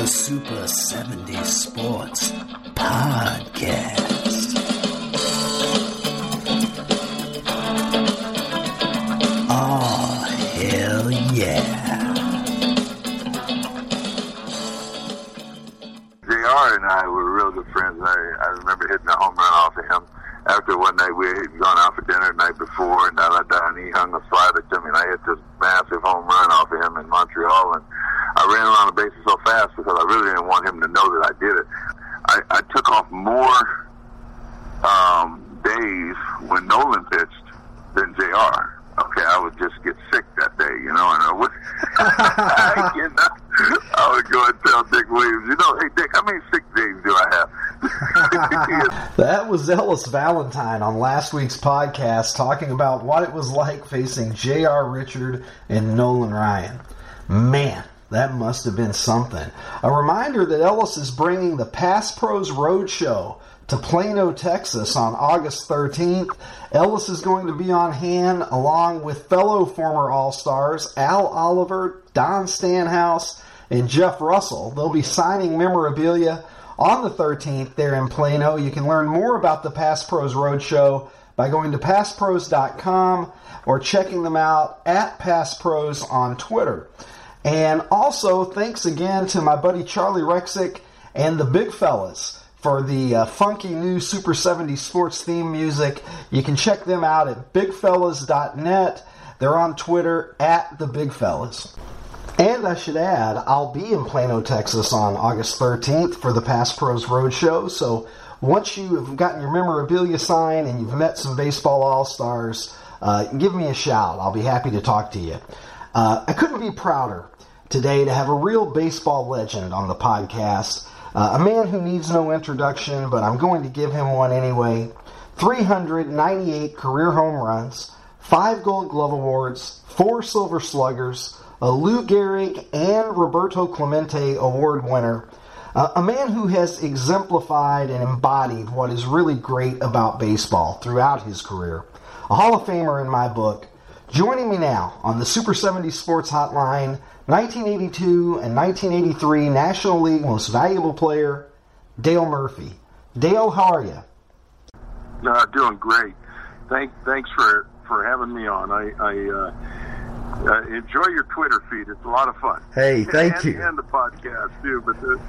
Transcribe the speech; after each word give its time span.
the 0.00 0.06
Super 0.06 0.66
70 0.66 1.34
Sports 1.44 2.32
Podcast. 2.72 4.56
Oh, 9.50 10.24
hell 10.54 11.10
yeah. 11.36 12.14
JR 16.24 16.76
and 16.76 16.86
I 16.86 17.06
were 17.06 17.34
real 17.36 17.50
good 17.50 17.66
friends. 17.70 18.00
I, 18.00 18.32
I 18.40 18.46
remember 18.56 18.88
hitting 18.88 19.06
a 19.06 19.16
home 19.16 19.34
run 19.36 19.52
off 19.52 19.76
of 19.76 19.84
him 19.84 20.06
after 20.46 20.78
one 20.78 20.96
night 20.96 21.12
we 21.12 21.26
had 21.26 21.58
gone 21.60 21.76
out 21.76 21.94
for 21.94 22.02
dinner 22.02 22.32
the 22.32 22.38
night 22.38 22.56
before, 22.56 23.08
and 23.08 23.16
da 23.18 23.28
da 23.28 23.42
da, 23.42 23.68
and 23.68 23.84
he 23.84 23.90
hung 23.90 24.14
a 24.14 24.22
slider 24.30 24.64
to 24.72 24.80
me, 24.80 24.88
and 24.88 24.96
I 24.96 25.06
hit 25.10 25.20
this 25.26 25.38
massive 25.60 26.00
home 26.02 26.24
run 26.24 26.50
off 26.52 26.72
of 26.72 26.80
him 26.80 26.96
in 26.96 27.06
Montreal, 27.10 27.74
and 27.74 27.84
I 28.36 28.46
ran 28.46 28.66
around 28.66 28.86
the 28.94 29.02
bases 29.02 29.20
so 29.26 29.36
fast 29.44 29.76
because 29.76 29.96
I 29.98 30.04
really 30.08 30.30
didn't 30.30 30.46
want 30.46 30.66
him 30.66 30.80
to 30.80 30.88
know 30.88 31.06
that 31.18 31.28
I 31.28 31.32
did 31.40 31.56
it. 31.56 31.66
I, 32.26 32.40
I 32.50 32.60
took 32.72 32.88
off 32.90 33.10
more 33.10 33.90
um, 34.86 35.44
days 35.64 36.16
when 36.48 36.66
Nolan 36.66 37.04
pitched 37.06 37.46
than 37.94 38.14
JR. 38.14 38.80
Okay, 39.00 39.24
I 39.24 39.40
would 39.42 39.56
just 39.58 39.82
get 39.82 39.96
sick 40.12 40.24
that 40.36 40.56
day, 40.58 40.72
you 40.82 40.92
know, 40.92 41.08
and 41.10 41.22
I 41.22 41.32
would, 41.32 41.50
I, 41.98 42.92
you 42.96 43.08
know, 43.08 43.28
I 43.94 44.12
would 44.14 44.28
go 44.30 44.44
and 44.44 44.54
tell 44.66 44.84
Dick 44.84 45.08
Williams, 45.10 45.48
you 45.48 45.56
know, 45.56 45.78
hey 45.80 45.88
Dick, 45.96 46.10
how 46.12 46.22
many 46.22 46.40
sick 46.52 46.62
days 46.74 46.96
do 47.04 47.14
I 47.14 47.26
have? 47.32 47.50
That 49.16 49.48
Ellis 50.00 50.12
Valentine 50.12 50.80
on 50.80 50.98
last 50.98 51.34
week's 51.34 51.58
podcast 51.58 52.34
talking 52.34 52.70
about 52.70 53.04
what 53.04 53.22
it 53.22 53.34
was 53.34 53.50
like 53.50 53.86
facing 53.86 54.32
J.R. 54.32 54.88
Richard 54.88 55.44
and 55.68 55.94
Nolan 55.94 56.32
Ryan. 56.32 56.80
Man, 57.28 57.84
that 58.10 58.32
must 58.32 58.64
have 58.64 58.76
been 58.76 58.94
something. 58.94 59.46
A 59.82 59.92
reminder 59.92 60.46
that 60.46 60.62
Ellis 60.62 60.96
is 60.96 61.10
bringing 61.10 61.58
the 61.58 61.66
Pass 61.66 62.16
Pros 62.16 62.50
Roadshow 62.50 63.36
to 63.66 63.76
Plano, 63.76 64.32
Texas 64.32 64.96
on 64.96 65.14
August 65.14 65.68
13th. 65.68 66.34
Ellis 66.72 67.10
is 67.10 67.20
going 67.20 67.46
to 67.48 67.52
be 67.54 67.70
on 67.70 67.92
hand 67.92 68.42
along 68.50 69.02
with 69.02 69.28
fellow 69.28 69.66
former 69.66 70.10
All 70.10 70.32
Stars 70.32 70.94
Al 70.96 71.26
Oliver, 71.26 72.02
Don 72.14 72.46
Stanhouse, 72.46 73.42
and 73.68 73.86
Jeff 73.86 74.18
Russell. 74.22 74.70
They'll 74.70 74.88
be 74.88 75.02
signing 75.02 75.58
memorabilia 75.58 76.42
on 76.80 77.02
the 77.04 77.10
13th 77.10 77.74
there 77.76 77.94
in 77.94 78.08
Plano. 78.08 78.56
You 78.56 78.70
can 78.70 78.88
learn 78.88 79.06
more 79.06 79.36
about 79.36 79.62
the 79.62 79.70
Pass 79.70 80.02
Pros 80.02 80.34
Roadshow 80.34 81.10
by 81.36 81.50
going 81.50 81.72
to 81.72 81.78
passpros.com 81.78 83.30
or 83.66 83.78
checking 83.78 84.22
them 84.22 84.36
out 84.36 84.80
at 84.86 85.18
Pass 85.18 85.56
Pros 85.58 86.02
on 86.02 86.36
Twitter. 86.38 86.88
And 87.44 87.82
also, 87.90 88.44
thanks 88.44 88.86
again 88.86 89.26
to 89.28 89.40
my 89.40 89.56
buddy 89.56 89.84
Charlie 89.84 90.22
Rexick 90.22 90.80
and 91.14 91.38
the 91.38 91.44
Big 91.44 91.72
Fellas 91.72 92.42
for 92.56 92.82
the 92.82 93.14
uh, 93.14 93.24
funky 93.26 93.70
new 93.74 94.00
Super 94.00 94.34
70 94.34 94.76
sports 94.76 95.22
theme 95.22 95.52
music. 95.52 96.02
You 96.30 96.42
can 96.42 96.56
check 96.56 96.84
them 96.84 97.04
out 97.04 97.28
at 97.28 97.52
bigfellas.net. 97.52 99.06
They're 99.38 99.56
on 99.56 99.76
Twitter 99.76 100.36
at 100.38 100.78
the 100.78 100.86
Big 100.86 101.12
Fellas. 101.12 101.74
And 102.38 102.66
I 102.66 102.74
should 102.74 102.96
add, 102.96 103.36
I'll 103.46 103.72
be 103.72 103.92
in 103.92 104.04
Plano, 104.04 104.40
Texas 104.40 104.92
on 104.92 105.16
August 105.16 105.58
13th 105.58 106.16
for 106.16 106.32
the 106.32 106.40
Pass 106.40 106.74
Pros 106.74 107.04
Roadshow. 107.06 107.70
So 107.70 108.08
once 108.40 108.76
you 108.76 108.96
have 108.96 109.16
gotten 109.16 109.42
your 109.42 109.50
memorabilia 109.50 110.18
signed 110.18 110.66
and 110.66 110.80
you've 110.80 110.94
met 110.94 111.18
some 111.18 111.36
baseball 111.36 111.82
all 111.82 112.04
stars, 112.04 112.74
uh, 113.02 113.24
give 113.34 113.54
me 113.54 113.66
a 113.66 113.74
shout. 113.74 114.18
I'll 114.18 114.32
be 114.32 114.42
happy 114.42 114.70
to 114.70 114.80
talk 114.80 115.12
to 115.12 115.18
you. 115.18 115.36
Uh, 115.94 116.24
I 116.26 116.32
couldn't 116.32 116.60
be 116.60 116.70
prouder 116.70 117.26
today 117.68 118.04
to 118.04 118.12
have 118.12 118.28
a 118.28 118.34
real 118.34 118.70
baseball 118.70 119.28
legend 119.28 119.74
on 119.74 119.88
the 119.88 119.94
podcast. 119.94 120.88
Uh, 121.14 121.36
a 121.40 121.44
man 121.44 121.66
who 121.66 121.82
needs 121.82 122.10
no 122.10 122.30
introduction, 122.30 123.10
but 123.10 123.22
I'm 123.22 123.36
going 123.38 123.62
to 123.64 123.68
give 123.68 123.92
him 123.92 124.12
one 124.12 124.32
anyway. 124.32 124.90
398 125.36 126.76
career 126.76 127.12
home 127.12 127.34
runs, 127.34 127.90
5 128.20 128.62
Gold 128.62 128.90
Glove 128.90 129.12
Awards, 129.12 129.80
4 129.88 130.22
Silver 130.22 130.60
Sluggers, 130.60 131.36
a 131.62 131.70
Lou 131.70 132.04
Gehrig 132.04 132.66
and 132.72 133.16
Roberto 133.16 133.66
Clemente 133.66 134.36
Award 134.36 134.84
winner. 134.84 135.28
Uh, 135.74 135.92
a 135.96 136.02
man 136.02 136.28
who 136.28 136.46
has 136.48 136.82
exemplified 136.82 137.90
and 137.90 138.02
embodied 138.02 138.70
what 138.70 138.90
is 138.90 139.06
really 139.06 139.34
great 139.34 139.80
about 139.82 140.18
baseball 140.18 140.74
throughout 140.82 141.22
his 141.22 141.42
career. 141.42 141.84
A 142.28 142.34
Hall 142.34 142.54
of 142.54 142.62
Famer 142.66 143.00
in 143.02 143.08
my 143.08 143.28
book. 143.28 143.68
Joining 144.10 144.50
me 144.50 144.58
now 144.58 144.98
on 145.04 145.20
the 145.20 145.26
Super 145.26 145.54
70 145.54 145.90
Sports 145.90 146.30
Hotline, 146.30 146.98
1982 147.26 148.40
and 148.40 148.56
1983 148.56 149.48
National 149.50 150.00
League 150.00 150.22
Most 150.22 150.48
Valuable 150.48 150.92
Player, 150.92 151.46
Dale 152.00 152.26
Murphy. 152.26 152.72
Dale, 153.16 153.50
how 153.50 153.72
are 153.72 153.84
you? 153.84 154.02
no, 155.22 155.44
doing 155.52 155.76
great. 155.76 156.14
Thank, 156.68 156.92
thanks 157.04 157.30
for 157.36 157.66
for 157.86 158.04
having 158.04 158.32
me 158.32 158.46
on. 158.46 158.70
I, 158.70 158.92
I 159.00 159.14
uh, 159.28 159.89
uh, 160.46 160.62
enjoy 160.62 161.06
your 161.08 161.24
Twitter 161.34 161.62
feed. 161.70 161.88
It's 161.88 162.04
a 162.04 162.08
lot 162.08 162.28
of 162.28 162.36
fun. 162.36 162.62
Hey, 162.74 163.04
thank 163.04 163.34
and, 163.36 163.44
you. 163.44 163.62
And 163.62 163.76
the 163.76 163.82
podcast 163.82 164.50
too, 164.62 164.82
but 164.84 165.00
the, 165.00 165.20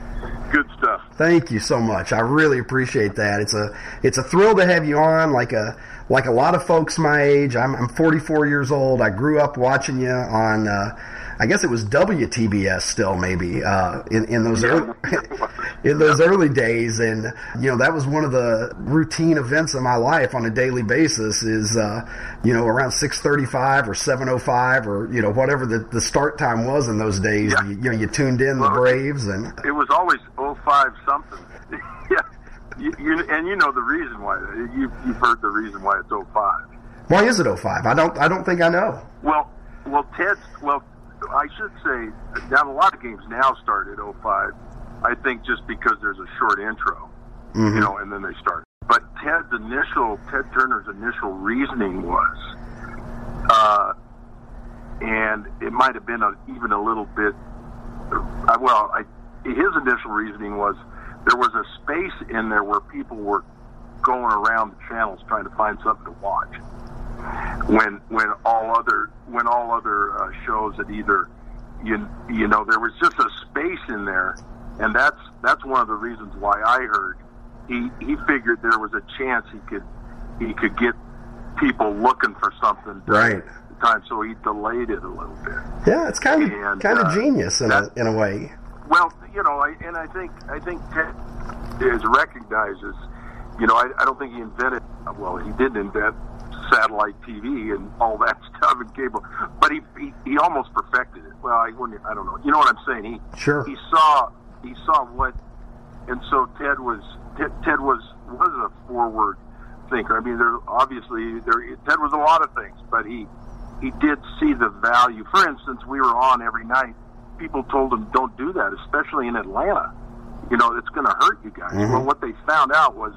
good 0.51 0.67
stuff. 0.77 1.01
Thank 1.13 1.51
you 1.51 1.59
so 1.59 1.79
much. 1.79 2.11
I 2.13 2.19
really 2.19 2.59
appreciate 2.59 3.15
that. 3.15 3.41
It's 3.41 3.53
a 3.53 3.77
it's 4.03 4.17
a 4.17 4.23
thrill 4.23 4.55
to 4.55 4.65
have 4.65 4.85
you 4.85 4.97
on. 4.97 5.31
Like 5.31 5.53
a 5.53 5.77
like 6.09 6.25
a 6.25 6.31
lot 6.31 6.55
of 6.55 6.65
folks 6.65 6.97
my 6.97 7.21
age, 7.21 7.55
I'm, 7.55 7.75
I'm 7.75 7.89
44 7.89 8.47
years 8.47 8.71
old. 8.71 9.01
I 9.01 9.09
grew 9.09 9.39
up 9.39 9.57
watching 9.57 9.99
you 9.99 10.09
on. 10.09 10.67
Uh, 10.67 10.97
I 11.41 11.47
guess 11.47 11.63
it 11.63 11.71
was 11.71 11.83
WTBS 11.85 12.83
still 12.83 13.15
maybe 13.15 13.63
uh, 13.63 14.03
in 14.11 14.25
in 14.25 14.43
those 14.43 14.63
early, 14.63 14.93
in 15.83 15.97
those 15.97 16.21
early 16.21 16.49
days, 16.49 16.99
and 16.99 17.33
you 17.59 17.67
know 17.67 17.77
that 17.77 17.91
was 17.91 18.05
one 18.05 18.23
of 18.23 18.31
the 18.31 18.71
routine 18.77 19.39
events 19.39 19.73
of 19.73 19.81
my 19.81 19.95
life 19.95 20.35
on 20.35 20.45
a 20.45 20.51
daily 20.51 20.83
basis. 20.83 21.41
Is 21.41 21.75
uh, 21.75 22.07
you 22.43 22.53
know 22.53 22.67
around 22.67 22.91
6:35 22.91 23.87
or 23.87 23.93
7:05 23.93 24.85
or 24.85 25.11
you 25.11 25.19
know 25.23 25.31
whatever 25.31 25.65
the, 25.65 25.79
the 25.79 25.99
start 25.99 26.37
time 26.37 26.67
was 26.67 26.87
in 26.87 26.99
those 26.99 27.19
days. 27.19 27.53
Yeah. 27.53 27.63
You, 27.63 27.69
you 27.69 27.81
know 27.85 27.97
you 27.97 28.05
tuned 28.05 28.41
in 28.41 28.59
the 28.59 28.69
Braves 28.69 29.25
and 29.25 29.47
It 29.65 29.71
was 29.71 29.87
always 29.89 30.19
05 30.37 30.93
something. 31.07 31.39
yeah, 32.11 32.17
you, 32.77 32.93
you, 32.99 33.17
and 33.31 33.47
you 33.47 33.55
know 33.55 33.71
the 33.71 33.81
reason 33.81 34.21
why. 34.21 34.37
You, 34.77 34.93
you've 35.07 35.17
heard 35.17 35.41
the 35.41 35.49
reason 35.49 35.81
why 35.81 36.01
it's 36.01 36.09
05. 36.09 36.27
why 37.07 37.23
is 37.25 37.39
it 37.39 37.47
05? 37.47 37.87
I 37.87 37.95
don't 37.95 38.15
I 38.19 38.27
don't 38.27 38.43
think 38.43 38.61
I 38.61 38.69
know. 38.69 39.01
Well, 39.23 39.49
well, 39.87 40.05
Ted's 40.15 40.39
well. 40.61 40.83
I 41.29 41.47
should 41.57 41.71
say 41.83 42.47
now 42.49 42.69
a 42.69 42.73
lot 42.73 42.93
of 42.93 43.01
games 43.01 43.21
now 43.29 43.55
start 43.61 43.87
at 43.89 43.99
05. 43.99 44.51
I 45.03 45.15
think 45.15 45.45
just 45.45 45.65
because 45.67 45.97
there's 46.01 46.19
a 46.19 46.27
short 46.39 46.59
intro, 46.59 47.09
Mhm. 47.53 47.73
you 47.75 47.79
know, 47.79 47.97
and 47.97 48.11
then 48.11 48.21
they 48.21 48.33
start. 48.35 48.63
But 48.87 49.03
Ted's 49.23 49.51
initial, 49.53 50.19
Ted 50.29 50.45
Turner's 50.53 50.87
initial 50.87 51.31
reasoning 51.33 52.01
was, 52.03 52.37
uh, 53.49 53.93
and 55.01 55.47
it 55.61 55.71
might 55.71 55.95
have 55.95 56.05
been 56.05 56.21
a, 56.21 56.33
even 56.49 56.71
a 56.71 56.81
little 56.81 57.05
bit. 57.15 57.33
Uh, 58.11 58.57
well, 58.59 58.91
I, 58.93 59.03
his 59.47 59.75
initial 59.81 60.11
reasoning 60.11 60.57
was 60.57 60.75
there 61.25 61.37
was 61.37 61.53
a 61.55 61.63
space 61.81 62.29
in 62.29 62.49
there 62.49 62.63
where 62.63 62.79
people 62.81 63.17
were 63.17 63.43
going 64.01 64.23
around 64.33 64.71
the 64.71 64.77
channels 64.89 65.19
trying 65.27 65.43
to 65.43 65.49
find 65.51 65.77
something 65.83 66.05
to 66.05 66.11
watch 66.21 66.49
when 67.67 68.01
when 68.09 68.27
all 68.45 68.75
other 68.77 69.09
when 69.27 69.47
all 69.47 69.71
other 69.71 70.11
uh, 70.21 70.31
shows 70.45 70.75
had 70.77 70.89
either 70.91 71.27
you 71.83 72.07
you 72.29 72.47
know 72.47 72.63
there 72.65 72.79
was 72.79 72.91
just 73.01 73.17
a 73.19 73.29
space 73.49 73.79
in 73.89 74.05
there 74.05 74.37
and 74.79 74.95
that's 74.95 75.19
that's 75.41 75.63
one 75.65 75.81
of 75.81 75.87
the 75.87 75.93
reasons 75.93 76.33
why 76.37 76.61
I 76.65 76.79
heard 76.81 77.17
he 77.67 77.89
he 77.99 78.15
figured 78.27 78.61
there 78.61 78.79
was 78.79 78.91
a 78.93 79.01
chance 79.17 79.45
he 79.51 79.59
could 79.69 79.83
he 80.39 80.53
could 80.53 80.77
get 80.77 80.93
people 81.59 81.93
looking 81.93 82.33
for 82.35 82.51
something 82.61 83.01
Right. 83.05 83.43
the 83.69 83.75
time 83.85 84.01
so 84.07 84.21
he 84.21 84.33
delayed 84.43 84.89
it 84.89 85.03
a 85.03 85.07
little 85.07 85.37
bit 85.43 85.53
Yeah, 85.87 86.07
it's 86.07 86.19
kind 86.19 86.43
of 86.43 86.51
And, 86.51 86.81
kind 86.81 86.99
of 86.99 87.07
uh, 87.07 87.13
genius 87.15 87.61
in 87.61 87.69
that- 87.69 87.95
a 87.95 87.99
in 87.99 88.07
a 88.07 88.13
way. 88.13 88.51
well, 88.89 89.11
you 89.33 89.43
know, 89.43 89.59
I, 89.59 89.75
and 89.85 89.95
I 89.95 90.07
think 90.07 90.31
I 90.49 90.59
think 90.59 90.81
Ted 90.93 91.13
is 91.81 92.01
recognizes. 92.05 92.95
You 93.59 93.67
know, 93.67 93.75
I, 93.75 93.89
I 93.99 94.05
don't 94.05 94.19
think 94.19 94.33
he 94.33 94.41
invented. 94.41 94.81
Well, 95.17 95.37
he 95.37 95.51
didn't 95.51 95.77
invent 95.77 96.15
satellite 96.71 97.19
TV 97.21 97.75
and 97.75 97.91
all 97.99 98.17
that 98.19 98.37
stuff 98.57 98.77
and 98.79 98.93
cable, 98.95 99.23
but 99.59 99.71
he 99.71 99.81
he, 99.99 100.13
he 100.25 100.37
almost 100.37 100.73
perfected 100.73 101.25
it. 101.25 101.33
Well, 101.43 101.53
I 101.53 101.71
wouldn't. 101.71 102.01
I 102.05 102.13
don't 102.13 102.25
know. 102.25 102.39
You 102.43 102.51
know 102.51 102.59
what 102.59 102.75
I'm 102.75 102.83
saying? 102.87 103.13
He 103.13 103.37
Sure. 103.39 103.63
he 103.65 103.75
saw 103.89 104.29
he 104.63 104.73
saw 104.85 105.05
what, 105.05 105.33
and 106.07 106.21
so 106.29 106.47
Ted 106.57 106.79
was 106.79 107.01
Ted, 107.37 107.51
Ted 107.63 107.79
was 107.79 108.01
was 108.29 108.51
a 108.71 108.87
forward 108.87 109.37
thinker. 109.89 110.17
I 110.17 110.21
mean, 110.21 110.37
there 110.37 110.57
obviously 110.67 111.39
there 111.41 111.59
Ted 111.87 111.99
was 111.99 112.13
a 112.13 112.17
lot 112.17 112.41
of 112.43 112.53
things, 112.55 112.77
but 112.89 113.05
he 113.05 113.27
he 113.81 113.91
did 113.99 114.19
see 114.39 114.53
the 114.53 114.69
value. 114.69 115.25
For 115.31 115.47
instance, 115.49 115.81
we 115.87 115.99
were 115.99 116.15
on 116.15 116.41
every 116.41 116.65
night. 116.65 116.93
People 117.39 117.63
told 117.63 117.91
him, 117.91 118.07
"Don't 118.13 118.35
do 118.37 118.53
that, 118.53 118.71
especially 118.85 119.27
in 119.27 119.35
Atlanta. 119.35 119.91
You 120.51 120.57
know, 120.57 120.75
it's 120.77 120.89
going 120.89 121.07
to 121.07 121.15
hurt 121.19 121.39
you 121.43 121.49
guys." 121.49 121.71
Mhm. 121.73 121.89
Well, 121.91 122.03
what 122.05 122.21
they 122.21 122.33
found 122.47 122.71
out 122.71 122.95
was 122.95 123.13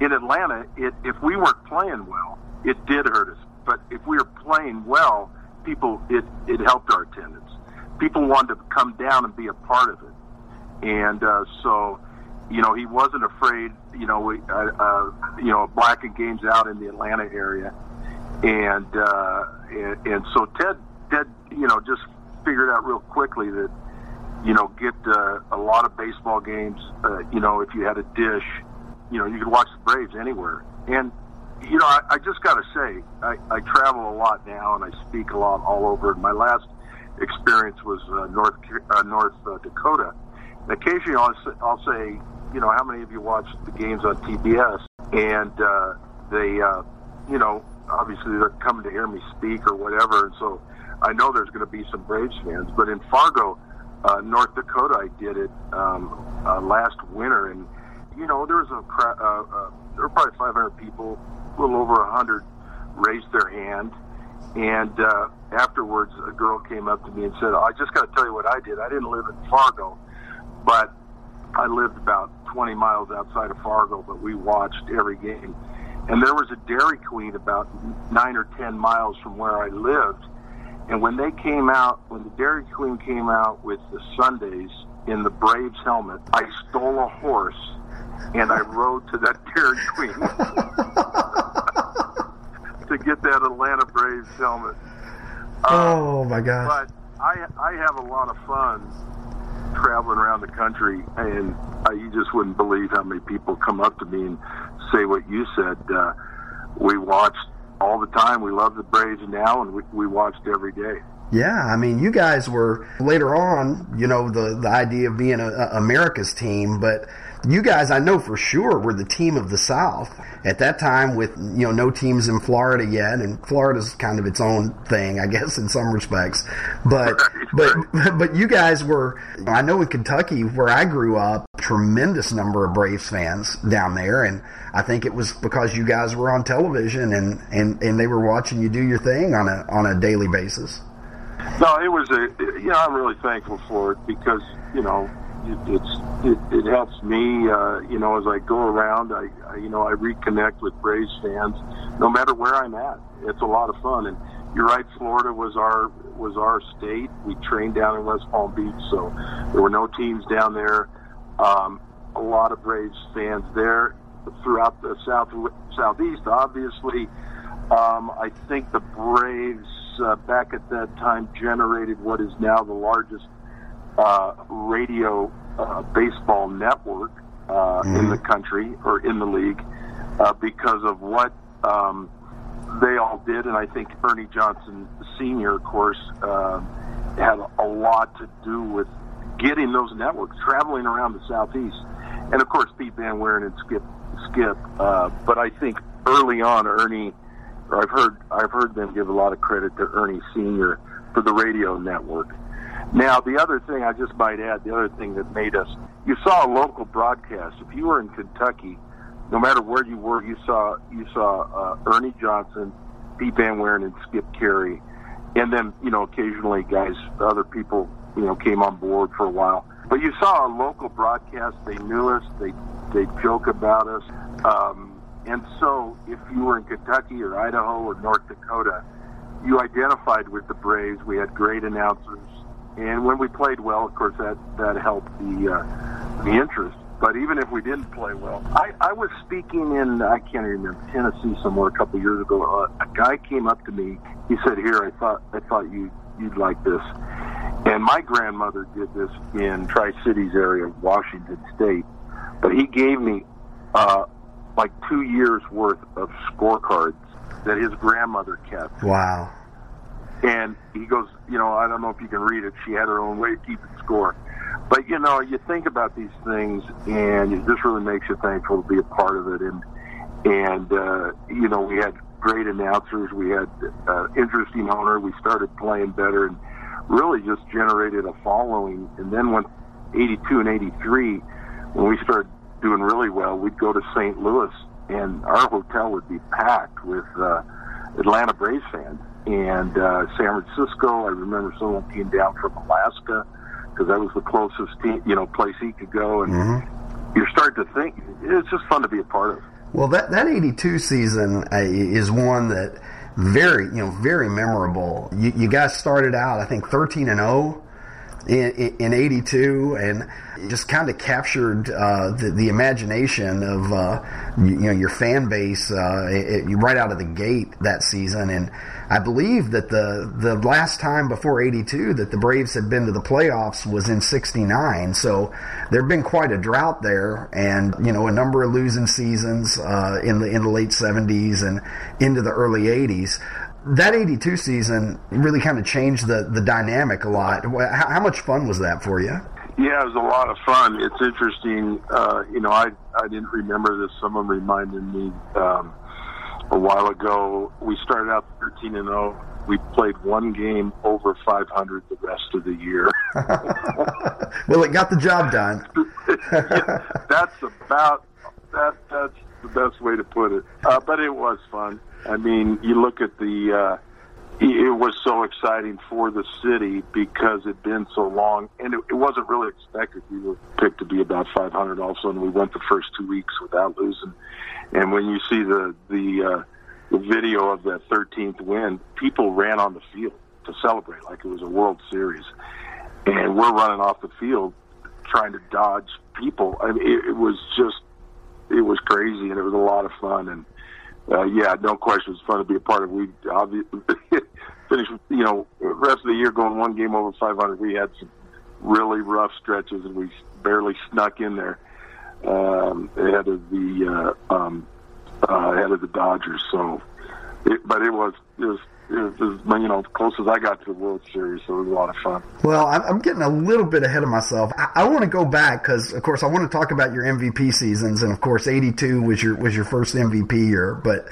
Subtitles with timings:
[0.00, 3.38] in Atlanta, it, if we weren't playing well, it did hurt us.
[3.66, 5.30] But if we were playing well,
[5.64, 7.50] people it it helped our attendance.
[7.98, 10.88] People wanted to come down and be a part of it.
[10.88, 11.98] and uh, so
[12.50, 13.72] you know he wasn't afraid.
[13.98, 17.74] You know, we, uh, uh, you know, blacking games out in the Atlanta area,
[18.42, 20.76] and uh, and, and so Ted
[21.10, 22.02] Ted you know just
[22.44, 23.70] figured out real quickly that
[24.44, 26.80] you know get uh, a lot of baseball games.
[27.04, 28.46] Uh, you know, if you had a dish,
[29.10, 30.64] you know, you could watch the Braves anywhere.
[30.86, 31.12] And
[31.62, 34.84] you know, I, I just got to say, I, I travel a lot now, and
[34.84, 36.12] I speak a lot all over.
[36.12, 36.66] And my last
[37.20, 38.54] experience was uh, North
[38.90, 40.14] uh, North uh, Dakota.
[40.62, 42.18] And occasionally, I'll say, I'll say,
[42.54, 44.80] you know, how many of you watch the games on TBS?
[45.12, 45.94] And uh,
[46.30, 46.82] they, uh,
[47.30, 50.26] you know, obviously they're coming to hear me speak or whatever.
[50.26, 50.60] And so
[51.02, 52.70] I know there's going to be some Braves fans.
[52.76, 53.58] But in Fargo,
[54.04, 56.12] uh, North Dakota, I did it um,
[56.46, 57.66] uh, last winter, and
[58.16, 61.18] you know, there was a cra- uh, uh, there were probably 500 people,
[61.58, 62.44] a little over 100
[62.94, 63.92] raised their hand,
[64.54, 68.14] and uh, afterwards, a girl came up to me and said, "I just got to
[68.14, 68.78] tell you what I did.
[68.78, 69.98] I didn't live in Fargo,
[70.64, 70.92] but
[71.54, 75.54] I lived about 20 miles outside of Fargo, but we watched every game."
[76.08, 77.68] And there was a Dairy Queen about
[78.10, 80.24] nine or ten miles from where I lived.
[80.88, 84.70] And when they came out, when the Dairy Queen came out with the Sundays
[85.10, 87.54] in the Braves helmet, I stole a horse
[88.34, 90.12] and I rode to that Dairy Queen
[92.88, 94.76] to get that Atlanta Braves helmet.
[95.64, 96.68] oh my gosh!
[96.68, 96.90] But
[97.22, 98.80] I I have a lot of fun
[99.74, 101.54] traveling around the country, and
[101.86, 104.38] uh, you just wouldn't believe how many people come up to me and
[104.92, 105.76] say what you said.
[105.90, 106.12] Uh,
[106.78, 107.36] we watched
[107.80, 108.42] all the time.
[108.42, 111.00] We love the Braves now, and we, we watched every day.
[111.30, 115.40] Yeah, I mean, you guys were later on, you know, the the idea of being
[115.40, 117.06] a, a America's team, but
[117.46, 120.10] you guys, I know for sure, were the team of the South
[120.44, 121.14] at that time.
[121.16, 125.20] With you know, no teams in Florida yet, and Florida's kind of its own thing,
[125.20, 126.44] I guess, in some respects.
[126.84, 127.20] But
[127.52, 127.74] but
[128.18, 129.20] but you guys were.
[129.46, 134.24] I know in Kentucky, where I grew up, tremendous number of Braves fans down there,
[134.24, 134.42] and
[134.74, 138.26] I think it was because you guys were on television and and and they were
[138.26, 140.80] watching you do your thing on a on a daily basis.
[141.60, 142.28] No, it was a.
[142.60, 144.42] You know, I'm really thankful for it because
[144.74, 145.10] you know
[145.44, 145.92] it, it's
[146.24, 147.48] it, it helps me.
[147.48, 151.10] Uh, you know, as I go around, I, I you know I reconnect with Braves
[151.22, 151.56] fans,
[151.98, 152.98] no matter where I'm at.
[153.24, 154.16] It's a lot of fun, and
[154.54, 154.84] you're right.
[154.96, 157.10] Florida was our was our state.
[157.24, 159.12] We trained down in West Palm Beach, so
[159.52, 160.88] there were no teams down there.
[161.38, 161.80] Um,
[162.16, 163.94] a lot of Braves fans there
[164.42, 165.30] throughout the south
[165.76, 166.22] southeast.
[166.26, 167.08] Obviously,
[167.70, 169.66] um, I think the Braves
[170.00, 173.26] uh, back at that time generated what is now the largest
[173.96, 177.12] uh, radio uh, baseball network
[177.48, 177.96] uh, mm-hmm.
[177.96, 179.62] in the country or in the league
[180.20, 181.32] uh, because of what
[181.64, 182.08] um,
[182.80, 186.60] they all did, and I think Ernie Johnson Sr., of course, uh,
[187.16, 188.86] had a lot to do with
[189.38, 191.76] getting those networks traveling around the southeast,
[192.32, 193.82] and of course Pete Van Wieren and Skip
[194.30, 194.56] Skip.
[194.78, 197.12] Uh, but I think early on, Ernie
[197.72, 200.78] I've heard I've heard them give a lot of credit to Ernie Senior
[201.14, 202.28] for the radio network.
[202.92, 205.68] Now, the other thing I just might add, the other thing that made us,
[206.06, 207.56] you saw a local broadcast.
[207.60, 208.78] If you were in Kentucky,
[209.30, 212.72] no matter where you were, you saw you saw uh, Ernie Johnson,
[213.18, 214.80] Pete Van Wieren, and Skip Caray,
[215.36, 219.30] and then you know occasionally guys, other people you know came on board for a
[219.30, 219.66] while.
[219.90, 221.56] But you saw a local broadcast.
[221.66, 222.24] They knew us.
[222.40, 222.52] They
[222.94, 224.02] they joke about us.
[224.44, 224.87] Um,
[225.28, 228.82] and so, if you were in Kentucky or Idaho or North Dakota,
[229.44, 231.04] you identified with the Braves.
[231.04, 232.28] We had great announcers,
[232.78, 236.76] and when we played well, of course, that that helped the uh, the interest.
[236.98, 240.80] But even if we didn't play well, I, I was speaking in I can't remember
[240.92, 242.42] Tennessee somewhere a couple of years ago.
[242.42, 243.98] Uh, a guy came up to me.
[244.28, 246.82] He said, "Here, I thought I thought you you'd like this."
[247.66, 251.84] And my grandmother did this in Tri Cities area, Washington State.
[252.40, 253.24] But he gave me
[253.74, 254.04] uh,
[254.58, 256.96] like two years worth of scorecards
[257.46, 258.82] that his grandmother kept.
[258.82, 259.32] Wow.
[260.24, 262.52] And he goes, you know, I don't know if you can read it.
[262.66, 264.16] She had her own way of keeping score.
[264.68, 268.64] But, you know, you think about these things and it just really makes you thankful
[268.64, 269.40] to be a part of it.
[269.40, 269.62] And,
[270.24, 273.12] and uh, you know, we had great announcers.
[273.12, 273.48] We had
[273.86, 274.98] uh, interesting owner.
[274.98, 276.36] We started playing better and
[276.88, 278.90] really just generated a following.
[278.98, 279.44] And then when
[279.94, 281.18] 82 and 83,
[281.78, 282.28] when we started
[282.60, 284.20] doing really well, we'd go to St.
[284.20, 284.52] Louis,
[284.88, 287.42] and our hotel would be packed with uh,
[287.98, 289.00] Atlanta Braves fans.
[289.26, 293.26] And uh, San Francisco, I remember someone came down from Alaska
[293.70, 297.16] because that was the closest team, you know place he could go, and mm-hmm.
[297.16, 299.44] you're starting to think it's just fun to be a part of.
[299.72, 302.80] Well, that that '82 season uh, is one that
[303.16, 305.10] very you know very memorable.
[305.14, 307.62] You, you guys started out, I think, 13 and 0
[308.28, 310.08] in, in 82 and
[310.50, 314.02] just kind of captured uh, the, the, imagination of uh,
[314.38, 317.82] you, you, know your fan base uh, it, it, right out of the gate that
[317.82, 318.30] season.
[318.30, 318.50] And
[318.90, 322.92] I believe that the the last time before 82 that the Braves had been to
[322.92, 325.32] the playoffs was in 69 so
[325.70, 330.00] there'd been quite a drought there and you know a number of losing seasons uh,
[330.02, 331.60] in the in the late 70s and
[332.00, 333.20] into the early 80s
[333.76, 337.44] that 82 season really kind of changed the, the dynamic a lot.
[337.44, 339.20] How, how, much fun was that for you?
[339.58, 340.80] Yeah, it was a lot of fun.
[340.80, 341.82] It's interesting.
[341.90, 343.90] Uh, you know, I, I didn't remember this.
[344.00, 345.74] Someone reminded me um,
[346.50, 347.52] a while ago.
[347.60, 349.20] We started out 13 and 0.
[349.48, 352.90] We played one game over 500 the rest of the year.
[354.48, 355.66] well, it got the job done.
[356.32, 358.04] yeah, that's about
[358.52, 358.74] that.
[358.74, 359.07] That's the
[359.58, 360.44] best way to put it.
[360.64, 361.80] Uh, but it was fun.
[362.06, 363.52] I mean, you look at the.
[363.52, 363.84] Uh,
[364.40, 368.94] it was so exciting for the city because it'd been so long, and it, it
[368.94, 370.02] wasn't really expected.
[370.12, 371.80] We were picked to be about 500.
[371.80, 374.14] All of a sudden, we went the first two weeks without losing.
[374.72, 376.42] And when you see the the, uh,
[376.92, 380.12] the video of that 13th win, people ran on the field
[380.46, 382.24] to celebrate like it was a World Series,
[383.06, 384.54] and we're running off the field
[385.04, 385.88] trying to dodge
[386.20, 386.56] people.
[386.60, 387.76] I mean, it, it was just
[388.50, 390.44] it was crazy, and it was a lot of fun and
[391.10, 392.90] uh, yeah, no question, it's fun to be a part of.
[392.90, 393.80] We obviously
[394.68, 397.58] finished, you know, rest of the year going one game over 500.
[397.58, 398.10] We had some
[398.60, 400.10] really rough stretches, and we
[400.42, 401.58] barely snuck in there
[402.26, 404.66] um, ahead of the uh, um,
[405.26, 406.42] uh, ahead of the Dodgers.
[406.50, 406.82] So,
[407.46, 410.72] it, but it was it was it you know, close as I got to the
[410.72, 412.22] World Series, so it was a lot of fun.
[412.42, 414.50] Well, I'm getting a little bit ahead of myself.
[414.56, 417.04] I, I want to go back because, of course, I want to talk about your
[417.04, 420.74] MVP seasons, and of course, '82 was your was your first MVP year.
[420.74, 421.06] But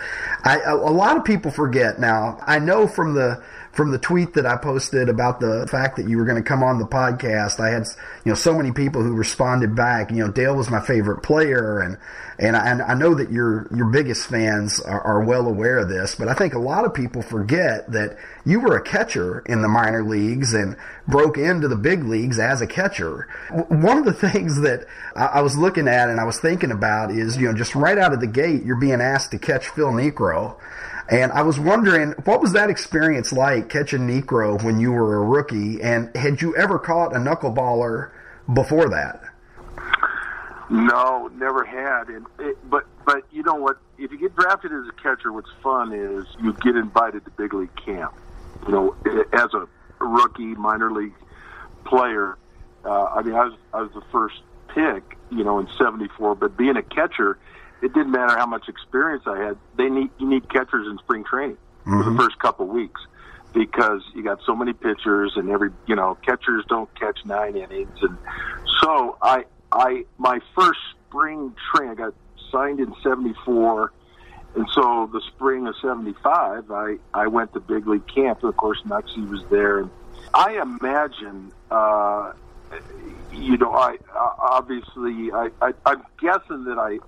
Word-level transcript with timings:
a 0.45 0.77
lot 0.77 1.17
of 1.17 1.25
people 1.25 1.51
forget 1.51 1.99
now. 1.99 2.39
I 2.47 2.59
know 2.59 2.87
from 2.87 3.15
the 3.15 3.43
from 3.77 3.91
the 3.91 3.99
tweet 3.99 4.33
that 4.35 4.47
I 4.47 4.57
posted 4.57 5.11
about 5.11 5.39
the 5.39 5.69
fact 5.71 5.97
that 5.97 6.09
you 6.09 6.17
were 6.17 6.25
going 6.25 6.43
to 6.43 6.49
come 6.49 6.63
on 6.63 6.79
the 6.79 6.87
podcast, 6.87 7.61
I 7.61 7.69
had 7.69 7.85
you 8.25 8.33
know 8.33 8.35
so 8.35 8.57
many 8.57 8.73
people 8.73 9.03
who 9.03 9.13
responded 9.15 9.77
back. 9.77 10.11
You 10.11 10.25
know, 10.25 10.33
Dale 10.33 10.57
was 10.57 10.71
my 10.71 10.81
favorite 10.81 11.23
player, 11.23 11.81
and 11.81 11.99
and 12.39 12.57
I, 12.57 12.71
and 12.71 12.83
I 12.83 12.95
know 12.95 13.15
that 13.15 13.31
your 13.31 13.69
your 13.77 13.87
biggest 13.87 14.29
fans 14.29 14.81
are, 14.81 15.01
are 15.03 15.25
well 15.25 15.47
aware 15.47 15.79
of 15.79 15.91
this. 15.91 16.15
But 16.15 16.29
I 16.29 16.35
think 16.35 16.55
a 16.55 16.59
lot 16.59 16.87
of 16.87 16.95
people 16.95 17.21
forget 17.21 17.91
that 17.93 18.17
you 18.47 18.61
were 18.61 18.77
a 18.77 18.83
catcher 18.83 19.41
in 19.41 19.61
the 19.61 19.69
minor 19.69 20.03
leagues 20.03 20.55
and 20.55 20.77
broke 21.07 21.37
into 21.37 21.69
the 21.69 21.77
big 21.77 22.05
leagues 22.05 22.39
as 22.39 22.63
a 22.63 22.67
catcher. 22.67 23.29
One 23.51 23.99
of 23.99 24.07
the 24.07 24.13
things 24.31 24.63
that 24.63 24.87
I 25.15 25.43
was 25.43 25.57
looking 25.57 25.87
at 25.87 26.09
and 26.09 26.19
I 26.19 26.25
was 26.25 26.41
thinking 26.41 26.71
about 26.71 27.11
is 27.11 27.37
you 27.37 27.47
know 27.47 27.55
just 27.55 27.75
right 27.75 27.99
out 27.99 28.15
of 28.15 28.21
the 28.21 28.27
gate 28.27 28.65
you're 28.65 28.77
being 28.77 29.03
asked 29.03 29.33
to 29.33 29.39
catch 29.39 29.69
Phil 29.69 29.93
Niekro. 29.93 30.57
And 31.09 31.31
I 31.33 31.43
was 31.43 31.59
wondering, 31.59 32.13
what 32.25 32.41
was 32.41 32.53
that 32.53 32.69
experience 32.69 33.33
like 33.33 33.69
catching 33.69 34.09
Niekro 34.09 34.63
when 34.63 34.81
you 34.81 34.91
were 34.91 35.17
a 35.17 35.25
rookie? 35.25 35.81
And 35.81 36.15
had 36.17 36.43
you 36.43 36.57
ever 36.57 36.79
caught 36.79 37.15
a 37.15 37.19
knuckleballer 37.19 38.11
before 38.53 38.89
that? 38.89 39.23
No, 40.69 41.31
never 41.35 41.65
had. 41.65 42.09
And 42.09 42.27
it, 42.41 42.59
but 42.69 42.87
but 43.05 43.23
you 43.31 43.45
know 43.45 43.55
what? 43.55 43.79
If 43.99 44.11
you 44.11 44.19
get 44.19 44.35
drafted 44.35 44.73
as 44.73 44.89
a 44.89 44.93
catcher, 45.01 45.33
what's 45.33 45.51
fun 45.63 45.93
is 45.93 46.27
you 46.43 46.53
get 46.55 46.75
invited 46.75 47.25
to 47.25 47.31
big 47.31 47.55
league 47.55 47.77
camp. 47.77 48.13
You 48.67 48.73
know, 48.73 48.97
as 49.33 49.55
a 49.55 49.69
rookie 50.05 50.55
minor 50.55 50.91
league 50.91 51.15
player. 51.85 52.37
Uh, 52.85 53.05
I 53.05 53.23
mean, 53.23 53.35
I 53.35 53.45
was 53.45 53.55
I 53.73 53.83
was 53.83 53.93
the 53.93 54.03
first 54.13 54.41
pick, 54.69 55.17
you 55.31 55.45
know, 55.45 55.59
in 55.61 55.69
'74. 55.79 56.35
But 56.35 56.57
being 56.57 56.77
a 56.77 56.83
catcher, 56.83 57.39
it 57.83 57.93
didn't 57.93 58.11
matter 58.11 58.37
how 58.37 58.47
much 58.47 58.69
experience 58.69 59.25
I 59.27 59.39
had. 59.39 59.59
They 59.77 59.89
need 59.89 60.11
you 60.19 60.29
need 60.29 60.49
catchers 60.49 60.87
in 60.89 60.99
spring 60.99 61.25
training 61.25 61.57
mm-hmm. 61.57 61.99
for 61.99 62.05
the 62.05 62.11
mm-hmm. 62.11 62.21
first 62.21 62.39
couple 62.39 62.67
weeks 62.67 63.01
because 63.53 64.03
you 64.15 64.23
got 64.23 64.41
so 64.45 64.55
many 64.55 64.73
pitchers 64.73 65.33
and 65.37 65.51
every 65.51 65.71
you 65.87 65.97
know 65.97 66.17
catchers 66.25 66.65
don't 66.69 66.93
catch 66.99 67.19
nine 67.25 67.57
innings 67.57 67.99
and 68.03 68.19
so 68.83 69.17
I 69.23 69.45
I 69.73 70.05
my 70.19 70.41
first 70.55 70.81
spring 71.09 71.55
training 71.73 71.93
I 71.93 71.95
got 71.95 72.15
signed 72.51 72.81
in 72.81 72.95
'74. 73.03 73.93
And 74.55 74.67
so 74.73 75.09
the 75.13 75.21
spring 75.35 75.67
of 75.67 75.75
'75, 75.83 76.71
I 76.71 76.97
I 77.13 77.27
went 77.27 77.53
to 77.55 77.61
big 77.61 77.87
league 77.87 78.07
camp. 78.07 78.41
And 78.43 78.49
of 78.49 78.57
course, 78.57 78.81
Knucksie 78.87 79.29
was 79.29 79.45
there. 79.51 79.81
And 79.81 79.91
I 80.33 80.61
imagine, 80.61 81.53
uh, 81.71 82.33
you 83.33 83.59
know, 83.59 83.73
I 83.73 83.97
uh, 84.15 84.31
obviously 84.39 85.31
I, 85.33 85.51
I 85.61 85.73
I'm 85.85 86.03
guessing 86.21 86.65
that 86.65 86.79
I 86.79 86.99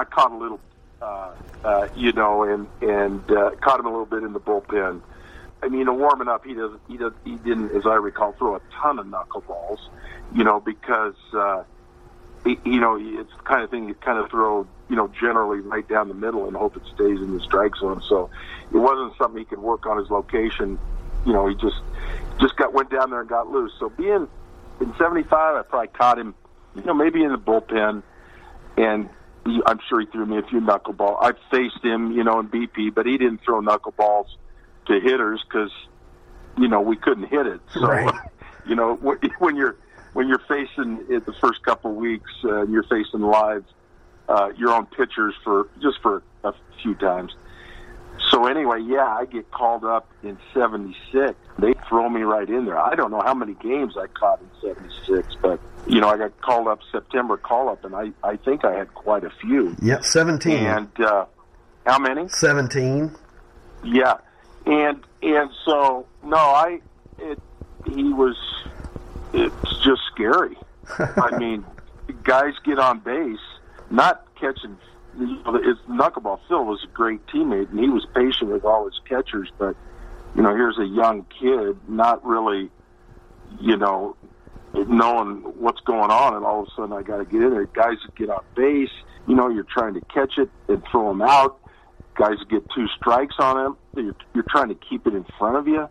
I 0.00 0.04
caught 0.04 0.32
a 0.32 0.36
little, 0.36 0.60
uh, 1.02 1.32
uh, 1.62 1.88
you 1.94 2.12
know, 2.12 2.44
and 2.44 2.66
and 2.80 3.30
uh, 3.30 3.50
caught 3.60 3.80
him 3.80 3.86
a 3.86 3.90
little 3.90 4.06
bit 4.06 4.22
in 4.22 4.32
the 4.32 4.40
bullpen. 4.40 5.02
I 5.62 5.68
mean, 5.68 5.82
in 5.82 5.98
warming 5.98 6.28
up, 6.28 6.46
he 6.46 6.54
doesn't, 6.54 6.80
he 6.88 6.96
does 6.96 7.12
he 7.22 7.36
didn't, 7.36 7.72
as 7.76 7.86
I 7.86 7.96
recall, 7.96 8.32
throw 8.32 8.56
a 8.56 8.60
ton 8.80 8.98
of 8.98 9.06
knuckleballs, 9.06 9.78
you 10.34 10.42
know, 10.42 10.58
because 10.58 11.16
uh, 11.34 11.64
he, 12.44 12.58
you 12.64 12.80
know 12.80 12.96
it's 12.98 13.30
the 13.36 13.42
kind 13.44 13.62
of 13.62 13.70
thing 13.70 13.88
you 13.88 13.94
kind 13.94 14.18
of 14.18 14.30
throw, 14.30 14.66
you 14.88 14.96
know, 14.96 15.08
generally 15.08 15.60
right 15.60 15.86
down 15.86 16.08
the 16.08 16.14
middle 16.14 16.46
and 16.48 16.56
hope 16.56 16.78
it 16.78 16.82
stays 16.94 17.20
in 17.20 17.36
the 17.36 17.40
strike 17.40 17.76
zone. 17.76 18.02
So 18.08 18.30
it 18.72 18.78
wasn't 18.78 19.12
something 19.18 19.38
he 19.38 19.44
could 19.44 19.58
work 19.58 19.84
on 19.84 19.98
his 19.98 20.08
location. 20.08 20.78
You 21.26 21.34
know, 21.34 21.46
he 21.46 21.54
just 21.56 21.76
just 22.40 22.56
got 22.56 22.72
went 22.72 22.90
down 22.90 23.10
there 23.10 23.20
and 23.20 23.28
got 23.28 23.50
loose. 23.50 23.72
So 23.78 23.90
being 23.90 24.26
in 24.80 24.94
'75, 24.96 25.56
I 25.56 25.62
probably 25.68 25.88
caught 25.88 26.18
him, 26.18 26.34
you 26.74 26.84
know, 26.84 26.94
maybe 26.94 27.22
in 27.22 27.32
the 27.32 27.38
bullpen, 27.38 28.02
and 28.78 29.10
I'm 29.46 29.80
sure 29.88 30.00
he 30.00 30.06
threw 30.06 30.26
me 30.26 30.38
a 30.38 30.42
few 30.42 30.60
knuckleball. 30.60 31.16
I 31.20 31.32
faced 31.50 31.82
him, 31.82 32.12
you 32.12 32.24
know, 32.24 32.40
in 32.40 32.48
BP, 32.48 32.94
but 32.94 33.06
he 33.06 33.16
didn't 33.16 33.40
throw 33.44 33.60
knuckleballs 33.60 34.26
to 34.86 35.00
hitters 35.00 35.42
because, 35.48 35.72
you 36.58 36.68
know, 36.68 36.80
we 36.80 36.96
couldn't 36.96 37.28
hit 37.28 37.46
it. 37.46 37.60
So, 37.72 37.86
right. 37.86 38.14
you 38.66 38.74
know, 38.74 38.94
when 39.38 39.56
you're 39.56 39.76
when 40.12 40.28
you're 40.28 40.42
facing 40.48 41.06
it 41.08 41.24
the 41.24 41.34
first 41.40 41.62
couple 41.62 41.92
of 41.92 41.96
weeks, 41.96 42.30
uh, 42.44 42.62
you're 42.66 42.84
facing 42.84 43.20
live 43.20 43.64
uh, 44.28 44.50
your 44.56 44.70
own 44.70 44.86
pitchers 44.86 45.34
for 45.42 45.68
just 45.80 46.00
for 46.02 46.22
a 46.44 46.52
few 46.82 46.94
times. 46.94 47.32
So 48.30 48.46
anyway, 48.46 48.80
yeah, 48.82 49.06
I 49.06 49.24
get 49.24 49.50
called 49.50 49.84
up 49.84 50.08
in 50.22 50.38
'76. 50.52 51.34
They 51.58 51.72
throw 51.88 52.08
me 52.08 52.22
right 52.22 52.48
in 52.48 52.64
there. 52.66 52.78
I 52.78 52.94
don't 52.94 53.10
know 53.10 53.22
how 53.24 53.34
many 53.34 53.54
games 53.54 53.94
I 53.96 54.06
caught 54.08 54.40
in 54.40 54.50
'76, 54.60 55.36
but 55.40 55.60
you 55.86 56.00
know, 56.00 56.08
I 56.08 56.16
got 56.16 56.40
called 56.40 56.68
up 56.68 56.80
September 56.90 57.36
call 57.36 57.68
up, 57.68 57.84
and 57.84 57.94
I 57.94 58.12
I 58.22 58.36
think 58.36 58.64
I 58.64 58.76
had 58.76 58.94
quite 58.94 59.24
a 59.24 59.30
few. 59.30 59.76
Yeah, 59.80 60.00
seventeen. 60.00 60.64
And 60.64 61.00
uh, 61.00 61.26
how 61.86 61.98
many? 61.98 62.28
Seventeen. 62.28 63.14
Yeah, 63.84 64.18
and 64.66 65.02
and 65.22 65.50
so 65.64 66.06
no, 66.22 66.36
I 66.36 66.80
it 67.18 67.38
he 67.86 68.12
was 68.12 68.36
it's 69.32 69.84
just 69.84 70.02
scary. 70.12 70.56
I 70.98 71.36
mean, 71.38 71.64
guys 72.22 72.54
get 72.64 72.78
on 72.78 73.00
base, 73.00 73.38
not 73.90 74.26
catching. 74.38 74.76
You 75.18 75.42
know, 75.44 75.54
his 75.54 75.76
knuckleball 75.88 76.40
Phil 76.46 76.64
was 76.64 76.84
a 76.84 76.86
great 76.88 77.26
teammate, 77.26 77.70
and 77.70 77.80
he 77.80 77.88
was 77.88 78.06
patient 78.14 78.50
with 78.50 78.64
all 78.64 78.84
his 78.84 79.00
catchers. 79.08 79.50
But 79.58 79.76
you 80.34 80.42
know, 80.42 80.54
here's 80.54 80.78
a 80.78 80.86
young 80.86 81.26
kid, 81.40 81.76
not 81.88 82.24
really, 82.24 82.70
you 83.60 83.76
know, 83.76 84.16
knowing 84.74 85.38
what's 85.58 85.80
going 85.80 86.10
on, 86.10 86.34
and 86.34 86.44
all 86.44 86.62
of 86.62 86.68
a 86.68 86.70
sudden 86.76 86.92
I 86.92 87.02
got 87.02 87.18
to 87.18 87.24
get 87.24 87.42
in 87.42 87.50
there. 87.50 87.66
Guys 87.66 87.96
get 88.16 88.30
on 88.30 88.44
base, 88.54 88.90
you 89.26 89.34
know, 89.34 89.48
you're 89.48 89.64
trying 89.64 89.94
to 89.94 90.00
catch 90.02 90.38
it 90.38 90.50
and 90.68 90.82
throw 90.90 91.08
them 91.08 91.22
out. 91.22 91.58
Guys 92.14 92.36
get 92.48 92.62
two 92.74 92.86
strikes 92.96 93.36
on 93.38 93.56
them. 93.56 93.76
You're, 93.96 94.16
you're 94.34 94.44
trying 94.48 94.68
to 94.68 94.74
keep 94.74 95.06
it 95.06 95.14
in 95.14 95.24
front 95.38 95.56
of 95.56 95.66
you, 95.66 95.88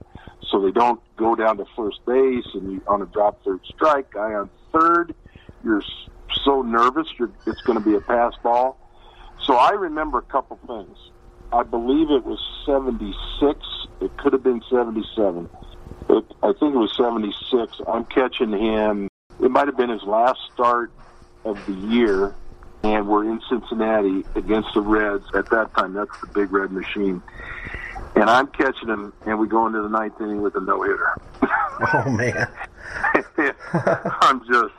so 0.50 0.62
they 0.62 0.72
don't 0.72 1.02
go 1.18 1.36
down 1.36 1.58
to 1.58 1.66
first 1.76 2.06
base 2.06 2.46
and 2.54 2.74
you, 2.74 2.82
on 2.88 3.02
a 3.02 3.06
drop 3.06 3.44
third 3.44 3.62
strike, 3.66 4.12
guy 4.12 4.34
on 4.34 4.50
third, 4.72 5.14
you're 5.64 5.84
so 6.44 6.62
nervous 6.62 7.08
you're, 7.18 7.32
it's 7.48 7.62
going 7.62 7.78
to 7.78 7.84
be 7.84 7.96
a 7.96 8.02
pass 8.02 8.34
ball. 8.44 8.78
So 9.46 9.56
I 9.56 9.72
remember 9.72 10.20
a 10.20 10.24
couple 10.24 10.60
things. 10.68 10.98
I 11.52 11.64
believe 11.64 12.12
it 12.12 12.26
was 12.26 12.40
76. 12.66 13.60
It 14.02 14.16
could 14.18 14.34
have 14.34 14.44
been 14.44 14.62
77. 14.70 15.50
It, 16.10 16.26
I 16.42 16.54
think 16.54 16.74
it 16.74 16.78
was 16.78 16.96
76. 16.98 17.82
I'm 17.88 18.06
catching 18.06 18.52
him. 18.52 19.10
It 19.42 19.52
might 19.52 19.68
have 19.68 19.78
been 19.78 19.90
his 19.90 20.04
last 20.04 20.40
start 20.54 20.92
of 21.46 21.64
the 21.66 21.74
year, 21.74 22.36
and 22.84 23.08
we're 23.08 23.26
in 23.26 23.42
Cincinnati 23.50 24.26
against 24.36 24.74
the 24.74 24.82
Reds. 24.82 25.26
At 25.34 25.50
that 25.52 25.74
time, 25.76 25.94
that's 25.94 26.20
the 26.22 26.28
Big 26.28 26.52
Red 26.52 26.72
Machine. 26.72 27.22
And 28.16 28.30
I'm 28.30 28.48
catching 28.48 28.90
him, 28.90 29.14
and 29.26 29.40
we 29.40 29.48
go 29.48 29.68
into 29.68 29.82
the 29.82 29.90
ninth 29.90 30.20
inning 30.20 30.42
with 30.42 30.56
a 30.56 30.62
no 30.62 30.82
hitter. 30.82 31.16
Oh 31.94 32.10
man. 32.12 32.46
I'm 33.74 34.42
just, 34.46 34.74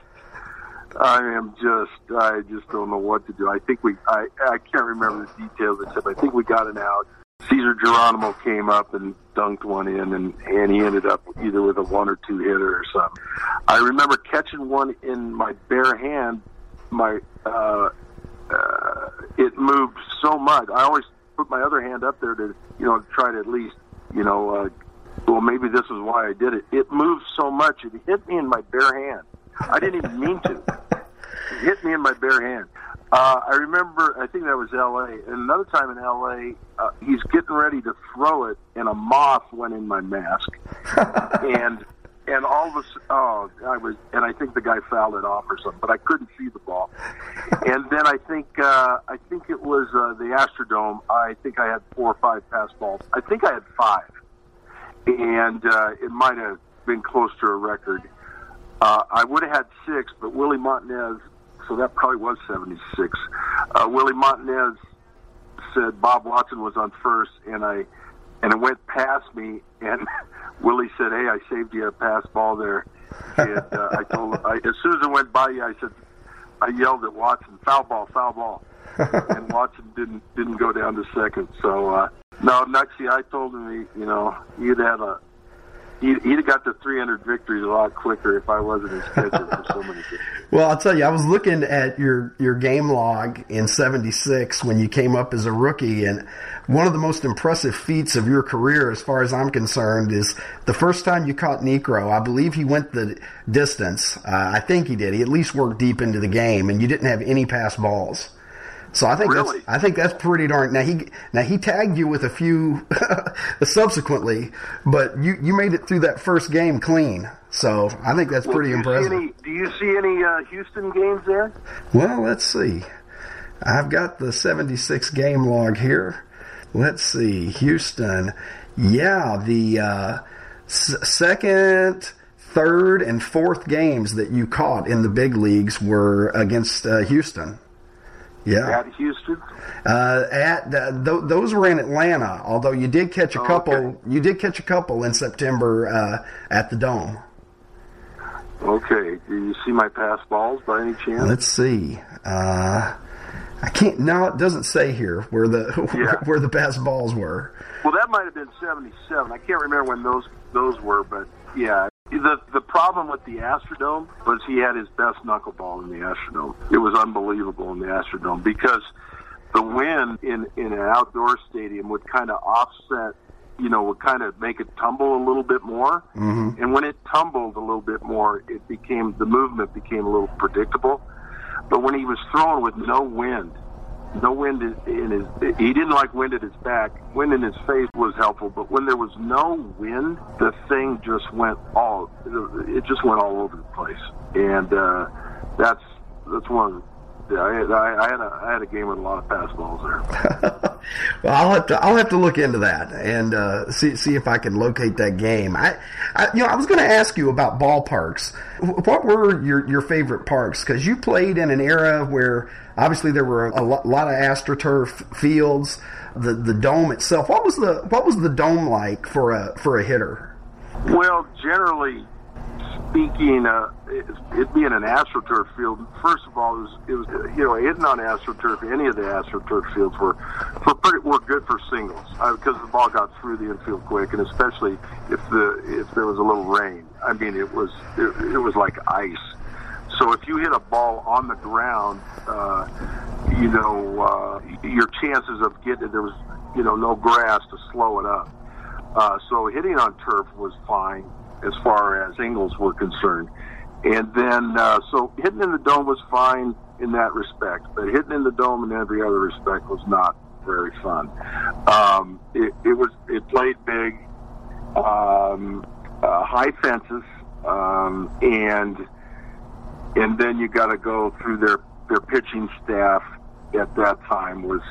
I 1.00 1.18
am 1.34 1.54
just, 1.54 2.12
I 2.14 2.42
just 2.50 2.68
don't 2.68 2.90
know 2.90 2.98
what 2.98 3.26
to 3.26 3.32
do. 3.32 3.48
I 3.48 3.58
think 3.58 3.82
we, 3.82 3.94
I, 4.06 4.26
I 4.46 4.58
can't 4.58 4.84
remember 4.84 5.26
the 5.26 5.48
details 5.48 5.78
except 5.86 6.06
I 6.06 6.12
think 6.20 6.34
we 6.34 6.44
got 6.44 6.66
an 6.66 6.76
out. 6.76 7.06
Cesar 7.48 7.74
Geronimo 7.74 8.32
came 8.44 8.68
up 8.68 8.94
and 8.94 9.14
dunked 9.34 9.64
one 9.64 9.88
in, 9.88 10.12
and 10.12 10.34
and 10.46 10.70
he 10.72 10.80
ended 10.80 11.06
up 11.06 11.22
either 11.42 11.62
with 11.62 11.78
a 11.78 11.82
one 11.82 12.08
or 12.08 12.18
two 12.26 12.38
hitter 12.38 12.76
or 12.76 12.84
something. 12.92 13.22
I 13.66 13.78
remember 13.78 14.16
catching 14.16 14.68
one 14.68 14.94
in 15.02 15.32
my 15.32 15.52
bare 15.68 15.96
hand. 15.96 16.42
My, 16.90 17.20
uh, 17.46 17.90
uh, 18.50 19.08
it 19.38 19.56
moved 19.56 19.96
so 20.20 20.38
much. 20.38 20.68
I 20.74 20.82
always 20.82 21.04
put 21.36 21.48
my 21.48 21.60
other 21.62 21.80
hand 21.80 22.02
up 22.02 22.20
there 22.20 22.34
to, 22.34 22.54
you 22.78 22.86
know, 22.86 23.04
try 23.14 23.30
to 23.30 23.38
at 23.38 23.46
least, 23.46 23.76
you 24.14 24.24
know, 24.24 24.50
uh, 24.50 24.68
well, 25.26 25.40
maybe 25.40 25.68
this 25.68 25.84
is 25.84 25.90
why 25.90 26.28
I 26.28 26.32
did 26.32 26.54
it. 26.54 26.64
It 26.72 26.90
moved 26.90 27.24
so 27.36 27.50
much, 27.50 27.84
it 27.84 27.92
hit 28.06 28.26
me 28.26 28.38
in 28.38 28.48
my 28.48 28.60
bare 28.72 29.10
hand. 29.10 29.22
I 29.60 29.78
didn't 29.78 30.04
even 30.04 30.18
mean 30.18 30.40
to. 30.40 30.80
It 31.52 31.58
hit 31.64 31.84
me 31.84 31.92
in 31.94 32.00
my 32.02 32.12
bare 32.14 32.40
hand. 32.40 32.66
Uh, 33.12 33.40
I 33.46 33.54
remember, 33.56 34.16
I 34.20 34.26
think 34.28 34.44
that 34.44 34.56
was 34.56 34.72
L.A. 34.72 35.06
And 35.30 35.42
another 35.42 35.64
time 35.64 35.90
in 35.90 35.98
L.A., 35.98 36.54
uh, 36.80 36.90
he's 37.04 37.20
getting 37.32 37.54
ready 37.56 37.82
to 37.82 37.94
throw 38.14 38.44
it, 38.44 38.56
and 38.76 38.88
a 38.88 38.94
moth 38.94 39.52
went 39.52 39.74
in 39.74 39.88
my 39.88 40.00
mask. 40.00 40.48
and 40.96 41.84
and 42.28 42.44
all 42.44 42.68
of 42.68 42.76
a 42.76 42.78
s- 42.86 42.98
oh, 43.10 43.50
I 43.66 43.76
was, 43.78 43.96
and 44.12 44.24
I 44.24 44.32
think 44.32 44.54
the 44.54 44.60
guy 44.60 44.76
fouled 44.88 45.16
it 45.16 45.24
off 45.24 45.46
or 45.50 45.58
something, 45.58 45.80
but 45.80 45.90
I 45.90 45.96
couldn't 45.96 46.28
see 46.38 46.48
the 46.48 46.60
ball. 46.60 46.88
and 47.66 47.90
then 47.90 48.06
I 48.06 48.18
think 48.28 48.46
uh, 48.60 48.98
I 49.08 49.16
think 49.28 49.44
it 49.50 49.60
was 49.60 49.88
uh, 49.92 50.14
the 50.14 50.26
Astrodome. 50.36 51.00
I 51.10 51.34
think 51.42 51.58
I 51.58 51.66
had 51.66 51.82
four 51.96 52.12
or 52.12 52.16
five 52.20 52.48
pass 52.50 52.68
balls. 52.78 53.00
I 53.12 53.20
think 53.22 53.42
I 53.42 53.54
had 53.54 53.64
five, 53.76 54.08
and 55.06 55.64
uh, 55.66 55.90
it 56.00 56.10
might 56.12 56.38
have 56.38 56.58
been 56.86 57.02
close 57.02 57.30
to 57.40 57.46
a 57.46 57.56
record. 57.56 58.02
Uh, 58.80 59.02
I 59.10 59.24
would 59.24 59.42
have 59.42 59.52
had 59.52 59.66
six, 59.86 60.12
but 60.20 60.34
Willie 60.34 60.58
Montanez, 60.58 61.20
so 61.68 61.76
that 61.76 61.94
probably 61.94 62.16
was 62.16 62.38
76. 62.48 63.18
Uh, 63.74 63.86
Willie 63.88 64.14
Montanez 64.14 64.76
said 65.74 66.00
Bob 66.00 66.24
Watson 66.24 66.62
was 66.62 66.76
on 66.76 66.92
first, 67.02 67.32
and 67.46 67.64
I 67.64 67.84
and 68.42 68.52
it 68.52 68.58
went 68.58 68.84
past 68.86 69.26
me, 69.34 69.60
and 69.80 70.06
Willie 70.62 70.90
said, 70.96 71.12
"Hey, 71.12 71.28
I 71.28 71.38
saved 71.50 71.74
you 71.74 71.86
a 71.86 71.92
pass 71.92 72.24
ball 72.32 72.56
there." 72.56 72.86
And 73.36 73.58
uh, 73.72 73.88
I 73.92 74.04
told 74.14 74.34
him, 74.34 74.40
I, 74.46 74.56
as 74.56 74.74
soon 74.82 74.94
as 74.94 75.06
it 75.06 75.10
went 75.10 75.32
by 75.32 75.48
you, 75.48 75.64
I 75.64 75.74
said, 75.80 75.90
I 76.62 76.68
yelled 76.68 77.04
at 77.04 77.12
Watson, 77.12 77.58
"Foul 77.64 77.84
ball, 77.84 78.08
foul 78.12 78.32
ball," 78.32 78.62
and 78.98 79.52
Watson 79.52 79.92
didn't 79.94 80.22
didn't 80.36 80.56
go 80.56 80.72
down 80.72 80.94
to 80.96 81.04
second. 81.14 81.48
So 81.60 81.90
uh, 81.90 82.08
no, 82.42 82.64
Knucksie, 82.64 83.10
I 83.10 83.22
told 83.30 83.54
him, 83.54 83.70
he, 83.70 84.00
you 84.00 84.06
know, 84.06 84.36
he'd 84.58 84.78
have 84.78 85.00
a 85.00 85.20
he'd, 86.00 86.22
he'd 86.22 86.36
have 86.36 86.46
got 86.46 86.64
the 86.64 86.74
300 86.82 87.24
victories 87.24 87.62
a 87.62 87.66
lot 87.66 87.94
quicker 87.94 88.36
if 88.36 88.48
I 88.48 88.60
wasn't 88.60 88.92
his 88.92 89.04
catcher 89.14 89.46
for 89.46 89.64
so 89.72 89.82
many 89.82 90.00
years. 90.10 90.20
Well, 90.50 90.68
I'll 90.68 90.76
tell 90.76 90.96
you, 90.96 91.04
I 91.04 91.10
was 91.10 91.24
looking 91.24 91.62
at 91.62 91.98
your, 91.98 92.34
your 92.38 92.54
game 92.54 92.90
log 92.90 93.44
in 93.48 93.68
76 93.68 94.64
when 94.64 94.78
you 94.78 94.88
came 94.88 95.14
up 95.14 95.32
as 95.32 95.46
a 95.46 95.52
rookie, 95.52 96.04
and 96.04 96.26
one 96.66 96.86
of 96.86 96.92
the 96.92 96.98
most 96.98 97.24
impressive 97.24 97.74
feats 97.74 98.16
of 98.16 98.26
your 98.26 98.42
career, 98.42 98.90
as 98.90 99.00
far 99.00 99.22
as 99.22 99.32
I'm 99.32 99.50
concerned, 99.50 100.12
is 100.12 100.34
the 100.66 100.74
first 100.74 101.04
time 101.04 101.26
you 101.26 101.34
caught 101.34 101.60
Niekro. 101.60 102.10
I 102.10 102.20
believe 102.20 102.54
he 102.54 102.64
went 102.64 102.92
the 102.92 103.18
distance. 103.50 104.16
Uh, 104.18 104.50
I 104.54 104.60
think 104.60 104.88
he 104.88 104.96
did. 104.96 105.14
He 105.14 105.22
at 105.22 105.28
least 105.28 105.54
worked 105.54 105.78
deep 105.78 106.00
into 106.00 106.18
the 106.18 106.28
game, 106.28 106.70
and 106.70 106.82
you 106.82 106.88
didn't 106.88 107.06
have 107.06 107.22
any 107.22 107.46
pass 107.46 107.76
balls. 107.76 108.30
So 108.92 109.06
I 109.06 109.14
think 109.16 109.32
Really? 109.32 109.58
that's 109.60 109.68
I 109.68 109.78
think 109.78 109.94
that's 109.96 110.14
pretty 110.14 110.46
darn. 110.48 110.72
Now 110.72 110.82
he 110.82 111.06
now 111.32 111.42
he 111.42 111.58
tagged 111.58 111.96
you 111.96 112.08
with 112.08 112.24
a 112.24 112.30
few 112.30 112.86
subsequently, 113.62 114.50
but 114.86 115.16
you 115.18 115.36
you 115.42 115.56
made 115.56 115.74
it 115.74 115.86
through 115.86 116.00
that 116.00 116.20
first 116.20 116.50
game 116.50 116.80
clean. 116.80 117.30
So 117.50 117.90
I 118.04 118.14
think 118.14 118.30
that's 118.30 118.46
pretty 118.46 118.70
do 118.70 118.76
impressive. 118.76 119.12
Any, 119.12 119.32
do 119.42 119.50
you 119.50 119.70
see 119.78 119.96
any 119.96 120.22
uh, 120.22 120.44
Houston 120.50 120.90
games 120.90 121.22
there? 121.26 121.52
Well, 121.92 122.22
let's 122.22 122.44
see. 122.44 122.82
I've 123.62 123.90
got 123.90 124.18
the 124.18 124.32
76 124.32 125.10
game 125.10 125.44
log 125.46 125.76
here. 125.76 126.24
Let's 126.72 127.02
see. 127.02 127.50
Houston. 127.50 128.32
Yeah, 128.76 129.42
the 129.44 129.80
uh, 129.80 130.18
s- 130.66 130.96
second, 131.02 132.12
third, 132.38 133.02
and 133.02 133.22
fourth 133.22 133.66
games 133.68 134.14
that 134.14 134.30
you 134.30 134.46
caught 134.46 134.88
in 134.88 135.02
the 135.02 135.08
big 135.08 135.36
leagues 135.36 135.80
were 135.82 136.28
against 136.30 136.86
uh, 136.86 136.98
Houston. 136.98 137.58
Yeah. 138.52 138.78
At 138.80 138.94
Houston? 138.94 139.40
Uh, 139.86 140.24
at 140.32 140.74
uh, 140.74 140.90
th- 141.04 141.22
those 141.24 141.52
were 141.54 141.66
in 141.68 141.78
Atlanta. 141.78 142.40
Although 142.44 142.72
you 142.72 142.88
did 142.88 143.12
catch 143.12 143.34
a 143.36 143.40
Oh, 143.40 143.44
couple, 143.46 143.74
okay. 143.74 143.98
you 144.08 144.20
did 144.20 144.38
catch 144.38 144.58
a 144.58 144.62
couple 144.62 145.04
in 145.04 145.14
September 145.14 145.88
uh, 145.88 146.26
at 146.50 146.70
the 146.70 146.76
Dome. 146.76 147.18
Okay. 148.62 149.18
Do 149.28 149.34
you 149.46 149.54
see 149.64 149.72
my 149.72 149.88
pass 149.88 150.18
balls 150.28 150.60
by 150.66 150.82
any 150.82 150.94
chance? 151.04 151.22
Let's 151.28 151.46
see. 151.46 151.98
Uh, 152.24 152.94
I 153.62 153.68
can't. 153.70 153.98
No, 154.00 154.24
it 154.26 154.36
doesn't 154.38 154.64
say 154.64 154.92
here 154.92 155.22
where 155.30 155.46
the 155.46 155.66
Yeah. 155.94 156.16
where 156.24 156.40
the 156.40 156.48
best 156.48 156.82
balls 156.82 157.14
were. 157.14 157.52
Well, 157.84 157.92
that 157.92 158.08
might 158.10 158.24
have 158.24 158.34
been 158.34 158.48
'77. 158.60 159.30
I 159.32 159.38
can't 159.38 159.60
remember 159.62 159.84
when 159.94 160.02
those 160.02 160.24
those 160.52 160.80
were, 160.80 161.04
but 161.04 161.28
yeah. 161.54 161.88
The 162.10 162.40
the 162.52 162.60
problem 162.60 163.08
with 163.08 163.24
the 163.24 163.36
Astrodome 163.36 164.08
was 164.26 164.40
he 164.46 164.58
had 164.58 164.76
his 164.76 164.88
best 164.96 165.18
knuckleball 165.24 165.84
in 165.84 165.90
the 165.90 166.04
Astrodome. 166.04 166.54
It 166.72 166.78
was 166.78 166.94
unbelievable 166.94 167.72
in 167.72 167.78
the 167.78 167.86
Astrodome 167.86 168.42
because 168.42 168.82
the 169.54 169.62
wind 169.62 170.18
in 170.22 170.46
in 170.56 170.72
an 170.72 170.80
outdoor 170.80 171.38
stadium 171.48 171.88
would 171.88 172.04
kind 172.06 172.30
of 172.30 172.42
offset, 172.42 173.14
you 173.58 173.68
know, 173.68 173.84
would 173.84 174.00
kind 174.00 174.22
of 174.22 174.40
make 174.40 174.60
it 174.60 174.66
tumble 174.76 175.16
a 175.16 175.22
little 175.24 175.44
bit 175.44 175.62
more. 175.62 176.02
Mm-hmm. 176.16 176.62
And 176.62 176.72
when 176.72 176.84
it 176.84 176.96
tumbled 177.12 177.56
a 177.56 177.60
little 177.60 177.80
bit 177.80 178.02
more, 178.02 178.42
it 178.48 178.66
became 178.66 179.14
the 179.18 179.26
movement 179.26 179.72
became 179.72 180.04
a 180.04 180.10
little 180.10 180.28
predictable. 180.38 181.00
But 181.68 181.82
when 181.82 181.94
he 181.94 182.04
was 182.04 182.18
throwing 182.32 182.62
with 182.62 182.76
no 182.76 183.02
wind, 183.02 183.52
no 184.22 184.32
wind 184.32 184.62
in 184.86 185.10
his 185.10 185.56
he 185.58 185.72
didn't 185.72 185.90
like 185.90 186.12
wind 186.14 186.34
at 186.34 186.42
his 186.42 186.52
back 186.64 186.90
wind 187.14 187.32
in 187.32 187.42
his 187.42 187.54
face 187.66 187.88
was 187.94 188.14
helpful 188.16 188.50
but 188.50 188.70
when 188.70 188.86
there 188.86 188.96
was 188.96 189.10
no 189.18 189.54
wind 189.78 190.18
the 190.38 190.52
thing 190.68 191.00
just 191.04 191.32
went 191.32 191.58
all 191.74 192.10
it 192.68 192.84
just 192.84 193.04
went 193.04 193.20
all 193.22 193.40
over 193.40 193.56
the 193.56 193.62
place 193.74 194.00
and 194.34 194.72
uh 194.72 195.06
that's 195.58 195.82
that's 196.26 196.48
one 196.48 196.82
yeah, 197.30 197.42
I, 197.44 197.54
had- 197.54 197.70
I, 197.70 198.10
had 198.10 198.20
a 198.20 198.40
I 198.42 198.52
had 198.54 198.62
a 198.62 198.66
game 198.66 198.88
with 198.88 198.98
a 198.98 199.02
lot 199.02 199.18
of 199.18 199.28
pass 199.28 199.54
balls 199.56 199.80
there. 199.82 200.70
Well, 201.22 201.34
I'll 201.34 201.50
have 201.54 201.66
to 201.66 201.84
I'll 201.84 201.96
have 201.96 202.08
to 202.08 202.16
look 202.16 202.38
into 202.38 202.58
that 202.60 202.92
and 202.92 203.34
uh, 203.34 203.70
see 203.70 203.96
see 203.96 204.14
if 204.14 204.26
I 204.26 204.38
can 204.38 204.56
locate 204.56 204.96
that 204.96 205.18
game. 205.18 205.54
I, 205.54 205.76
I 206.16 206.28
you 206.34 206.40
know 206.40 206.46
I 206.46 206.56
was 206.56 206.66
going 206.66 206.80
to 206.80 206.86
ask 206.86 207.18
you 207.18 207.28
about 207.30 207.58
ballparks. 207.60 208.34
What 208.86 209.04
were 209.04 209.42
your 209.44 209.68
your 209.68 209.82
favorite 209.82 210.24
parks? 210.26 210.64
Because 210.64 210.86
you 210.86 210.96
played 210.96 211.38
in 211.38 211.50
an 211.50 211.60
era 211.60 212.04
where 212.04 212.50
obviously 212.80 213.12
there 213.12 213.24
were 213.24 213.48
a 213.48 213.62
lot 213.62 214.08
of 214.08 214.14
astroturf 214.14 215.16
fields. 215.16 215.80
The 216.16 216.34
the 216.34 216.54
dome 216.54 216.90
itself. 216.90 217.28
What 217.28 217.44
was 217.44 217.56
the 217.56 217.86
what 217.88 218.04
was 218.04 218.16
the 218.16 218.28
dome 218.28 218.68
like 218.68 219.06
for 219.06 219.30
a 219.30 219.56
for 219.58 219.78
a 219.78 219.84
hitter? 219.84 220.34
Well, 220.86 221.26
generally 221.40 222.04
speaking, 222.90 223.46
uh, 223.46 223.70
it, 223.88 224.06
it 224.32 224.52
being 224.54 224.72
an 224.72 224.82
astroturf 224.82 225.46
field, 225.56 225.78
first 226.02 226.26
of 226.26 226.36
all, 226.36 226.56
it 226.56 226.62
was, 226.62 226.78
it 226.88 226.94
was 226.94 227.36
you 227.36 227.44
know 227.44 227.54
hitting 227.54 227.84
on 227.84 227.98
astroturf. 227.98 228.62
Any 228.70 228.86
of 228.86 228.96
the 228.96 229.02
astroturf 229.02 229.72
fields 229.74 229.96
were 229.98 230.14
for 230.64 230.74
pretty, 230.74 230.98
were 230.98 231.20
good 231.20 231.46
for 231.46 231.60
singles 231.70 232.04
uh, 232.18 232.34
because 232.34 232.60
the 232.60 232.66
ball 232.68 232.88
got 232.88 233.10
through 233.20 233.36
the 233.38 233.50
infield 233.50 233.84
quick, 233.86 234.12
and 234.12 234.26
especially 234.26 234.76
if 235.10 235.20
the 235.30 235.80
if 235.80 235.90
there 235.94 236.06
was 236.06 236.18
a 236.18 236.22
little 236.22 236.44
rain. 236.44 236.86
I 237.06 237.12
mean, 237.12 237.36
it 237.36 237.52
was 237.54 237.70
it, 237.96 238.34
it 238.34 238.38
was 238.38 238.56
like 238.56 238.76
ice. 238.88 239.16
So 240.00 240.12
if 240.12 240.20
you 240.26 240.38
hit 240.38 240.52
a 240.52 240.60
ball 240.60 241.04
on 241.06 241.28
the 241.28 241.34
ground, 241.34 242.00
uh, 242.26 242.66
you 243.30 243.48
know 243.48 244.00
uh, 244.00 244.66
your 244.66 244.88
chances 245.00 245.40
of 245.42 245.52
getting 245.64 245.90
there 245.92 246.02
was 246.02 246.14
you 246.56 246.62
know 246.62 246.74
no 246.74 246.96
grass 246.96 247.40
to 247.50 247.58
slow 247.72 248.00
it 248.00 248.06
up. 248.06 248.28
Uh, 248.96 249.18
so 249.28 249.48
hitting 249.48 249.78
on 249.78 249.94
turf 249.98 250.26
was 250.36 250.52
fine 250.66 251.04
as 251.46 251.52
far 251.62 252.02
as 252.02 252.16
singles 252.16 252.56
were 252.58 252.72
concerned. 252.74 253.28
And 253.84 254.12
then, 254.14 254.58
uh, 254.58 254.80
so 254.90 255.12
hitting 255.16 255.40
in 255.40 255.52
the 255.52 255.58
dome 255.58 255.86
was 255.86 255.98
fine 256.10 256.54
in 256.80 256.92
that 256.92 257.14
respect, 257.14 257.66
but 257.74 257.86
hitting 257.86 258.12
in 258.12 258.24
the 258.24 258.32
dome 258.32 258.70
in 258.70 258.76
every 258.76 259.00
other 259.00 259.20
respect 259.20 259.68
was 259.70 259.80
not 259.86 260.16
very 260.44 260.72
fun. 260.82 261.08
Um, 261.66 262.20
it, 262.34 262.52
it 262.64 262.74
was, 262.74 262.90
it 263.08 263.26
played 263.28 263.56
big. 263.64 263.96
Um, 264.76 265.64
uh, 266.02 266.24
high 266.24 266.52
fences, 266.62 267.02
um, 267.46 268.10
and 268.22 268.76
and 269.96 270.18
then 270.18 270.38
you 270.38 270.48
got 270.48 270.66
to 270.66 270.76
go 270.76 271.14
through 271.20 271.38
their 271.38 271.58
their 271.88 272.00
pitching 272.00 272.48
staff 272.62 273.02
at 273.58 273.74
that 273.76 273.98
time 274.08 274.42
was 274.42 274.62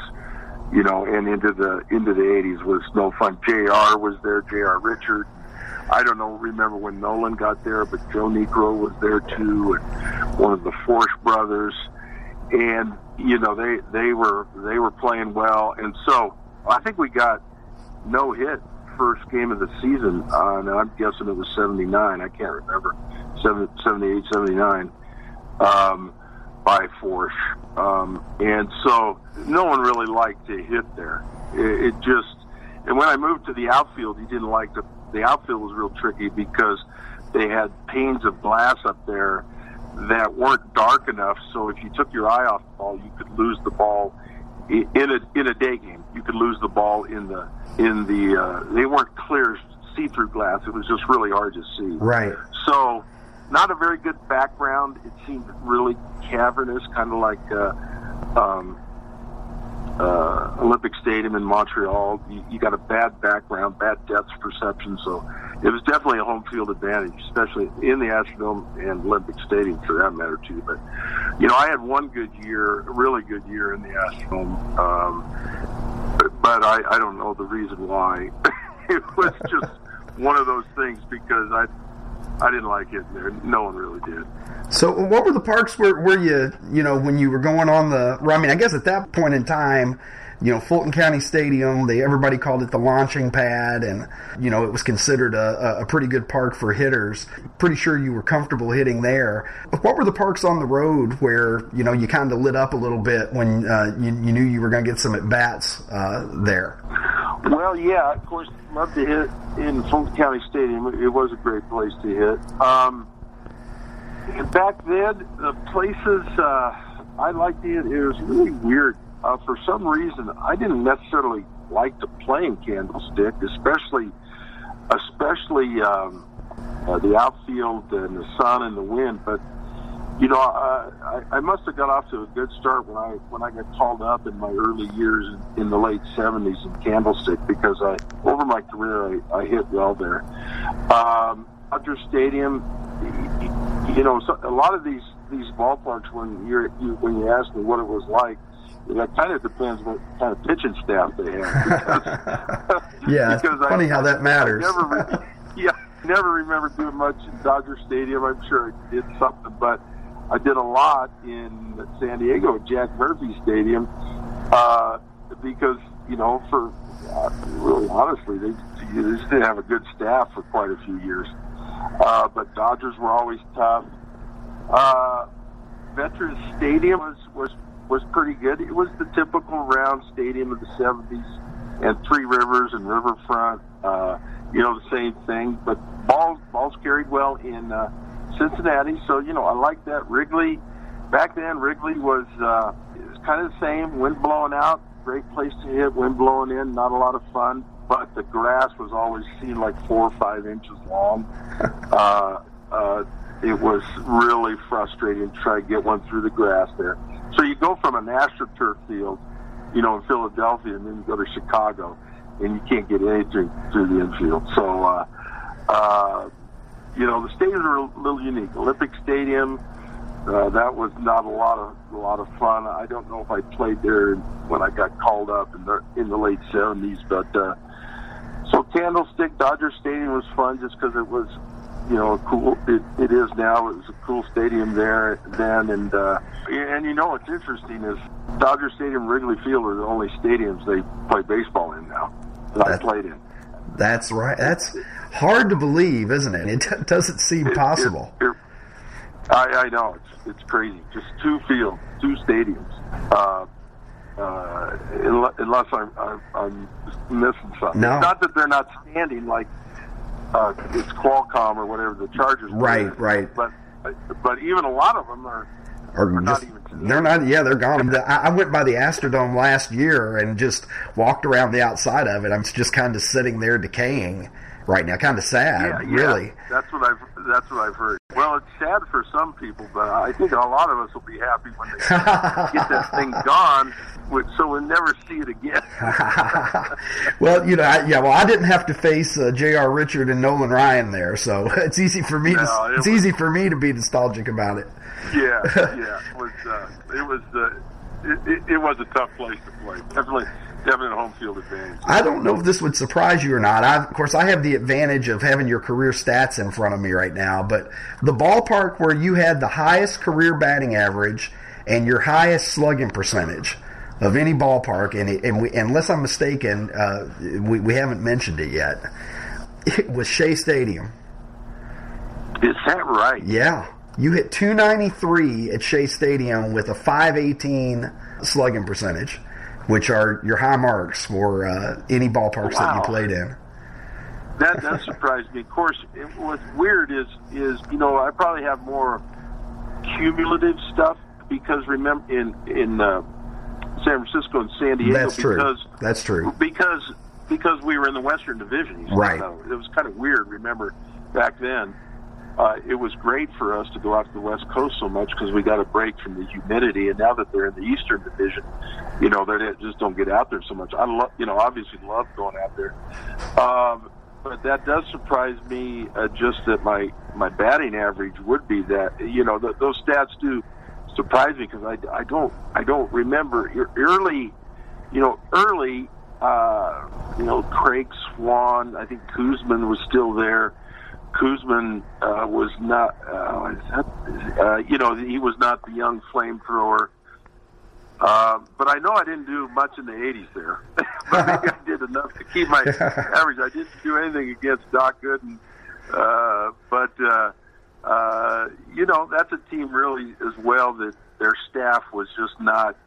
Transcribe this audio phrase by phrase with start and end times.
[0.71, 3.37] you know and into the into the 80s was no fun.
[3.45, 5.27] Jr was there jr richard.
[5.89, 10.39] I don't know remember when nolan got there but Joe Niekro was there too and
[10.39, 11.75] one of the Forsch brothers.
[12.51, 15.75] And you know they they were they were playing well.
[15.77, 16.35] And so
[16.69, 17.41] i think we got
[18.05, 18.59] no hit
[18.97, 22.95] first game of the season and i'm guessing it was 79 i can't remember.
[23.41, 24.91] 78 79
[25.59, 26.13] um,
[26.63, 27.31] by Forsch.
[27.77, 31.23] Um, and so no one really liked to hit there.
[31.53, 32.35] It, it just,
[32.85, 35.89] and when I moved to the outfield, he didn't like the, the outfield was real
[35.89, 36.79] tricky because
[37.33, 39.45] they had panes of glass up there
[40.09, 41.37] that weren't dark enough.
[41.53, 44.13] So if you took your eye off the ball, you could lose the ball
[44.69, 46.03] in a in a day game.
[46.13, 48.39] You could lose the ball in the in the.
[48.41, 49.57] Uh, they weren't clear
[49.95, 50.61] see-through glass.
[50.67, 51.97] It was just really hard to see.
[51.97, 52.33] Right.
[52.65, 53.03] So
[53.51, 54.97] not a very good background.
[55.05, 57.73] It seemed really cavernous, kind of like uh,
[58.39, 58.79] um,
[59.99, 62.21] uh, Olympic Stadium in Montreal.
[62.29, 65.27] You, you got a bad background, bad depth perception, so
[65.63, 69.97] it was definitely a home field advantage, especially in the Astrodome and Olympic Stadium for
[70.01, 70.63] that matter too.
[70.65, 70.79] But
[71.39, 76.17] you know, I had one good year, a really good year in the Astrodome, um,
[76.17, 78.29] but, but I, I don't know the reason why.
[78.89, 79.71] it was just
[80.17, 81.65] one of those things because I
[82.41, 83.31] I didn't like it there.
[83.43, 84.25] No one really did.
[84.71, 87.89] So, what were the parks where, where you, you know, when you were going on
[87.89, 88.17] the?
[88.21, 89.99] I mean, I guess at that point in time,
[90.41, 94.07] you know, Fulton County Stadium, they everybody called it the launching pad, and
[94.39, 97.27] you know, it was considered a, a pretty good park for hitters.
[97.57, 99.51] Pretty sure you were comfortable hitting there.
[99.81, 102.73] What were the parks on the road where you know you kind of lit up
[102.73, 105.27] a little bit when uh, you, you, knew you were going to get some at
[105.27, 106.79] bats uh, there?
[107.45, 109.29] Well, yeah, of course, love to hit
[109.65, 110.87] in Fulton County Stadium.
[111.01, 112.61] It was a great place to hit.
[112.61, 113.07] Um,
[114.51, 116.75] back then, the places uh,
[117.17, 118.97] I liked it, it was really weird.
[119.23, 124.09] Uh, for some reason, I didn't necessarily like to play in Candlestick, especially,
[124.89, 126.25] especially um,
[126.87, 129.19] uh, the outfield and the sun and the wind.
[129.25, 129.41] But
[130.19, 130.91] you know, uh,
[131.31, 133.71] I, I must have got off to a good start when I when I got
[133.77, 137.95] called up in my early years in, in the late '70s in Candlestick because I
[138.27, 140.23] over my career I, I hit well there.
[140.91, 142.63] Um, Dodger Stadium,
[143.95, 147.55] you know, so a lot of these these ballparks when you're you, when you ask
[147.55, 148.37] me what it was like,
[148.89, 152.85] that kind of depends what kind of pitching staff they have.
[152.99, 154.63] Because, yeah, it's funny I, how that matters.
[154.67, 155.71] I never, yeah,
[156.03, 158.25] never remember doing much in Dodger Stadium.
[158.25, 159.79] I'm sure I did something, but
[160.31, 163.87] I did a lot in San Diego at Jack Murphy Stadium
[164.51, 164.99] uh,
[165.41, 165.77] because
[166.09, 166.71] you know, for
[167.09, 167.29] uh,
[167.61, 171.27] really honestly, they, they just didn't have a good staff for quite a few years.
[171.99, 173.85] Uh, but Dodgers were always tough.
[174.69, 175.27] Uh,
[175.95, 177.51] Veterans Stadium was was
[177.89, 178.61] was pretty good.
[178.61, 183.61] It was the typical round stadium of the '70s, and Three Rivers and Riverfront.
[183.83, 184.19] Uh,
[184.53, 185.57] you know, the same thing.
[185.65, 185.75] But
[186.07, 187.71] balls balls carried well in.
[187.71, 187.91] Uh,
[188.39, 188.99] Cincinnati.
[189.05, 190.09] So you know, I like that.
[190.09, 190.59] Wrigley,
[191.11, 193.99] back then, Wrigley was uh, it was kind of the same.
[193.99, 195.93] Wind blowing out, great place to hit.
[195.93, 197.65] Wind blowing in, not a lot of fun.
[197.87, 201.25] But the grass was always seen like four or five inches long.
[201.91, 203.03] uh, uh,
[203.43, 206.97] it was really frustrating to try to get one through the grass there.
[207.35, 209.17] So you go from an AstroTurf field,
[209.73, 211.97] you know, in Philadelphia, and then you go to Chicago,
[212.41, 214.47] and you can't get anything through the infield.
[214.55, 214.83] So.
[214.83, 215.05] Uh,
[215.69, 216.29] uh,
[216.97, 218.55] you know, the stadiums are a little unique.
[218.55, 219.59] Olympic Stadium,
[220.27, 222.67] uh, that was not a lot of a lot of fun.
[222.67, 224.15] I don't know if I played there
[224.47, 227.55] when I got called up in the in the late seventies, but uh,
[228.51, 231.27] so Candlestick Dodger Stadium was fun just because it was,
[231.89, 232.57] you know, cool.
[232.67, 233.69] It, it is now.
[233.69, 237.97] It was a cool stadium there then, and uh, and you know what's interesting is
[238.39, 242.13] Dodger Stadium, Wrigley Field are the only stadiums they play baseball in now
[242.55, 243.19] that I played in.
[243.77, 244.37] That's right.
[244.37, 244.75] That's
[245.11, 246.47] hard to believe, isn't it?
[246.49, 248.13] It doesn't seem it, possible.
[248.21, 248.35] It, it,
[249.29, 250.81] I, I know it's it's crazy.
[250.93, 252.65] Just two fields, two stadiums.
[253.11, 253.45] Uh,
[254.17, 254.77] uh,
[255.37, 256.69] unless I'm, I'm, I'm
[257.09, 257.79] missing something.
[257.79, 257.99] No.
[257.99, 259.47] not that they're not standing like
[260.33, 262.51] uh, it's Qualcomm or whatever the Chargers.
[262.51, 263.33] Right, right.
[263.33, 263.51] But
[264.21, 265.47] but even a lot of them are
[265.95, 267.25] or just, they're not.
[267.25, 267.95] Yeah, they're gone.
[267.95, 272.31] I went by the Astrodome last year and just walked around the outside of it.
[272.31, 274.29] I'm just kind of sitting there decaying
[274.69, 274.95] right now.
[274.95, 275.95] Kind of sad, yeah, yeah.
[275.95, 276.31] really.
[276.49, 276.99] That's what I've.
[277.27, 277.97] That's what I've heard.
[278.15, 281.19] Well, it's sad for some people, but I think a lot of us will be
[281.19, 281.77] happy when they
[282.53, 283.73] get that thing gone,
[284.37, 285.61] so we'll never see it again.
[287.19, 287.99] well, you know, I, yeah.
[287.99, 289.69] Well, I didn't have to face uh, J.R.
[289.71, 292.33] Richard and Nolan Ryan there, so it's easy for me.
[292.33, 294.67] No, to, it it's was- easy for me to be nostalgic about it.
[295.13, 295.99] yeah, yeah.
[296.11, 296.31] It was.
[296.45, 297.21] Uh, it was.
[297.33, 297.49] Uh,
[298.01, 299.77] it, it, it was a tough place to play.
[299.93, 300.25] Definitely,
[300.73, 301.79] a home field advantage.
[301.85, 303.63] I don't know if this would surprise you or not.
[303.63, 306.79] I, of course, I have the advantage of having your career stats in front of
[306.79, 307.69] me right now, but
[308.01, 311.31] the ballpark where you had the highest career batting average
[311.67, 313.57] and your highest slugging percentage
[314.01, 318.39] of any ballpark, and, it, and we, unless I'm mistaken, uh, we, we haven't mentioned
[318.39, 318.77] it yet,
[319.65, 320.91] it was Shea Stadium.
[322.41, 323.21] Is that right?
[323.23, 323.67] Yeah.
[323.97, 327.91] You hit 293 at Shea Stadium with a 518
[328.23, 329.19] slugging percentage,
[329.69, 333.35] which are your high marks for uh, any ballparks that you played in.
[334.39, 335.41] That that surprised me.
[335.41, 339.01] Of course, it, what's weird is is you know I probably have more
[339.97, 340.97] cumulative stuff
[341.29, 343.01] because remember in in uh,
[343.83, 345.35] San Francisco and San Diego That's true.
[345.35, 346.33] because That's true.
[346.39, 346.93] because
[347.27, 348.87] because we were in the Western Division.
[348.87, 349.19] you Right.
[349.19, 350.27] so it was kind of weird.
[350.29, 350.73] Remember
[351.13, 351.75] back then,
[352.39, 355.09] uh, it was great for us to go out to the West Coast so much
[355.11, 356.87] because we got a break from the humidity.
[356.87, 358.43] And now that they're in the Eastern Division,
[359.01, 360.73] you know they just don't get out there so much.
[360.73, 362.73] I love, you know, obviously love going out there.
[363.37, 363.91] Um,
[364.23, 365.87] but that does surprise me.
[365.93, 368.93] Uh, just that my my batting average would be that.
[369.01, 370.41] You know, th- those stats do
[370.95, 374.33] surprise me because I, I don't I don't remember early.
[374.93, 375.89] You know, early.
[376.21, 378.77] Uh, you know, Craig Swan.
[378.77, 380.53] I think Koosman was still there.
[381.13, 382.95] Koosman uh, was not.
[383.07, 386.89] Uh, is that, uh, you know, he was not the young flamethrower.
[387.99, 390.61] Uh, but I know I didn't do much in the 80s there.
[391.11, 392.61] but maybe I did enough to keep my
[393.15, 393.39] average.
[393.39, 395.37] I didn't do anything against Doc Gooden.
[395.91, 397.31] Uh, but, uh,
[397.83, 402.77] uh, you know, that's a team really as well that their staff was just not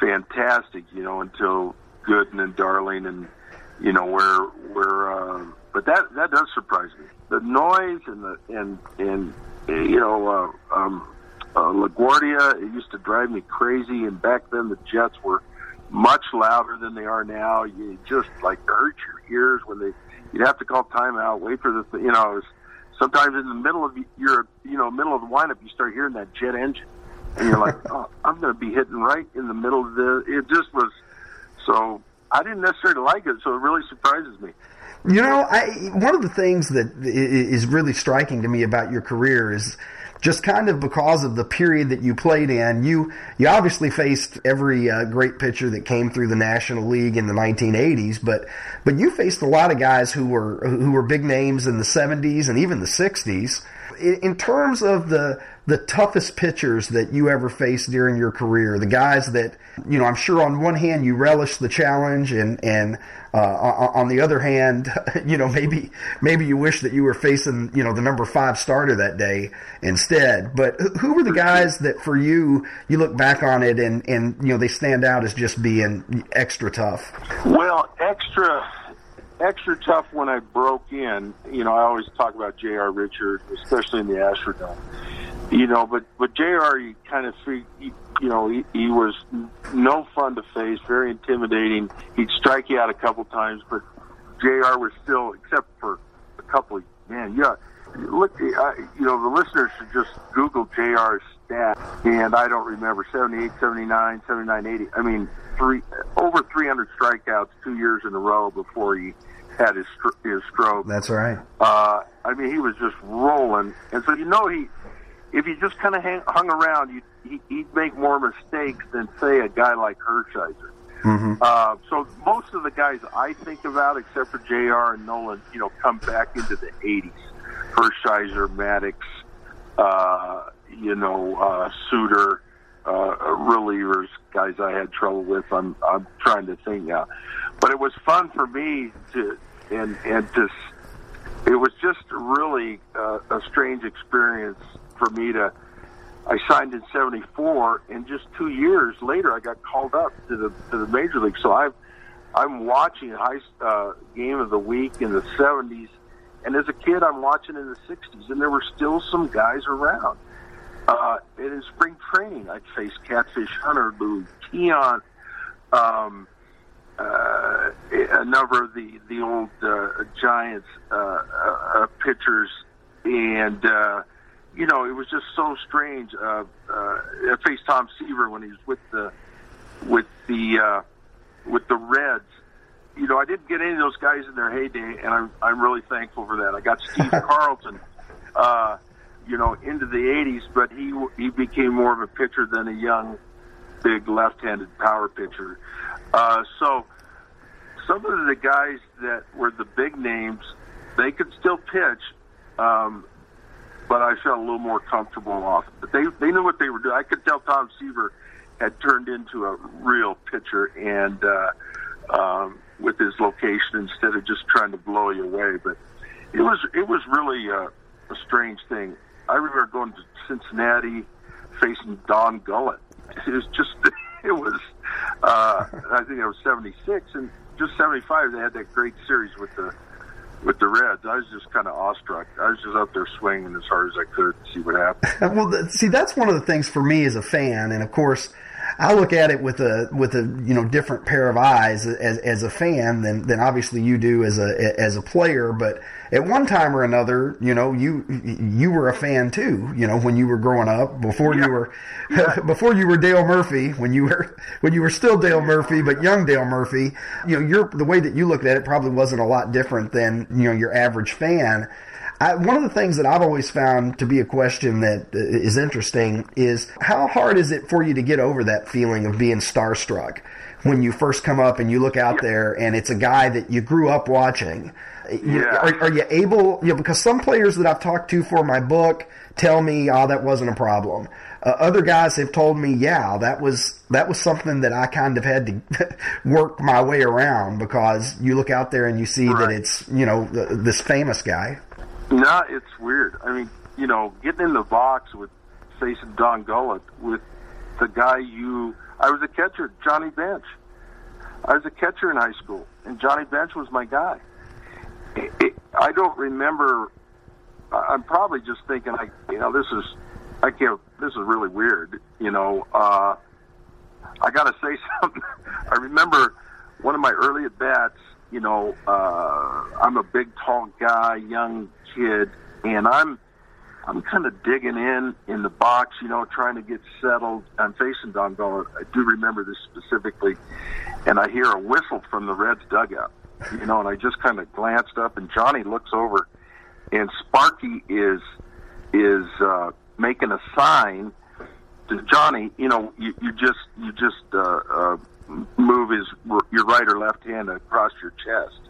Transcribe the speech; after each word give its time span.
fantastic, 0.00 0.84
you 0.92 1.02
know, 1.02 1.20
until 1.20 1.76
Gooden 2.04 2.42
and 2.42 2.56
Darling 2.56 3.06
and, 3.06 3.28
you 3.80 3.92
know, 3.92 4.06
where, 4.06 4.40
where, 4.72 5.12
uh, 5.12 5.44
but 5.72 5.86
that, 5.86 6.14
that 6.14 6.30
does 6.30 6.48
surprise 6.54 6.90
me. 6.98 7.06
The 7.28 7.40
noise 7.40 8.00
and 8.06 8.22
the, 8.22 8.38
and, 8.48 8.78
and, 8.98 9.34
uh, 9.68 9.72
you 9.72 9.98
know, 9.98 10.28
uh, 10.28 10.74
um, 10.74 11.08
uh, 11.54 11.60
LaGuardia, 11.60 12.62
it 12.62 12.74
used 12.74 12.90
to 12.92 12.98
drive 12.98 13.30
me 13.30 13.42
crazy. 13.42 14.04
And 14.04 14.20
back 14.20 14.50
then, 14.50 14.68
the 14.68 14.78
Jets 14.90 15.22
were 15.22 15.42
much 15.90 16.24
louder 16.32 16.78
than 16.80 16.94
they 16.94 17.04
are 17.04 17.24
now. 17.24 17.64
You 17.64 17.98
just 18.08 18.28
like 18.42 18.58
hurt 18.66 18.96
your 19.06 19.40
ears 19.40 19.62
when 19.66 19.78
they. 19.78 19.92
You'd 20.32 20.46
have 20.46 20.58
to 20.60 20.64
call 20.64 20.84
timeout, 20.84 21.40
wait 21.40 21.60
for 21.60 21.70
the. 21.70 21.98
You 21.98 22.12
know, 22.12 22.32
it 22.32 22.34
was, 22.36 22.44
sometimes 22.98 23.34
in 23.36 23.48
the 23.48 23.54
middle 23.54 23.84
of 23.84 23.96
your, 24.16 24.46
you 24.64 24.78
know, 24.78 24.90
middle 24.90 25.14
of 25.14 25.20
the 25.20 25.26
windup, 25.26 25.62
you 25.62 25.68
start 25.68 25.92
hearing 25.92 26.14
that 26.14 26.32
jet 26.34 26.54
engine, 26.54 26.86
and 27.36 27.48
you're 27.48 27.58
like, 27.58 27.76
oh, 27.90 28.08
I'm 28.24 28.40
going 28.40 28.54
to 28.54 28.58
be 28.58 28.72
hitting 28.72 28.94
right 28.94 29.26
in 29.34 29.48
the 29.48 29.54
middle 29.54 29.86
of 29.86 29.94
the. 29.94 30.24
It 30.26 30.48
just 30.48 30.72
was. 30.72 30.90
So 31.66 32.02
I 32.30 32.42
didn't 32.42 32.62
necessarily 32.62 33.02
like 33.02 33.26
it, 33.26 33.36
so 33.44 33.54
it 33.54 33.58
really 33.58 33.82
surprises 33.88 34.40
me. 34.40 34.52
You 35.04 35.20
know, 35.20 35.46
I, 35.50 35.66
one 35.92 36.14
of 36.14 36.22
the 36.22 36.28
things 36.28 36.68
that 36.68 36.92
is 37.02 37.66
really 37.66 37.92
striking 37.92 38.42
to 38.42 38.48
me 38.48 38.62
about 38.62 38.92
your 38.92 39.00
career 39.00 39.52
is 39.52 39.76
just 40.20 40.44
kind 40.44 40.68
of 40.68 40.78
because 40.78 41.24
of 41.24 41.34
the 41.34 41.44
period 41.44 41.88
that 41.88 42.00
you 42.02 42.14
played 42.14 42.48
in. 42.48 42.84
You 42.84 43.12
you 43.36 43.48
obviously 43.48 43.90
faced 43.90 44.38
every 44.44 44.88
uh, 44.88 45.04
great 45.04 45.40
pitcher 45.40 45.68
that 45.70 45.84
came 45.84 46.10
through 46.10 46.28
the 46.28 46.36
National 46.36 46.88
League 46.88 47.16
in 47.16 47.26
the 47.26 47.34
1980s, 47.34 48.24
but 48.24 48.46
but 48.84 48.96
you 48.96 49.10
faced 49.10 49.42
a 49.42 49.46
lot 49.46 49.72
of 49.72 49.80
guys 49.80 50.12
who 50.12 50.26
were 50.26 50.58
who 50.66 50.92
were 50.92 51.02
big 51.02 51.24
names 51.24 51.66
in 51.66 51.78
the 51.78 51.84
70s 51.84 52.48
and 52.48 52.56
even 52.56 52.78
the 52.78 52.86
60s. 52.86 53.64
In 54.00 54.20
in 54.22 54.36
terms 54.36 54.82
of 54.82 55.08
the 55.08 55.42
the 55.66 55.78
toughest 55.78 56.36
pitchers 56.36 56.88
that 56.88 57.12
you 57.12 57.28
ever 57.28 57.48
faced 57.48 57.90
during 57.90 58.16
your 58.16 58.32
career, 58.32 58.78
the 58.78 58.86
guys 58.86 59.32
that 59.32 59.56
you 59.88 59.98
know, 59.98 60.04
I'm 60.04 60.16
sure 60.16 60.42
on 60.42 60.60
one 60.60 60.74
hand 60.74 61.04
you 61.04 61.14
relish 61.14 61.56
the 61.56 61.68
challenge, 61.68 62.32
and 62.32 62.62
and 62.64 62.98
uh, 63.32 63.90
on, 63.94 64.08
the 64.08 64.20
other 64.20 64.40
hand, 64.40 64.92
you 65.26 65.38
know, 65.38 65.48
maybe 65.48 65.90
maybe 66.20 66.44
you 66.46 66.56
wish 66.56 66.80
that 66.82 66.92
you 66.92 67.02
were 67.04 67.14
facing 67.14 67.70
you 67.74 67.82
know 67.82 67.92
the 67.92 68.02
number 68.02 68.24
five 68.24 68.58
starter 68.58 68.96
that 68.96 69.16
day 69.16 69.50
instead. 69.82 70.54
But 70.54 70.80
who 71.00 71.14
were 71.14 71.22
the 71.22 71.32
guys 71.32 71.78
that 71.78 72.00
for 72.00 72.16
you 72.16 72.66
you 72.88 72.98
look 72.98 73.16
back 73.16 73.42
on 73.42 73.62
it 73.62 73.78
and 73.78 74.06
and 74.08 74.36
you 74.42 74.48
know 74.48 74.58
they 74.58 74.68
stand 74.68 75.04
out 75.04 75.24
as 75.24 75.32
just 75.32 75.62
being 75.62 76.26
extra 76.32 76.70
tough? 76.70 77.12
Well, 77.46 77.88
extra 78.00 78.68
extra 79.40 79.76
tough 79.76 80.06
when 80.12 80.28
I 80.28 80.40
broke 80.40 80.92
in. 80.92 81.34
You 81.50 81.64
know, 81.64 81.72
I 81.72 81.82
always 81.82 82.06
talk 82.16 82.34
about 82.34 82.56
J.R. 82.56 82.90
Richard, 82.90 83.42
especially 83.62 84.00
in 84.00 84.06
the 84.06 84.14
Astrodome. 84.14 84.76
You 85.52 85.66
know, 85.66 85.86
but 85.86 86.04
but 86.18 86.34
J.R. 86.34 86.78
He 86.78 86.94
kind 87.08 87.26
of. 87.26 87.34
He, 87.44 87.92
you 88.20 88.28
know, 88.28 88.48
he, 88.48 88.64
he 88.72 88.88
was 88.88 89.14
no 89.74 90.06
fun 90.14 90.36
to 90.36 90.42
face, 90.54 90.78
very 90.86 91.10
intimidating. 91.10 91.90
He'd 92.14 92.30
strike 92.38 92.70
you 92.70 92.78
out 92.78 92.88
a 92.88 92.94
couple 92.94 93.24
times, 93.24 93.62
but 93.68 93.82
J.R. 94.40 94.78
was 94.78 94.92
still, 95.02 95.32
except 95.32 95.68
for 95.80 95.98
a 96.38 96.42
couple. 96.42 96.78
Of, 96.78 96.84
man, 97.08 97.36
yeah. 97.36 97.56
Look, 97.96 98.34
I, 98.40 98.86
you 98.98 99.04
know, 99.04 99.20
the 99.22 99.28
listeners 99.28 99.70
should 99.76 99.92
just 99.92 100.10
Google 100.32 100.68
J.R.'s 100.74 101.22
stat, 101.44 101.78
and 102.04 102.34
I 102.34 102.48
don't 102.48 102.66
remember 102.66 103.06
78, 103.12 103.50
79, 103.60 104.22
79, 104.26 104.66
80. 104.66 104.86
I 104.96 105.02
mean, 105.02 105.28
three 105.58 105.82
over 106.16 106.46
300 106.52 106.88
strikeouts 106.98 107.48
two 107.62 107.76
years 107.76 108.02
in 108.06 108.14
a 108.14 108.18
row 108.18 108.50
before 108.50 108.96
he 108.96 109.12
had 109.58 109.76
his 109.76 109.86
his 110.24 110.40
stroke. 110.50 110.86
That's 110.86 111.10
right. 111.10 111.38
Uh, 111.60 112.00
I 112.24 112.34
mean, 112.34 112.50
he 112.50 112.58
was 112.58 112.74
just 112.80 112.96
rolling, 113.02 113.74
and 113.92 114.02
so 114.04 114.14
you 114.14 114.24
know 114.24 114.46
he, 114.48 114.66
if 115.32 115.46
he 115.46 115.54
just 115.60 115.78
kind 115.78 115.94
of 115.94 116.02
hang, 116.02 116.22
hung 116.26 116.50
around, 116.50 116.90
you 116.94 117.02
he, 117.28 117.40
he'd 117.48 117.74
make 117.74 117.96
more 117.96 118.18
mistakes 118.18 118.84
than 118.92 119.08
say 119.20 119.40
a 119.40 119.48
guy 119.48 119.74
like 119.74 119.98
Hershiser. 119.98 120.70
Uh, 121.40 121.76
so 121.90 122.06
most 122.24 122.54
of 122.54 122.62
the 122.62 122.70
guys 122.70 123.00
I 123.14 123.32
think 123.32 123.64
about, 123.64 123.96
except 123.96 124.30
for 124.30 124.38
Jr. 124.38 124.94
and 124.94 125.06
Nolan, 125.06 125.42
you 125.52 125.58
know, 125.58 125.70
come 125.80 125.98
back 125.98 126.36
into 126.36 126.56
the 126.56 126.70
'80s. 126.84 127.10
Hershiser, 127.72 128.48
Maddux, 128.48 128.94
uh, 129.78 130.50
you 130.70 130.94
know, 130.94 131.36
uh, 131.36 131.70
Sutter, 131.90 132.42
uh, 132.84 132.90
relievers, 132.90 134.08
guys 134.32 134.54
I 134.60 134.72
had 134.72 134.92
trouble 134.92 135.22
with. 135.22 135.44
I'm 135.50 135.74
I'm 135.86 136.06
trying 136.20 136.46
to 136.46 136.56
think 136.56 136.84
now, 136.84 137.08
but 137.60 137.70
it 137.70 137.78
was 137.78 137.92
fun 138.04 138.30
for 138.30 138.46
me 138.46 138.92
to 139.12 139.38
and 139.70 139.96
and 140.04 140.32
to. 140.34 140.48
It 141.46 141.56
was 141.56 141.72
just 141.82 142.04
really 142.12 142.78
uh, 142.94 143.18
a 143.30 143.40
strange 143.48 143.82
experience 143.82 144.62
for 145.02 145.10
me 145.10 145.32
to. 145.32 145.52
I 146.24 146.38
signed 146.48 146.72
in 146.72 146.82
'74, 146.92 147.82
and 147.88 148.06
just 148.06 148.24
two 148.38 148.48
years 148.48 148.94
later, 149.02 149.32
I 149.32 149.40
got 149.40 149.60
called 149.62 149.94
up 149.94 150.12
to 150.28 150.36
the 150.36 150.52
to 150.70 150.78
the 150.78 150.86
major 150.86 151.18
league. 151.18 151.36
So 151.42 151.52
I've 151.52 151.74
I'm 152.34 152.66
watching 152.66 153.10
high 153.10 153.40
uh, 153.60 153.92
game 154.14 154.38
of 154.38 154.50
the 154.50 154.58
week 154.58 155.00
in 155.00 155.12
the 155.12 155.22
'70s, 155.36 155.88
and 156.44 156.54
as 156.54 156.68
a 156.68 156.72
kid, 156.72 157.02
I'm 157.02 157.22
watching 157.22 157.56
in 157.56 157.68
the 157.68 157.76
'60s, 157.88 158.30
and 158.30 158.40
there 158.40 158.50
were 158.50 158.62
still 158.76 159.00
some 159.00 159.28
guys 159.28 159.62
around. 159.66 160.18
Uh, 160.86 161.18
and 161.38 161.46
in 161.46 161.62
spring 161.74 161.96
training, 162.12 162.48
I'd 162.48 162.62
face 162.76 162.92
Catfish 163.06 163.50
Hunter, 163.60 163.94
Lou 164.00 164.26
Keon, 164.50 165.00
um, 165.72 166.26
uh, 166.98 167.70
a 167.92 168.24
number 168.24 168.62
of 168.62 168.74
the 168.74 169.00
the 169.08 169.20
old 169.20 169.50
uh, 169.60 170.04
Giants 170.20 170.66
uh, 170.90 170.94
uh, 170.94 171.58
uh, 171.74 171.86
pitchers, 172.04 172.50
and 173.04 173.64
uh, 173.64 174.02
you 174.56 174.66
know, 174.66 174.84
it 174.84 174.92
was 174.92 175.08
just 175.10 175.24
so 175.34 175.56
strange. 175.66 176.14
Uh, 176.14 176.44
uh, 176.68 176.74
I 176.74 177.36
faced 177.44 177.64
Tom 177.66 177.88
Seaver 177.98 178.28
when 178.28 178.42
he 178.42 178.48
was 178.48 178.58
with 178.66 178.78
the 178.90 179.12
with 179.86 180.06
the 180.26 180.58
uh, 180.58 181.50
with 181.50 181.66
the 181.68 181.76
Reds. 181.76 182.24
You 182.96 183.06
know, 183.06 183.18
I 183.18 183.24
didn't 183.24 183.48
get 183.48 183.60
any 183.60 183.72
of 183.72 183.78
those 183.78 183.96
guys 183.96 184.24
in 184.28 184.34
their 184.34 184.50
heyday, 184.50 185.00
and 185.02 185.08
I'm 185.08 185.30
I'm 185.40 185.60
really 185.60 185.80
thankful 185.88 186.26
for 186.26 186.36
that. 186.38 186.54
I 186.54 186.60
got 186.60 186.80
Steve 186.92 187.10
Carlton, 187.10 187.80
uh, 188.36 188.76
you 189.26 189.38
know, 189.38 189.56
into 189.62 189.86
the 189.86 189.96
'80s, 189.96 190.42
but 190.54 190.70
he 190.70 190.92
he 191.16 191.30
became 191.30 191.72
more 191.74 191.92
of 191.92 192.00
a 192.00 192.06
pitcher 192.06 192.46
than 192.50 192.68
a 192.68 192.72
young, 192.72 193.18
big 193.82 194.06
left-handed 194.06 194.76
power 194.78 195.08
pitcher. 195.08 195.58
Uh, 196.12 196.42
so 196.58 196.84
some 197.86 198.04
of 198.04 198.26
the 198.26 198.36
guys 198.36 198.78
that 199.00 199.24
were 199.34 199.50
the 199.50 199.64
big 199.64 199.96
names, 199.96 200.42
they 200.98 201.10
could 201.10 201.32
still 201.40 201.56
pitch, 201.56 202.02
um, 202.58 203.04
but 203.88 204.02
I 204.02 204.14
felt 204.22 204.38
a 204.38 204.40
little 204.40 204.58
more 204.58 204.80
comfortable 204.80 205.32
off. 205.32 205.64
But 205.80 205.92
they 205.92 206.04
they 206.20 206.30
knew 206.30 206.42
what 206.42 206.58
they 206.58 206.70
were 206.70 206.78
doing. 206.78 206.94
I 206.94 207.02
could 207.02 207.24
tell 207.24 207.40
Tom 207.40 207.70
Seaver 207.78 208.12
had 208.60 208.80
turned 208.80 209.08
into 209.08 209.44
a 209.44 209.56
real 209.80 210.16
pitcher, 210.30 210.66
and 210.76 211.22
uh, 211.24 212.16
um, 212.16 212.58
with 212.80 212.98
his 212.98 213.14
location 213.20 213.76
instead 213.76 214.14
of 214.14 214.26
just 214.26 214.46
trying 214.48 214.70
to 214.72 214.76
blow 214.76 215.10
you 215.10 215.24
away. 215.24 215.58
But 215.62 215.76
it 216.32 216.40
was 216.40 216.58
it 216.74 216.88
was 216.88 217.00
really 217.08 217.50
uh, 217.50 217.68
a 218.10 218.16
strange 218.26 218.60
thing. 218.68 218.96
I 219.28 219.34
remember 219.34 219.66
going 219.66 219.92
to 219.92 220.02
Cincinnati 220.28 221.04
facing 221.60 222.00
Don 222.06 222.40
Gullett. 222.40 222.80
It 223.26 223.30
was 223.30 223.46
just 223.54 223.74
it 224.24 224.32
was 224.32 224.60
uh, 225.22 225.66
I 225.90 226.04
think 226.04 226.18
it 226.18 226.26
was 226.26 226.36
'76 226.42 227.06
and 227.14 227.30
just 227.58 227.76
'75. 227.76 228.32
They 228.32 228.38
had 228.38 228.54
that 228.54 228.72
great 228.72 228.94
series 229.06 229.36
with 229.38 229.54
the 229.56 229.74
with 230.44 230.58
the 230.58 230.66
Reds. 230.66 231.02
I 231.04 231.16
was 231.16 231.24
just 231.32 231.50
kind 231.52 231.66
of 231.66 231.74
awestruck. 231.74 232.26
I 232.40 232.50
was 232.50 232.58
just 232.62 232.76
out 232.76 232.92
there 232.94 233.06
swinging 233.18 233.54
as 233.54 233.62
hard 233.68 233.90
as 233.90 233.98
I 233.98 234.14
could 234.14 234.34
to 234.44 234.52
see 234.52 234.60
what 234.60 234.74
happened. 234.76 235.36
well, 235.36 235.68
see, 235.70 235.88
that's 235.88 236.16
one 236.16 236.28
of 236.28 236.34
the 236.34 236.40
things 236.40 236.68
for 236.68 236.82
me 236.82 237.04
as 237.04 237.16
a 237.16 237.22
fan, 237.22 237.72
and 237.72 237.82
of 237.82 237.92
course 237.92 238.32
I 238.78 238.94
look 238.94 239.12
at 239.12 239.30
it 239.30 239.42
with 239.42 239.60
a 239.60 239.88
with 239.92 240.14
a 240.14 240.22
you 240.44 240.54
know 240.54 240.64
different 240.64 241.04
pair 241.06 241.28
of 241.28 241.36
eyes 241.36 241.86
as 241.86 242.18
as 242.18 242.42
a 242.42 242.50
fan 242.50 243.02
than 243.02 243.26
than 243.26 243.40
obviously 243.40 243.82
you 243.82 243.98
do 243.98 244.24
as 244.24 244.38
a 244.38 244.74
as 244.78 244.96
a 244.96 245.02
player. 245.02 245.52
But 245.52 245.80
at 246.12 246.26
one 246.26 246.46
time 246.46 246.76
or 246.76 246.84
another, 246.84 247.36
you 247.40 247.54
know, 247.54 247.72
you 247.72 248.04
you 248.24 248.70
were 248.70 248.88
a 248.88 248.94
fan 248.94 249.30
too. 249.30 249.72
You 249.74 249.86
know, 249.86 249.98
when 249.98 250.16
you 250.16 250.26
were 250.26 250.36
growing 250.36 250.68
up, 250.68 251.00
before 251.00 251.34
yeah. 251.34 251.44
you 251.46 251.50
were 251.50 251.72
yeah. 252.10 252.40
before 252.46 252.74
you 252.74 252.86
were 252.86 252.96
Dale 252.96 253.24
Murphy, 253.24 253.70
when 253.70 253.92
you 253.92 254.04
were 254.04 254.36
when 254.60 254.72
you 254.72 254.82
were 254.82 254.90
still 254.90 255.18
Dale 255.18 255.40
Murphy, 255.40 255.82
but 255.82 256.02
young 256.02 256.24
Dale 256.24 256.44
Murphy. 256.44 256.92
You 257.26 257.40
know, 257.40 257.46
your 257.46 257.68
the 257.68 257.84
way 257.84 258.00
that 258.00 258.14
you 258.14 258.26
looked 258.26 258.44
at 258.44 258.56
it 258.56 258.64
probably 258.64 258.90
wasn't 258.90 259.20
a 259.20 259.26
lot 259.26 259.52
different 259.52 259.92
than 259.92 260.26
you 260.30 260.44
know 260.44 260.52
your 260.52 260.74
average 260.74 261.12
fan. 261.12 261.68
I, 262.22 262.36
one 262.36 262.54
of 262.54 262.62
the 262.62 262.68
things 262.68 262.98
that 262.98 263.06
I've 263.06 263.20
always 263.20 263.50
found 263.50 263.98
to 263.98 264.06
be 264.06 264.20
a 264.20 264.24
question 264.24 264.80
that 264.82 265.06
uh, 265.12 265.60
interesting 265.60 266.28
is 266.36 266.70
how 266.80 267.08
hard 267.08 267.36
is 267.36 267.50
it 267.50 267.68
for 267.68 267.82
you 267.82 267.94
to 267.94 268.02
get 268.02 268.20
over 268.20 268.44
that 268.44 268.68
feeling 268.68 269.06
of 269.06 269.18
being 269.18 269.38
starstruck 269.38 270.20
when 270.62 270.84
you 270.84 270.92
first 270.92 271.24
come 271.24 271.40
up 271.40 271.58
and 271.58 271.68
you 271.68 271.80
look 271.80 271.96
out 271.96 272.22
there 272.22 272.52
and 272.52 272.76
it's 272.76 272.90
a 272.90 272.94
guy 272.94 273.28
that 273.28 273.50
you 273.50 273.60
grew 273.60 273.88
up 273.88 274.08
watching? 274.08 274.72
Yeah. 275.10 275.56
Are, 275.56 275.80
are, 275.80 275.92
you 275.92 276.04
able, 276.10 276.60
you 276.62 276.68
know, 276.68 276.76
because 276.76 277.00
some 277.00 277.18
players 277.18 277.56
that 277.56 277.66
I've 277.66 277.80
talked 277.80 278.10
to 278.10 278.22
for 278.22 278.44
my 278.44 278.60
book 278.60 279.04
tell 279.34 279.60
me, 279.60 279.90
oh, 279.90 280.06
that 280.06 280.22
wasn't 280.22 280.50
a 280.50 280.54
problem. 280.54 281.08
Uh, 281.42 281.56
other 281.58 281.82
guys 281.82 282.14
have 282.16 282.30
told 282.30 282.56
me, 282.56 282.72
yeah, 282.72 283.18
that 283.18 283.40
was, 283.40 283.80
that 283.90 284.08
was 284.08 284.20
something 284.20 284.60
that 284.60 284.72
I 284.72 284.86
kind 284.86 285.18
of 285.18 285.24
had 285.24 285.46
to 285.46 285.96
work 286.24 286.60
my 286.60 286.80
way 286.82 287.02
around 287.02 287.58
because 287.58 288.20
you 288.20 288.36
look 288.36 288.50
out 288.50 288.70
there 288.70 288.86
and 288.86 289.00
you 289.00 289.06
see 289.06 289.26
right. 289.26 289.40
that 289.40 289.50
it's, 289.50 289.88
you 289.88 290.06
know, 290.06 290.24
this 290.26 290.80
famous 290.80 291.20
guy. 291.20 291.58
No, 292.12 292.42
it's 292.46 292.78
weird. 292.78 293.16
I 293.24 293.32
mean, 293.32 293.50
you 293.78 293.86
know, 293.86 294.12
getting 294.22 294.42
in 294.42 294.52
the 294.52 294.62
box 294.62 295.14
with 295.14 295.30
facing 295.80 296.14
Don 296.14 296.44
Gullett 296.44 296.82
with 297.00 297.22
the 297.80 297.88
guy 297.88 298.18
you. 298.18 298.76
I 299.00 299.10
was 299.10 299.22
a 299.22 299.28
catcher, 299.28 299.72
Johnny 299.82 300.10
Bench. 300.10 300.44
I 301.46 301.54
was 301.54 301.64
a 301.64 301.70
catcher 301.70 302.10
in 302.10 302.18
high 302.18 302.32
school, 302.32 302.66
and 302.84 303.00
Johnny 303.00 303.24
Bench 303.24 303.54
was 303.54 303.66
my 303.72 303.86
guy. 303.86 304.20
It, 305.16 305.32
it, 305.40 305.54
I 305.80 305.92
don't 305.92 306.16
remember. 306.18 306.92
I'm 307.72 308.02
probably 308.02 308.40
just 308.40 308.60
thinking, 308.68 308.92
I, 308.92 309.08
you 309.32 309.38
know, 309.38 309.50
this 309.50 309.66
is, 309.72 309.84
I 310.42 310.50
can't. 310.50 310.78
This 311.00 311.12
is 311.12 311.18
really 311.24 311.48
weird. 311.48 311.98
You 312.20 312.30
know, 312.30 312.66
uh, 312.74 313.16
I 314.20 314.30
got 314.30 314.44
to 314.44 314.54
say 314.62 314.76
something. 315.00 315.22
I 315.70 315.76
remember 315.76 316.34
one 316.82 316.94
of 316.94 317.00
my 317.00 317.12
early 317.12 317.46
at 317.46 317.58
bats. 317.58 317.96
You 318.32 318.40
know, 318.40 318.74
uh, 318.86 319.64
I'm 319.82 319.98
a 319.98 320.02
big, 320.02 320.28
tall 320.44 320.68
guy, 320.80 321.16
young 321.16 321.70
kid, 321.94 322.30
and 322.64 322.88
I'm 322.88 323.18
I'm 323.86 324.00
kind 324.02 324.26
of 324.26 324.42
digging 324.42 324.76
in 324.76 325.14
in 325.26 325.42
the 325.42 325.50
box, 325.50 325.96
you 326.00 326.08
know, 326.08 326.24
trying 326.24 326.54
to 326.54 326.62
get 326.62 326.80
settled. 327.00 327.44
I'm 327.58 327.72
facing 327.74 328.12
Don 328.12 328.34
Gullett. 328.34 328.68
I 328.78 328.84
do 328.94 329.04
remember 329.04 329.44
this 329.44 329.56
specifically, 329.70 330.34
and 331.06 331.18
I 331.18 331.28
hear 331.30 331.44
a 331.44 331.58
whistle 331.58 332.02
from 332.10 332.26
the 332.26 332.34
Reds 332.34 332.62
dugout, 332.70 333.12
you 333.52 333.66
know, 333.66 333.80
and 333.80 333.88
I 333.88 333.96
just 333.96 334.18
kind 334.20 334.38
of 334.38 334.52
glanced 334.52 334.96
up, 334.96 335.18
and 335.18 335.30
Johnny 335.34 335.62
looks 335.64 335.90
over, 335.92 336.26
and 336.90 337.10
Sparky 337.20 337.82
is 337.88 338.20
is 338.94 339.26
uh, 339.40 339.70
making 339.98 340.30
a 340.32 340.40
sign 340.56 341.12
to 341.88 342.02
Johnny. 342.10 342.50
You 342.56 342.68
know, 342.68 342.92
you, 342.98 343.14
you 343.20 343.32
just 343.32 343.58
you 343.78 343.92
just 343.92 344.24
uh, 344.32 344.60
uh, 344.72 344.96
right 346.72 346.88
or 346.88 346.98
left 346.98 347.24
hand 347.24 347.48
across 347.48 347.92
your 348.00 348.12
chest, 348.24 348.60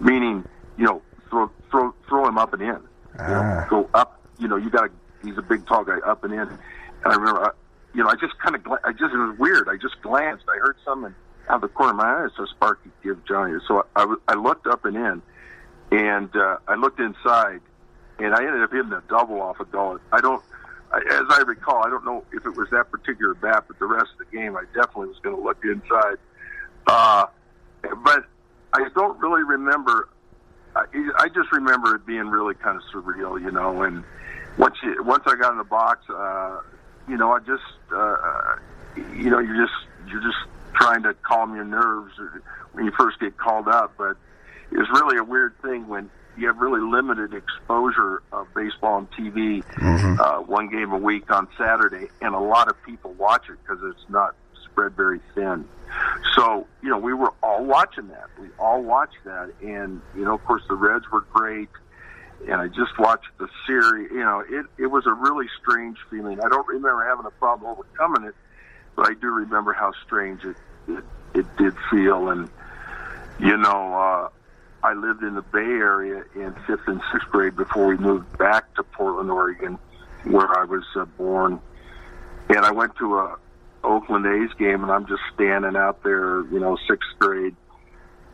meaning 0.00 0.44
you 0.76 0.84
know 0.84 1.02
throw 1.28 1.50
throw 1.70 1.94
throw 2.08 2.28
him 2.28 2.38
up 2.38 2.52
and 2.52 2.62
in. 2.62 2.68
You 2.68 2.74
know, 2.74 2.82
ah. 3.18 3.66
go 3.68 3.90
up. 3.94 4.20
You 4.38 4.48
know, 4.48 4.56
you 4.56 4.70
got 4.70 4.86
to. 4.86 4.90
He's 5.22 5.36
a 5.36 5.42
big, 5.42 5.66
tall 5.66 5.84
guy, 5.84 5.98
up 6.06 6.24
and 6.24 6.32
in. 6.32 6.40
And 6.40 6.58
I 7.04 7.14
remember, 7.14 7.44
uh, 7.44 7.50
you 7.94 8.02
know, 8.02 8.08
I 8.08 8.14
just 8.14 8.38
kind 8.38 8.54
of, 8.54 8.64
gla- 8.64 8.80
I 8.84 8.92
just 8.92 9.12
it 9.12 9.18
was 9.18 9.38
weird. 9.38 9.68
I 9.68 9.76
just 9.76 10.00
glanced. 10.00 10.44
I 10.48 10.56
heard 10.58 10.76
something 10.82 11.14
out 11.48 11.56
of 11.56 11.60
the 11.60 11.68
corner 11.68 11.90
of 11.90 11.96
my 11.96 12.24
eye. 12.24 12.28
So 12.36 12.46
Sparky 12.46 12.90
give 13.02 13.22
Johnny. 13.26 13.58
So 13.68 13.84
I, 13.94 14.02
I, 14.02 14.14
I 14.28 14.34
looked 14.34 14.66
up 14.66 14.84
and 14.86 14.96
in, 14.96 15.22
and 15.92 16.34
uh, 16.34 16.56
I 16.66 16.76
looked 16.76 17.00
inside, 17.00 17.60
and 18.18 18.34
I 18.34 18.44
ended 18.46 18.62
up 18.62 18.72
hitting 18.72 18.92
a 18.92 19.02
double 19.08 19.42
off 19.42 19.60
a 19.60 19.64
Gullett. 19.66 20.00
I 20.12 20.20
don't. 20.20 20.42
I, 20.92 20.98
as 20.98 21.26
I 21.30 21.42
recall, 21.46 21.84
I 21.84 21.90
don't 21.90 22.04
know 22.04 22.24
if 22.32 22.46
it 22.46 22.56
was 22.56 22.68
that 22.70 22.90
particular 22.90 23.34
bat, 23.34 23.64
but 23.68 23.78
the 23.78 23.86
rest 23.86 24.08
of 24.18 24.26
the 24.26 24.36
game, 24.36 24.56
I 24.56 24.64
definitely 24.74 25.08
was 25.08 25.18
going 25.22 25.36
to 25.36 25.42
look 25.42 25.62
inside. 25.64 26.16
Uh, 26.86 27.26
but 28.04 28.24
I 28.72 28.88
don't 28.94 29.18
really 29.20 29.42
remember 29.42 30.08
I, 30.74 30.84
I 31.18 31.28
just 31.28 31.52
remember 31.52 31.96
it 31.96 32.06
being 32.06 32.28
really 32.28 32.54
kind 32.54 32.76
of 32.76 32.82
surreal, 32.92 33.40
you 33.40 33.50
know. 33.50 33.82
And 33.82 34.04
once 34.58 34.76
you, 34.82 35.02
once 35.02 35.24
I 35.26 35.36
got 35.36 35.52
in 35.52 35.58
the 35.58 35.64
box, 35.64 36.08
uh, 36.08 36.60
you 37.08 37.16
know, 37.16 37.32
I 37.32 37.40
just, 37.40 37.62
uh, 37.94 38.56
you 39.14 39.30
know, 39.30 39.40
you're 39.40 39.66
just 39.66 39.76
you're 40.08 40.22
just 40.22 40.38
trying 40.74 41.02
to 41.02 41.14
calm 41.22 41.54
your 41.54 41.64
nerves 41.64 42.12
when 42.72 42.84
you 42.84 42.92
first 42.96 43.18
get 43.20 43.36
called 43.36 43.68
up. 43.68 43.94
But 43.98 44.16
it's 44.70 44.90
really 44.90 45.18
a 45.18 45.24
weird 45.24 45.54
thing 45.60 45.88
when 45.88 46.10
you 46.36 46.46
have 46.46 46.58
really 46.58 46.80
limited 46.80 47.34
exposure 47.34 48.22
of 48.32 48.46
baseball 48.54 48.94
on 48.94 49.06
TV, 49.08 49.64
mm-hmm. 49.64 50.20
uh, 50.20 50.40
one 50.42 50.68
game 50.70 50.92
a 50.92 50.98
week 50.98 51.30
on 51.32 51.48
Saturday, 51.58 52.08
and 52.20 52.34
a 52.34 52.38
lot 52.38 52.68
of 52.68 52.76
people 52.84 53.12
watch 53.14 53.48
it 53.50 53.58
because 53.62 53.82
it's 53.82 54.08
not 54.08 54.36
spread 54.80 54.96
very 54.96 55.20
thin. 55.34 55.68
So, 56.34 56.66
you 56.82 56.88
know, 56.88 56.98
we 56.98 57.12
were 57.12 57.32
all 57.42 57.64
watching 57.64 58.08
that. 58.08 58.28
We 58.40 58.48
all 58.58 58.82
watched 58.82 59.18
that. 59.24 59.52
And, 59.60 60.00
you 60.16 60.24
know, 60.24 60.34
of 60.34 60.44
course, 60.44 60.62
the 60.68 60.74
Reds 60.74 61.04
were 61.12 61.20
great. 61.32 61.68
And 62.48 62.54
I 62.54 62.68
just 62.68 62.98
watched 62.98 63.28
the 63.38 63.48
series. 63.66 64.10
You 64.10 64.20
know, 64.20 64.42
it, 64.48 64.66
it 64.78 64.86
was 64.86 65.06
a 65.06 65.12
really 65.12 65.46
strange 65.60 65.98
feeling. 66.08 66.40
I 66.40 66.48
don't 66.48 66.66
remember 66.66 67.04
having 67.04 67.26
a 67.26 67.30
problem 67.32 67.70
overcoming 67.70 68.28
it, 68.28 68.34
but 68.96 69.08
I 69.08 69.14
do 69.14 69.26
remember 69.26 69.72
how 69.72 69.92
strange 70.06 70.44
it, 70.44 70.56
it, 70.88 71.04
it 71.34 71.56
did 71.58 71.74
feel. 71.90 72.30
And, 72.30 72.48
you 73.38 73.56
know, 73.56 73.94
uh, 73.94 74.28
I 74.82 74.94
lived 74.94 75.22
in 75.22 75.34
the 75.34 75.42
Bay 75.42 75.58
Area 75.58 76.24
in 76.34 76.54
fifth 76.66 76.86
and 76.86 77.02
sixth 77.12 77.28
grade 77.28 77.56
before 77.56 77.88
we 77.88 77.98
moved 77.98 78.38
back 78.38 78.72
to 78.76 78.82
Portland, 78.82 79.30
Oregon, 79.30 79.78
where 80.24 80.48
I 80.58 80.64
was 80.64 80.84
uh, 80.96 81.04
born. 81.04 81.60
And 82.48 82.60
I 82.60 82.70
went 82.70 82.96
to 82.96 83.18
a, 83.18 83.36
Oakland 83.82 84.26
A's 84.26 84.52
game, 84.58 84.82
and 84.82 84.90
I'm 84.90 85.06
just 85.06 85.22
standing 85.34 85.76
out 85.76 86.02
there, 86.02 86.42
you 86.52 86.58
know, 86.58 86.76
sixth 86.88 87.08
grade 87.18 87.56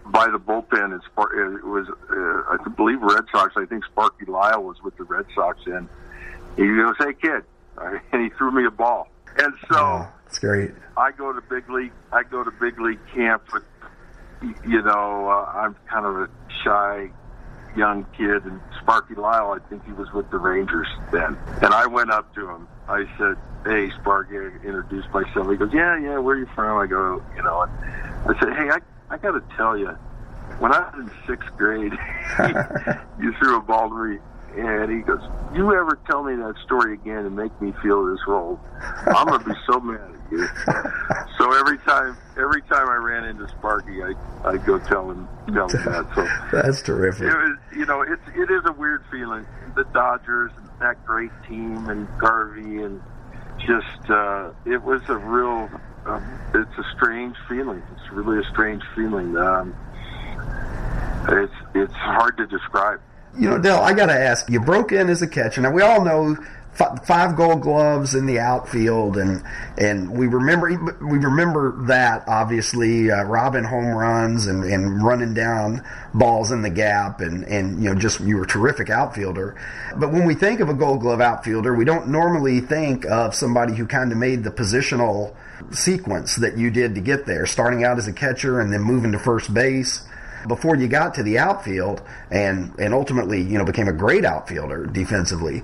by 0.07 0.27
the 0.31 0.39
bullpen. 0.39 0.93
And 0.93 1.03
Spar- 1.05 1.57
it 1.57 1.65
was, 1.65 1.89
uh, 1.89 2.55
I 2.55 2.69
believe, 2.69 3.01
Red 3.03 3.25
Sox. 3.33 3.55
I 3.57 3.65
think 3.65 3.85
Sparky 3.85 4.27
Lyle 4.27 4.63
was 4.63 4.83
with 4.83 4.97
the 4.97 5.05
Red 5.05 5.27
Sox, 5.35 5.59
and 5.67 5.89
he 6.57 6.67
goes, 6.67 6.95
"Hey, 6.99 7.13
kid," 7.15 7.45
and 8.13 8.23
he 8.23 8.29
threw 8.31 8.51
me 8.51 8.67
a 8.67 8.71
ball. 8.71 9.09
And 9.39 9.55
so 9.71 9.77
oh, 9.77 10.09
that's 10.25 10.39
great. 10.39 10.73
I 10.97 11.13
go 11.13 11.33
to 11.33 11.41
big 11.43 11.69
league. 11.69 11.93
I 12.13 12.23
go 12.23 12.43
to 12.43 12.51
big 12.51 12.81
league 12.81 13.01
camp 13.15 13.43
with, 13.53 13.65
you 14.67 14.83
know, 14.83 15.29
uh, 15.29 15.53
I'm 15.55 15.77
kind 15.89 16.07
of 16.07 16.17
a 16.17 16.29
shy 16.65 17.11
young 17.77 18.07
kid, 18.17 18.45
and 18.45 18.61
Sparky 18.81 19.15
Lyle, 19.15 19.53
I 19.53 19.69
think 19.69 19.85
he 19.85 19.93
was 19.93 20.11
with 20.13 20.31
the 20.31 20.39
Rangers 20.39 20.89
then. 21.13 21.37
And 21.63 21.75
I 21.75 21.87
went 21.87 22.11
up 22.11 22.35
to 22.35 22.49
him. 22.49 22.67
I 22.89 23.05
said, 23.19 23.37
"Hey, 23.65 23.91
Sparky," 24.01 24.37
I 24.39 24.47
introduced 24.65 25.09
myself. 25.13 25.51
He 25.51 25.57
goes, 25.57 25.73
"Yeah, 25.73 25.99
yeah, 25.99 26.19
where 26.19 26.37
are 26.37 26.39
you 26.39 26.47
from?" 26.55 26.79
I 26.79 26.87
go, 26.87 27.23
you 27.37 27.43
know, 27.43 27.63
and 27.63 27.71
I 28.37 28.39
said, 28.41 28.53
"Hey, 28.55 28.71
I 28.71 28.79
I 29.15 29.19
got 29.19 29.33
to 29.33 29.43
tell 29.57 29.77
you, 29.77 29.89
when 30.59 30.73
I 30.73 30.81
was 30.81 31.07
in 31.07 31.11
sixth 31.27 31.57
grade, 31.57 31.93
you 33.21 33.33
threw 33.39 33.57
a 33.57 33.61
ball 33.61 33.89
to 33.89 33.95
me, 33.95 34.19
and 34.57 34.91
he 34.91 34.99
goes, 34.99 35.21
"You 35.55 35.73
ever 35.75 35.99
tell 36.07 36.23
me 36.23 36.37
that 36.37 36.55
story 36.65 36.95
again 36.95 37.27
and 37.27 37.35
make 37.37 37.61
me 37.61 37.73
feel 37.83 38.07
this 38.07 38.21
old? 38.27 38.59
I'm 39.07 39.27
gonna 39.27 39.45
be 39.45 39.53
so 39.71 39.81
mad 39.81 40.01
at 40.01 40.33
you." 40.33 40.47
so 41.39 41.53
every 41.59 41.79
time, 41.79 42.17
every 42.37 42.63
time 42.63 42.89
I 42.89 42.97
ran 42.97 43.25
into 43.25 43.49
Sparky, 43.49 44.03
I 44.03 44.15
I 44.45 44.57
go 44.59 44.79
tell 44.79 45.11
him, 45.11 45.29
tell 45.53 45.69
him 45.69 45.85
that. 45.85 46.07
So 46.15 46.27
That's 46.53 46.83
terrific. 46.83 47.23
it 47.29 47.37
was, 47.37 47.59
you 47.75 47.87
know, 47.87 48.03
it's 48.03 48.23
it 48.35 48.51
is 48.51 48.63
a 48.65 48.73
weird 48.73 49.05
feeling. 49.11 49.45
The 49.75 49.85
Dodgers, 49.93 50.53
that 50.81 51.05
great 51.05 51.31
team, 51.49 51.89
and 51.89 52.07
Garvey, 52.19 52.83
and 52.83 53.03
just 53.59 54.11
uh, 54.11 54.51
it 54.65 54.83
was 54.83 55.03
a 55.09 55.17
real. 55.17 55.69
Um, 56.05 56.39
it's 56.55 56.79
a 56.79 56.85
strange 56.95 57.37
feeling. 57.49 57.83
It's 57.93 58.13
really 58.13 58.39
a 58.39 58.49
strange 58.51 58.83
feeling. 58.95 59.37
Um, 59.37 59.75
it's 61.29 61.53
it's 61.75 61.95
hard 61.95 62.37
to 62.39 62.47
describe. 62.47 63.01
You 63.39 63.51
know, 63.51 63.59
Dale, 63.59 63.77
I 63.77 63.93
got 63.93 64.07
to 64.07 64.15
ask. 64.15 64.49
You 64.49 64.61
broke 64.61 64.93
in 64.93 65.09
as 65.09 65.21
a 65.23 65.27
catcher. 65.27 65.61
Now 65.61 65.71
we 65.71 65.83
all 65.83 66.05
know 66.05 66.37
five 66.77 67.37
Gold 67.37 67.63
Gloves 67.63 68.15
in 68.15 68.27
the 68.27 68.39
outfield, 68.39 69.17
and 69.17 69.43
and 69.79 70.11
we 70.11 70.27
remember 70.27 70.69
we 71.01 71.19
remember 71.19 71.85
that 71.87 72.25
obviously 72.27 73.11
uh, 73.11 73.25
robbing 73.25 73.65
home 73.65 73.89
runs 73.89 74.47
and, 74.47 74.63
and 74.65 75.03
running 75.03 75.33
down 75.33 75.83
balls 76.13 76.53
in 76.53 76.63
the 76.63 76.71
gap, 76.71 77.21
and 77.21 77.45
and 77.45 77.83
you 77.83 77.89
know 77.89 77.99
just 77.99 78.21
you 78.21 78.37
were 78.37 78.45
a 78.45 78.47
terrific 78.47 78.91
outfielder. 78.91 79.57
But 79.97 80.13
when 80.13 80.27
we 80.27 80.35
think 80.35 80.61
of 80.61 80.69
a 80.69 80.75
Gold 80.75 81.01
Glove 81.01 81.21
outfielder, 81.21 81.75
we 81.75 81.85
don't 81.85 82.09
normally 82.09 82.61
think 82.61 83.07
of 83.07 83.35
somebody 83.35 83.75
who 83.75 83.87
kind 83.87 84.13
of 84.13 84.19
made 84.19 84.45
the 84.45 84.51
positional 84.51 85.35
sequence 85.71 86.37
that 86.37 86.59
you 86.59 86.71
did 86.71 86.95
to 86.95 87.01
get 87.01 87.25
there, 87.25 87.47
starting 87.47 87.85
out 87.85 87.97
as 87.97 88.07
a 88.07 88.13
catcher 88.13 88.61
and 88.61 88.73
then 88.73 88.83
moving 88.83 89.13
to 89.13 89.19
first 89.19 89.53
base 89.53 90.07
before 90.47 90.77
you 90.77 90.87
got 90.87 91.15
to 91.15 91.23
the 91.23 91.39
outfield 91.39 92.03
and 92.31 92.73
and 92.79 92.95
ultimately 92.95 93.41
you 93.41 93.59
know 93.59 93.65
became 93.65 93.89
a 93.89 93.93
great 93.93 94.25
outfielder 94.25 94.87
defensively. 94.87 95.63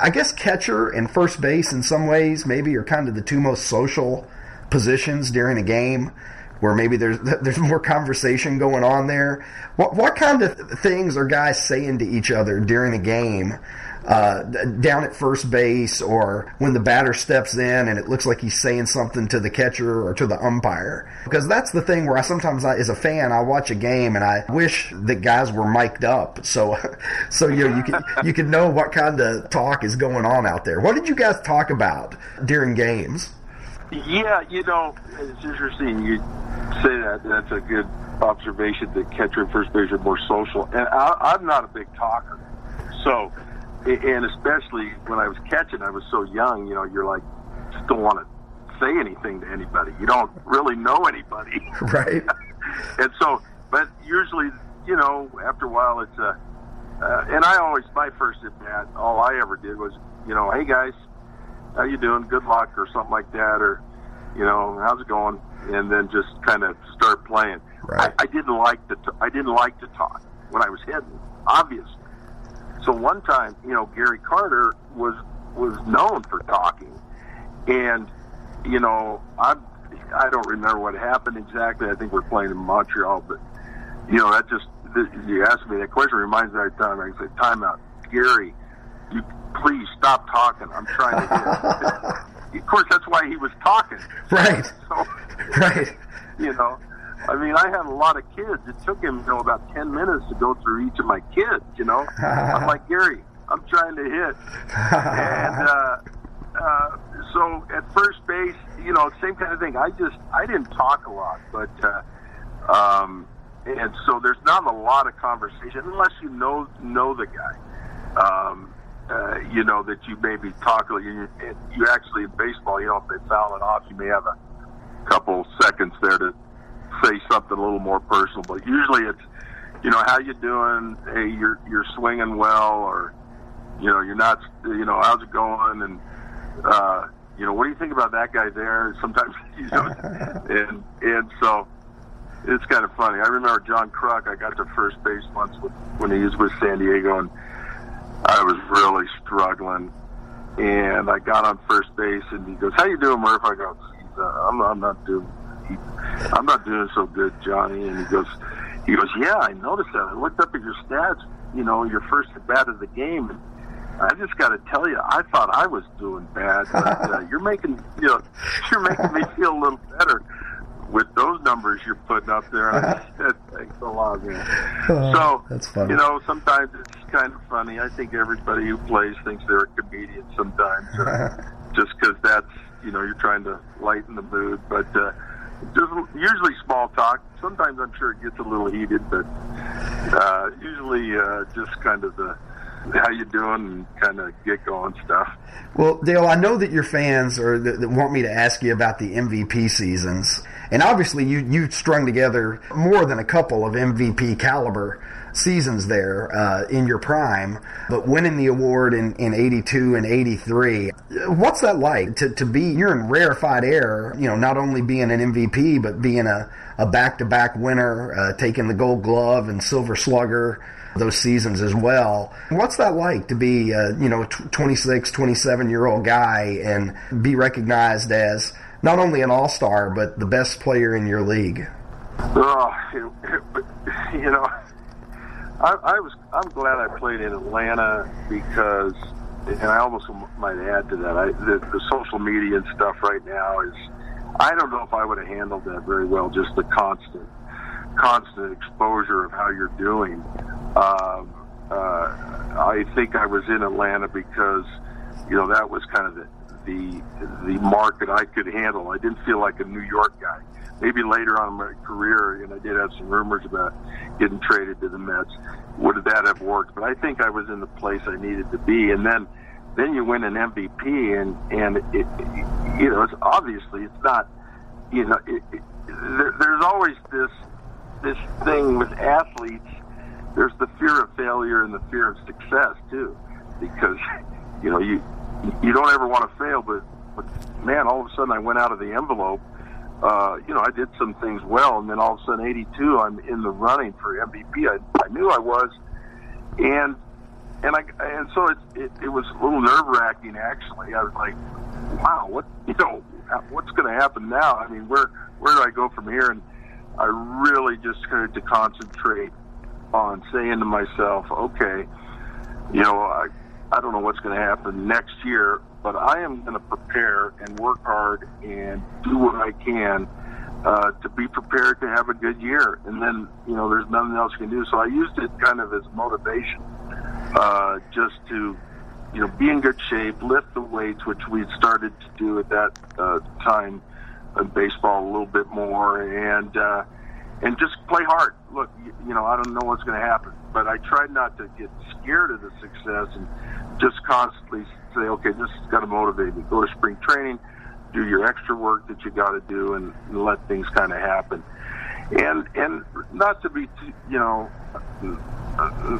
I 0.00 0.10
guess 0.10 0.32
catcher 0.32 0.88
and 0.88 1.10
first 1.10 1.40
base 1.40 1.72
in 1.72 1.82
some 1.82 2.06
ways 2.06 2.46
maybe 2.46 2.76
are 2.76 2.84
kind 2.84 3.08
of 3.08 3.14
the 3.14 3.22
two 3.22 3.40
most 3.40 3.66
social 3.66 4.26
positions 4.70 5.30
during 5.30 5.58
a 5.58 5.62
game 5.62 6.12
where 6.60 6.74
maybe 6.74 6.96
there's 6.96 7.18
there's 7.42 7.58
more 7.58 7.80
conversation 7.80 8.58
going 8.58 8.84
on 8.84 9.06
there. 9.06 9.44
What 9.76 9.94
what 9.94 10.16
kind 10.16 10.42
of 10.42 10.56
things 10.80 11.16
are 11.16 11.26
guys 11.26 11.62
saying 11.62 11.98
to 11.98 12.08
each 12.08 12.30
other 12.30 12.60
during 12.60 12.94
a 12.94 13.02
game? 13.02 13.58
Uh, 14.04 14.42
down 14.80 15.04
at 15.04 15.14
first 15.14 15.48
base, 15.48 16.02
or 16.02 16.52
when 16.58 16.72
the 16.72 16.80
batter 16.80 17.14
steps 17.14 17.56
in 17.56 17.88
and 17.88 17.98
it 17.98 18.08
looks 18.08 18.26
like 18.26 18.40
he's 18.40 18.60
saying 18.60 18.86
something 18.86 19.28
to 19.28 19.38
the 19.38 19.50
catcher 19.50 20.04
or 20.04 20.12
to 20.12 20.26
the 20.26 20.36
umpire, 20.44 21.08
because 21.24 21.46
that's 21.46 21.70
the 21.70 21.80
thing 21.80 22.06
where 22.06 22.18
I 22.18 22.22
sometimes, 22.22 22.64
I, 22.64 22.76
as 22.76 22.88
a 22.88 22.96
fan, 22.96 23.30
I 23.30 23.42
watch 23.42 23.70
a 23.70 23.76
game 23.76 24.16
and 24.16 24.24
I 24.24 24.44
wish 24.48 24.92
that 24.92 25.16
guys 25.16 25.52
were 25.52 25.70
mic'd 25.70 26.04
up, 26.04 26.44
so 26.44 26.76
so 27.30 27.46
you 27.48 27.68
know 27.68 27.76
you 27.76 27.82
can 27.82 28.02
you 28.24 28.32
can 28.32 28.50
know 28.50 28.68
what 28.68 28.92
kind 28.92 29.20
of 29.20 29.48
talk 29.50 29.84
is 29.84 29.94
going 29.96 30.24
on 30.24 30.46
out 30.46 30.64
there. 30.64 30.80
What 30.80 30.94
did 30.94 31.08
you 31.08 31.14
guys 31.14 31.40
talk 31.42 31.70
about 31.70 32.16
during 32.44 32.74
games? 32.74 33.30
Yeah, 33.92 34.42
you 34.48 34.62
know, 34.62 34.94
it's 35.18 35.44
interesting 35.44 36.04
you 36.04 36.18
say 36.82 36.96
that. 36.96 37.20
That's 37.24 37.52
a 37.52 37.60
good 37.60 37.86
observation 38.22 38.92
that 38.94 39.10
catcher 39.10 39.42
and 39.42 39.52
first 39.52 39.72
base 39.72 39.90
are 39.90 39.98
more 39.98 40.18
social. 40.26 40.64
And 40.72 40.88
I, 40.88 41.16
I'm 41.20 41.44
not 41.44 41.64
a 41.64 41.68
big 41.68 41.94
talker, 41.94 42.40
so 43.04 43.30
and 43.86 44.24
especially 44.24 44.90
when 45.06 45.18
I 45.18 45.28
was 45.28 45.36
catching, 45.48 45.82
I 45.82 45.90
was 45.90 46.04
so 46.10 46.22
young. 46.24 46.66
You 46.66 46.74
know, 46.74 46.84
you're 46.84 47.04
like 47.04 47.22
just 47.72 47.86
don't 47.86 48.02
want 48.02 48.18
to 48.18 48.26
say 48.80 48.90
anything 48.98 49.40
to 49.40 49.48
anybody. 49.50 49.92
You 50.00 50.06
don't 50.06 50.30
really 50.44 50.76
know 50.76 51.04
anybody, 51.04 51.60
Right. 51.80 52.22
and 52.98 53.10
so, 53.20 53.40
but 53.70 53.88
usually, 54.04 54.50
you 54.86 54.96
know, 54.96 55.30
after 55.44 55.66
a 55.66 55.68
while, 55.68 56.00
it's 56.00 56.18
a. 56.18 56.38
Uh, 57.02 57.24
and 57.30 57.44
I 57.44 57.56
always 57.56 57.84
my 57.96 58.10
first 58.16 58.38
at 58.44 58.56
bat, 58.60 58.86
all 58.94 59.18
I 59.20 59.36
ever 59.42 59.56
did 59.56 59.76
was, 59.76 59.92
you 60.28 60.34
know, 60.34 60.52
hey 60.52 60.64
guys, 60.64 60.92
how 61.74 61.82
you 61.82 61.96
doing? 61.96 62.28
Good 62.28 62.44
luck, 62.44 62.70
or 62.76 62.86
something 62.92 63.10
like 63.10 63.30
that, 63.32 63.58
or 63.60 63.82
you 64.36 64.44
know, 64.44 64.78
how's 64.80 65.00
it 65.00 65.08
going? 65.08 65.40
And 65.68 65.90
then 65.90 66.08
just 66.12 66.28
kind 66.46 66.62
of 66.62 66.76
start 66.94 67.24
playing. 67.24 67.60
Right. 67.82 68.12
I, 68.18 68.22
I 68.22 68.26
didn't 68.26 68.56
like 68.56 68.86
to. 68.88 68.94
T- 68.96 69.18
I 69.20 69.28
didn't 69.28 69.54
like 69.54 69.78
to 69.80 69.86
talk 69.88 70.22
when 70.50 70.62
I 70.62 70.68
was 70.68 70.80
hitting, 70.86 71.18
obviously. 71.46 72.01
So 72.84 72.92
one 72.92 73.22
time, 73.22 73.54
you 73.64 73.72
know, 73.72 73.86
Gary 73.94 74.18
Carter 74.18 74.74
was 74.96 75.14
was 75.54 75.76
known 75.86 76.22
for 76.24 76.40
talking, 76.40 76.92
and 77.66 78.08
you 78.64 78.80
know, 78.80 79.20
I 79.38 79.54
I 80.14 80.30
don't 80.30 80.46
remember 80.46 80.78
what 80.80 80.94
happened 80.94 81.36
exactly. 81.36 81.88
I 81.88 81.94
think 81.94 82.12
we're 82.12 82.22
playing 82.22 82.50
in 82.50 82.56
Montreal, 82.56 83.24
but 83.26 83.38
you 84.10 84.18
know, 84.18 84.30
that 84.32 84.48
just 84.48 84.64
you 85.26 85.44
asked 85.44 85.66
me 85.68 85.76
that 85.78 85.90
question 85.90 86.18
reminds 86.18 86.52
me 86.54 86.60
of 86.60 86.76
that 86.76 86.82
time. 86.82 87.00
I 87.00 87.10
said, 87.18 87.34
"Timeout, 87.36 87.78
Gary, 88.10 88.52
you 89.12 89.22
please 89.64 89.86
stop 89.98 90.28
talking. 90.30 90.68
I'm 90.74 90.86
trying 90.86 91.26
to 91.28 91.34
hit." 92.52 92.60
of 92.62 92.66
course, 92.66 92.84
that's 92.90 93.06
why 93.06 93.26
he 93.28 93.36
was 93.36 93.52
talking. 93.62 93.98
Right. 94.30 94.64
So, 94.88 95.06
Right. 95.58 95.96
you 96.38 96.52
know, 96.52 96.78
I 97.28 97.36
mean, 97.36 97.54
I 97.54 97.68
had 97.68 97.86
a 97.86 97.94
lot 97.94 98.16
of 98.16 98.24
kids. 98.34 98.60
It 98.66 98.74
took 98.84 99.02
him, 99.02 99.20
you 99.20 99.26
know, 99.26 99.38
about 99.38 99.72
ten 99.74 99.92
minutes 99.92 100.24
to 100.28 100.34
go 100.34 100.54
through 100.54 100.86
each 100.88 100.98
of 100.98 101.06
my 101.06 101.20
kids. 101.34 101.64
You 101.76 101.84
know, 101.84 102.06
I'm 102.18 102.66
like 102.66 102.88
Gary, 102.88 103.22
I'm 103.48 103.64
trying 103.68 103.96
to 103.96 104.04
hit, 104.04 104.36
and 104.92 105.68
uh, 105.68 105.96
uh, 106.60 106.96
so 107.32 107.64
at 107.74 107.90
first 107.92 108.26
base, 108.26 108.54
you 108.84 108.92
know, 108.92 109.10
same 109.20 109.34
kind 109.36 109.52
of 109.52 109.60
thing. 109.60 109.76
I 109.76 109.90
just 109.90 110.16
I 110.34 110.46
didn't 110.46 110.70
talk 110.70 111.06
a 111.06 111.12
lot, 111.12 111.40
but 111.52 111.70
uh, 111.84 112.72
um, 112.72 113.26
and 113.66 113.94
so 114.06 114.20
there's 114.22 114.42
not 114.44 114.66
a 114.66 114.76
lot 114.76 115.06
of 115.06 115.16
conversation 115.16 115.82
unless 115.84 116.12
you 116.22 116.28
know 116.28 116.68
know 116.82 117.14
the 117.14 117.26
guy. 117.26 117.56
Um, 118.16 118.74
uh, 119.10 119.38
you 119.52 119.64
know 119.64 119.82
that 119.82 119.98
you 120.08 120.16
maybe 120.22 120.52
talk. 120.62 120.88
You, 120.90 121.28
you 121.76 121.86
actually 121.88 122.24
in 122.24 122.30
baseball, 122.38 122.80
you 122.80 122.86
know, 122.86 122.96
if 122.96 123.08
they 123.08 123.28
foul 123.28 123.56
it 123.56 123.62
off, 123.62 123.82
you 123.90 123.96
may 123.96 124.06
have 124.06 124.26
a 124.26 124.38
couple 125.08 125.46
seconds 125.60 125.92
there 126.00 126.18
to 126.18 126.34
say 127.04 127.20
something 127.30 127.56
a 127.56 127.60
little 127.60 127.78
more 127.78 128.00
personal. 128.00 128.42
But 128.42 128.66
usually 128.66 129.02
it's, 129.02 129.22
you 129.82 129.90
know, 129.90 130.02
how 130.06 130.18
you 130.18 130.34
doing? 130.34 130.96
Hey, 131.06 131.28
you're 131.28 131.58
you're 131.68 131.86
swinging 131.96 132.36
well, 132.36 132.80
or 132.80 133.14
you 133.80 133.86
know, 133.86 134.00
you're 134.00 134.14
not. 134.14 134.40
You 134.64 134.84
know, 134.84 135.00
how's 135.02 135.22
it 135.22 135.30
going? 135.30 135.82
And 135.82 136.00
uh, 136.64 137.08
you 137.38 137.46
know, 137.46 137.52
what 137.52 137.64
do 137.64 137.70
you 137.70 137.76
think 137.76 137.92
about 137.92 138.12
that 138.12 138.32
guy 138.32 138.50
there? 138.50 138.96
Sometimes, 139.00 139.34
you 139.56 139.66
know, 139.72 139.94
and 140.48 140.84
and 141.02 141.30
so 141.40 141.66
it's 142.46 142.64
kind 142.66 142.84
of 142.84 142.94
funny. 142.96 143.18
I 143.18 143.28
remember 143.28 143.60
John 143.66 143.90
Kruk. 143.90 144.28
I 144.28 144.36
got 144.36 144.56
to 144.56 144.64
first 144.74 145.02
base 145.04 145.22
once 145.34 145.56
with, 145.62 145.72
when 145.98 146.10
he 146.10 146.18
was 146.18 146.36
with 146.36 146.52
San 146.60 146.78
Diego, 146.78 147.18
and 147.18 147.30
I 148.26 148.42
was 148.42 148.56
really 148.70 149.06
struggling. 149.22 149.92
And 150.58 151.08
I 151.08 151.18
got 151.18 151.44
on 151.44 151.58
first 151.68 151.94
base, 151.96 152.24
and 152.30 152.46
he 152.46 152.54
goes, 152.54 152.72
"How 152.76 152.84
you 152.84 152.98
doing, 152.98 153.20
Murph?" 153.20 153.42
I 153.44 153.54
go, 153.54 153.76
uh, 154.18 154.22
"I'm 154.22 154.60
I'm 154.60 154.80
not 154.80 155.04
doing 155.06 155.26
I'm 156.32 156.46
not 156.46 156.64
doing 156.64 156.88
so 156.94 157.06
good, 157.06 157.32
Johnny." 157.44 157.88
And 157.88 157.98
he 157.98 158.04
goes, 158.04 158.26
"He 158.86 158.96
goes, 158.96 159.08
yeah, 159.18 159.36
I 159.36 159.52
noticed 159.52 159.90
that. 159.92 160.02
I 160.02 160.14
looked 160.14 160.40
up 160.40 160.54
at 160.54 160.60
your 160.62 160.74
stats. 160.86 161.22
You 161.54 161.64
know, 161.64 161.84
your 161.84 162.00
first 162.02 162.30
at 162.34 162.46
bat 162.46 162.68
of 162.68 162.78
the 162.80 162.86
game, 162.86 163.28
and 163.28 163.40
I 164.00 164.14
just 164.14 164.36
got 164.38 164.48
to 164.50 164.58
tell 164.70 164.88
you, 164.88 164.98
I 165.04 165.22
thought 165.30 165.50
I 165.52 165.66
was 165.66 165.84
doing 165.98 166.26
bad, 166.34 166.66
but 166.72 167.10
uh, 167.10 167.20
you're 167.30 167.40
making 167.40 167.82
you 168.00 168.08
know, 168.08 168.20
you're 168.70 168.80
making 168.80 169.12
me 169.12 169.22
feel 169.36 169.52
a 169.52 169.60
little 169.60 169.80
better." 169.98 170.22
With 170.90 171.14
those 171.14 171.40
numbers 171.40 171.80
you're 171.86 171.94
putting 171.94 172.28
up 172.28 172.44
there, 172.52 172.70
I 172.70 173.02
said, 173.16 173.32
thanks 173.50 173.74
a 173.80 173.86
lot, 173.86 174.22
man. 174.22 174.46
Oh, 174.90 175.12
so 175.14 175.44
that's 175.48 175.66
funny. 175.68 175.92
You 175.92 175.96
know, 175.96 176.20
sometimes 176.26 176.68
it's 176.78 177.10
kind 177.10 177.32
of 177.32 177.40
funny. 177.48 177.80
I 177.80 177.88
think 177.88 178.12
everybody 178.12 178.66
who 178.66 178.76
plays 178.76 179.14
thinks 179.24 179.42
they're 179.46 179.60
a 179.60 179.66
comedian 179.68 180.26
sometimes, 180.36 180.86
uh, 180.98 181.42
just 181.74 181.92
because 181.98 182.16
that's 182.22 182.50
you 182.84 182.90
know 182.90 183.00
you're 183.00 183.14
trying 183.14 183.42
to 183.44 183.58
lighten 183.80 184.16
the 184.16 184.22
mood. 184.22 184.60
But 184.68 184.94
uh, 184.94 185.12
usually 186.14 186.54
small 186.64 186.88
talk. 186.88 187.20
Sometimes 187.40 187.78
I'm 187.80 187.92
sure 187.98 188.12
it 188.12 188.22
gets 188.22 188.38
a 188.38 188.42
little 188.42 188.70
heated, 188.70 189.08
but 189.10 189.26
uh, 189.26 190.50
usually 190.60 191.16
uh, 191.16 191.44
just 191.54 191.72
kind 191.80 192.04
of 192.04 192.14
the 192.16 192.36
how 192.92 193.10
you 193.10 193.24
doing 193.24 193.66
and 193.66 194.00
kind 194.00 194.20
of 194.20 194.32
get 194.44 194.64
going 194.64 194.94
stuff. 195.04 195.28
Well, 195.76 196.00
Dale, 196.02 196.26
I 196.26 196.34
know 196.34 196.56
that 196.56 196.70
your 196.70 196.82
fans 196.82 197.38
are 197.38 197.58
that, 197.58 197.80
that 197.80 197.88
want 197.88 198.12
me 198.12 198.22
to 198.22 198.30
ask 198.30 198.62
you 198.62 198.72
about 198.72 198.98
the 198.98 199.14
MVP 199.14 199.70
seasons, 199.70 200.42
and 200.70 200.82
obviously 200.82 201.24
you 201.24 201.38
you 201.38 201.70
strung 201.70 202.06
together 202.06 202.60
more 202.74 203.06
than 203.06 203.18
a 203.18 203.24
couple 203.24 203.64
of 203.64 203.74
MVP 203.74 204.38
caliber 204.38 205.00
seasons 205.32 205.86
there 205.86 206.34
uh, 206.34 206.66
in 206.68 206.86
your 206.86 206.98
prime, 206.98 207.58
but 207.88 208.06
winning 208.06 208.36
the 208.36 208.46
award 208.46 208.94
in, 208.94 209.14
in 209.16 209.34
82 209.34 209.94
and 209.94 210.06
83. 210.06 210.90
What's 211.28 211.60
that 211.62 211.78
like 211.78 212.16
to, 212.16 212.30
to 212.34 212.46
be, 212.46 212.64
you're 212.64 212.92
in 212.92 213.08
rarefied 213.08 213.64
air, 213.64 214.14
you 214.18 214.28
know, 214.28 214.36
not 214.36 214.56
only 214.56 214.82
being 214.82 215.10
an 215.10 215.32
MVP, 215.32 215.82
but 215.82 216.02
being 216.02 216.26
a, 216.26 216.50
a 216.78 216.86
back-to-back 216.86 217.56
winner, 217.56 218.12
uh, 218.12 218.36
taking 218.36 218.68
the 218.68 218.74
gold 218.74 219.02
glove 219.02 219.48
and 219.48 219.62
silver 219.62 219.96
slugger 219.96 220.62
those 220.96 221.16
seasons 221.16 221.60
as 221.60 221.74
well. 221.74 222.34
What's 222.50 222.76
that 222.76 222.94
like 222.94 223.28
to 223.28 223.34
be, 223.34 223.72
uh, 223.74 223.96
you 223.98 224.08
know, 224.08 224.22
a 224.22 224.26
26, 224.26 225.10
27 225.10 225.70
year 225.70 225.86
old 225.86 226.04
guy 226.04 226.60
and 226.62 226.94
be 227.22 227.34
recognized 227.34 228.10
as 228.12 228.52
not 228.82 228.98
only 228.98 229.22
an 229.22 229.30
all-star, 229.30 229.90
but 229.90 230.18
the 230.18 230.26
best 230.26 230.60
player 230.60 230.94
in 230.94 231.06
your 231.06 231.22
league? 231.22 231.66
Oh, 232.18 232.74
you 234.12 234.30
know, 234.30 234.46
I, 235.60 235.76
I 235.82 236.00
was 236.00 236.12
I'm 236.32 236.48
glad 236.50 236.78
I 236.78 236.88
played 236.98 237.20
in 237.20 237.32
Atlanta 237.32 238.10
because, 238.28 238.94
and 239.46 239.62
I 239.62 239.78
almost 239.78 240.06
might 240.38 240.58
add 240.58 240.88
to 240.88 240.96
that, 240.96 241.16
I, 241.16 241.26
the, 241.26 241.58
the 241.58 241.80
social 241.90 242.18
media 242.18 242.56
and 242.56 242.66
stuff 242.74 242.96
right 243.02 243.24
now 243.24 243.60
is, 243.60 243.74
I 244.40 244.54
don't 244.54 244.70
know 244.70 244.82
if 244.82 244.94
I 244.94 245.04
would 245.04 245.18
have 245.18 245.26
handled 245.26 245.64
that 245.66 245.82
very 245.82 246.06
well. 246.06 246.30
Just 246.30 246.56
the 246.56 246.62
constant, 246.64 247.28
constant 247.96 248.52
exposure 248.52 249.24
of 249.24 249.30
how 249.30 249.50
you're 249.50 249.72
doing. 249.78 250.24
Um, 250.76 251.34
uh, 251.70 252.08
I 252.54 252.84
think 252.94 253.16
I 253.16 253.26
was 253.26 253.44
in 253.48 253.62
Atlanta 253.62 254.08
because, 254.08 254.64
you 255.28 255.36
know, 255.36 255.48
that 255.48 255.70
was 255.70 255.82
kind 255.92 256.06
of 256.06 256.14
the 256.14 256.26
the 256.64 257.02
the 257.44 257.58
market 257.60 258.08
I 258.08 258.24
could 258.24 258.46
handle. 258.46 258.88
I 258.88 258.98
didn't 258.98 259.18
feel 259.24 259.40
like 259.40 259.58
a 259.60 259.64
New 259.64 259.80
York 259.80 260.20
guy 260.20 260.38
maybe 260.82 261.02
later 261.04 261.40
on 261.40 261.48
in 261.48 261.54
my 261.54 261.72
career, 261.86 262.42
and 262.42 262.52
I 262.52 262.58
did 262.58 262.76
have 262.76 262.90
some 262.98 263.08
rumors 263.08 263.44
about 263.46 263.72
getting 264.18 264.40
traded 264.40 264.80
to 264.80 264.88
the 264.88 264.98
Mets. 264.98 265.30
Would 265.78 266.04
that 266.04 266.24
have 266.26 266.40
worked? 266.42 266.74
But 266.74 266.84
I 266.84 266.94
think 266.94 267.22
I 267.22 267.30
was 267.30 267.48
in 267.48 267.60
the 267.60 267.68
place 267.78 268.00
I 268.06 268.16
needed 268.16 268.50
to 268.50 268.58
be. 268.58 268.90
And 268.90 269.06
then, 269.06 269.28
then 269.76 269.94
you 269.94 270.04
win 270.04 270.24
an 270.24 270.34
MVP, 270.34 270.84
and 270.84 271.36
and 271.52 271.76
it, 271.94 272.06
you 272.78 272.90
know, 272.90 273.02
it's 273.02 273.14
obviously 273.22 273.84
it's 273.84 274.02
not, 274.02 274.28
you 274.92 275.04
know, 275.04 275.18
it, 275.26 275.42
it, 275.52 275.62
there, 275.86 276.34
there's 276.38 276.64
always 276.64 276.96
this 277.12 277.30
this 278.02 278.18
thing 278.44 278.76
with 278.76 278.92
athletes. 278.98 279.64
There's 280.34 280.52
the 280.58 280.66
fear 280.78 281.02
of 281.02 281.14
failure 281.16 281.64
and 281.64 281.74
the 281.74 281.82
fear 281.90 282.10
of 282.10 282.16
success 282.26 282.76
too, 282.90 283.16
because 283.60 283.98
you 284.62 284.70
know 284.70 284.78
you 284.78 285.02
you 285.62 285.72
don't 285.72 285.92
ever 285.92 286.06
want 286.06 286.30
to 286.30 286.38
fail, 286.38 286.62
but 286.62 286.82
but 287.14 287.64
man, 287.64 287.86
all 287.86 288.00
of 288.00 288.06
a 288.06 288.14
sudden 288.14 288.32
I 288.32 288.38
went 288.38 288.58
out 288.58 288.72
of 288.72 288.78
the 288.78 288.92
envelope 288.92 289.40
uh, 290.02 290.36
you 290.48 290.54
know, 290.54 290.60
I 290.60 290.72
did 290.72 290.88
some 290.98 291.14
things 291.14 291.42
well, 291.44 291.78
and 291.78 291.88
then 291.88 292.00
all 292.00 292.14
of 292.14 292.20
a 292.20 292.24
sudden, 292.24 292.44
82, 292.44 292.98
I'm 292.98 293.20
in 293.20 293.42
the 293.42 293.50
running 293.50 293.92
for 293.92 294.14
MVP. 294.26 294.68
I, 294.68 294.78
I 295.04 295.08
knew 295.08 295.30
I 295.30 295.38
was, 295.38 295.70
and 296.58 296.96
and 297.62 297.76
I 297.76 297.84
and 298.00 298.28
so 298.34 298.48
it 298.48 298.58
it, 298.74 298.90
it 299.04 299.08
was 299.08 299.24
a 299.30 299.44
little 299.44 299.60
nerve 299.60 299.86
wracking 299.86 300.36
actually. 300.36 300.94
I 300.94 301.04
was 301.04 301.14
like, 301.14 301.34
wow, 302.02 302.26
what 302.28 302.44
you 302.66 302.74
know, 302.80 303.04
what's 303.50 303.70
going 303.70 303.94
to 303.94 303.94
happen 303.94 304.28
now? 304.28 304.54
I 304.54 304.66
mean, 304.66 304.88
where 304.88 305.06
where 305.38 305.54
do 305.54 305.62
I 305.62 305.70
go 305.70 305.88
from 305.88 306.08
here? 306.08 306.32
And 306.32 306.42
I 306.98 307.04
really 307.04 307.76
just 307.76 308.00
started 308.00 308.34
to 308.34 308.40
concentrate 308.40 309.30
on 309.92 310.22
saying 310.32 310.58
to 310.58 310.64
myself, 310.64 311.26
okay, 311.30 311.86
you 312.72 312.80
know, 312.80 313.00
I 313.00 313.28
I 313.72 313.80
don't 313.80 313.92
know 313.92 314.00
what's 314.00 314.20
going 314.20 314.36
to 314.36 314.42
happen 314.42 314.86
next 314.86 315.14
year, 315.24 315.62
but 315.82 315.96
I 315.96 316.22
am 316.22 316.42
going 316.42 316.54
to 316.54 316.60
prepare 316.60 317.32
and 317.40 317.58
work 317.58 317.82
hard 317.84 318.28
and 318.42 318.82
do 319.02 319.16
what 319.16 319.34
I 319.36 319.52
can 319.64 320.06
uh, 320.64 320.90
to 321.02 321.08
be 321.08 321.26
prepared 321.26 321.80
to 321.80 321.88
have 321.88 322.10
a 322.10 322.14
good 322.14 322.40
year. 322.40 322.78
And 322.84 323.00
then, 323.00 323.28
you 323.46 323.56
know, 323.56 323.70
there's 323.70 323.88
nothing 323.88 324.14
else 324.14 324.32
you 324.32 324.46
can 324.46 324.50
do. 324.50 324.64
So 324.70 324.78
I 324.78 324.86
used 324.86 325.18
it 325.18 325.30
kind 325.40 325.58
of 325.60 325.72
as 325.72 325.82
motivation, 325.94 326.60
uh, 327.34 327.78
just 327.94 328.14
to, 328.28 328.56
you 329.14 329.20
know, 329.20 329.28
be 329.28 329.48
in 329.48 329.62
good 329.62 329.78
shape, 329.88 330.22
lift 330.22 330.52
the 330.52 330.60
weights, 330.60 331.06
which 331.06 331.26
we 331.30 331.44
started 331.56 331.92
to 332.00 332.06
do 332.18 332.38
at 332.38 332.48
that 332.50 332.72
uh, 332.98 333.20
time 333.42 333.82
in 334.38 334.48
baseball 334.48 335.04
a 335.04 335.10
little 335.10 335.26
bit 335.26 335.46
more, 335.48 336.00
and 336.00 336.56
uh, 336.56 336.84
and 337.42 337.58
just 337.58 337.74
play 337.88 338.02
hard. 338.04 338.34
Look, 338.54 338.70
you, 338.84 338.94
you 339.08 339.14
know, 339.14 339.26
I 339.26 339.36
don't 339.36 339.52
know 339.52 339.66
what's 339.66 339.82
going 339.82 339.98
to 340.00 340.06
happen, 340.06 340.32
but 340.52 340.66
I 340.68 340.78
tried 340.78 341.10
not 341.10 341.36
to 341.38 341.50
get 341.58 341.68
scared 341.90 342.30
of 342.30 342.40
the 342.40 342.50
success 342.60 343.08
and 343.14 343.26
just 343.80 344.02
constantly 344.04 344.64
say, 344.94 345.00
okay, 345.00 345.30
this 345.30 345.50
has 345.50 345.70
got 345.70 345.80
to 345.80 345.86
motivate 345.86 346.36
me. 346.36 346.44
Go 346.48 346.64
to 346.64 346.72
spring 346.72 346.96
training, 347.02 347.38
do 347.92 348.06
your 348.06 348.24
extra 348.24 348.54
work 348.54 348.86
that 348.88 349.04
you 349.04 349.10
got 349.10 349.30
to 349.32 349.40
do, 349.48 349.74
and, 349.74 349.92
and 350.08 350.24
let 350.24 350.46
things 350.48 350.66
kind 350.74 350.92
of 350.92 350.98
happen. 351.00 351.42
And 352.12 352.46
and 352.54 352.84
not 353.12 353.42
to 353.42 353.48
be, 353.48 353.68
you 354.10 354.18
know, 354.18 354.50
uh, 355.58 355.98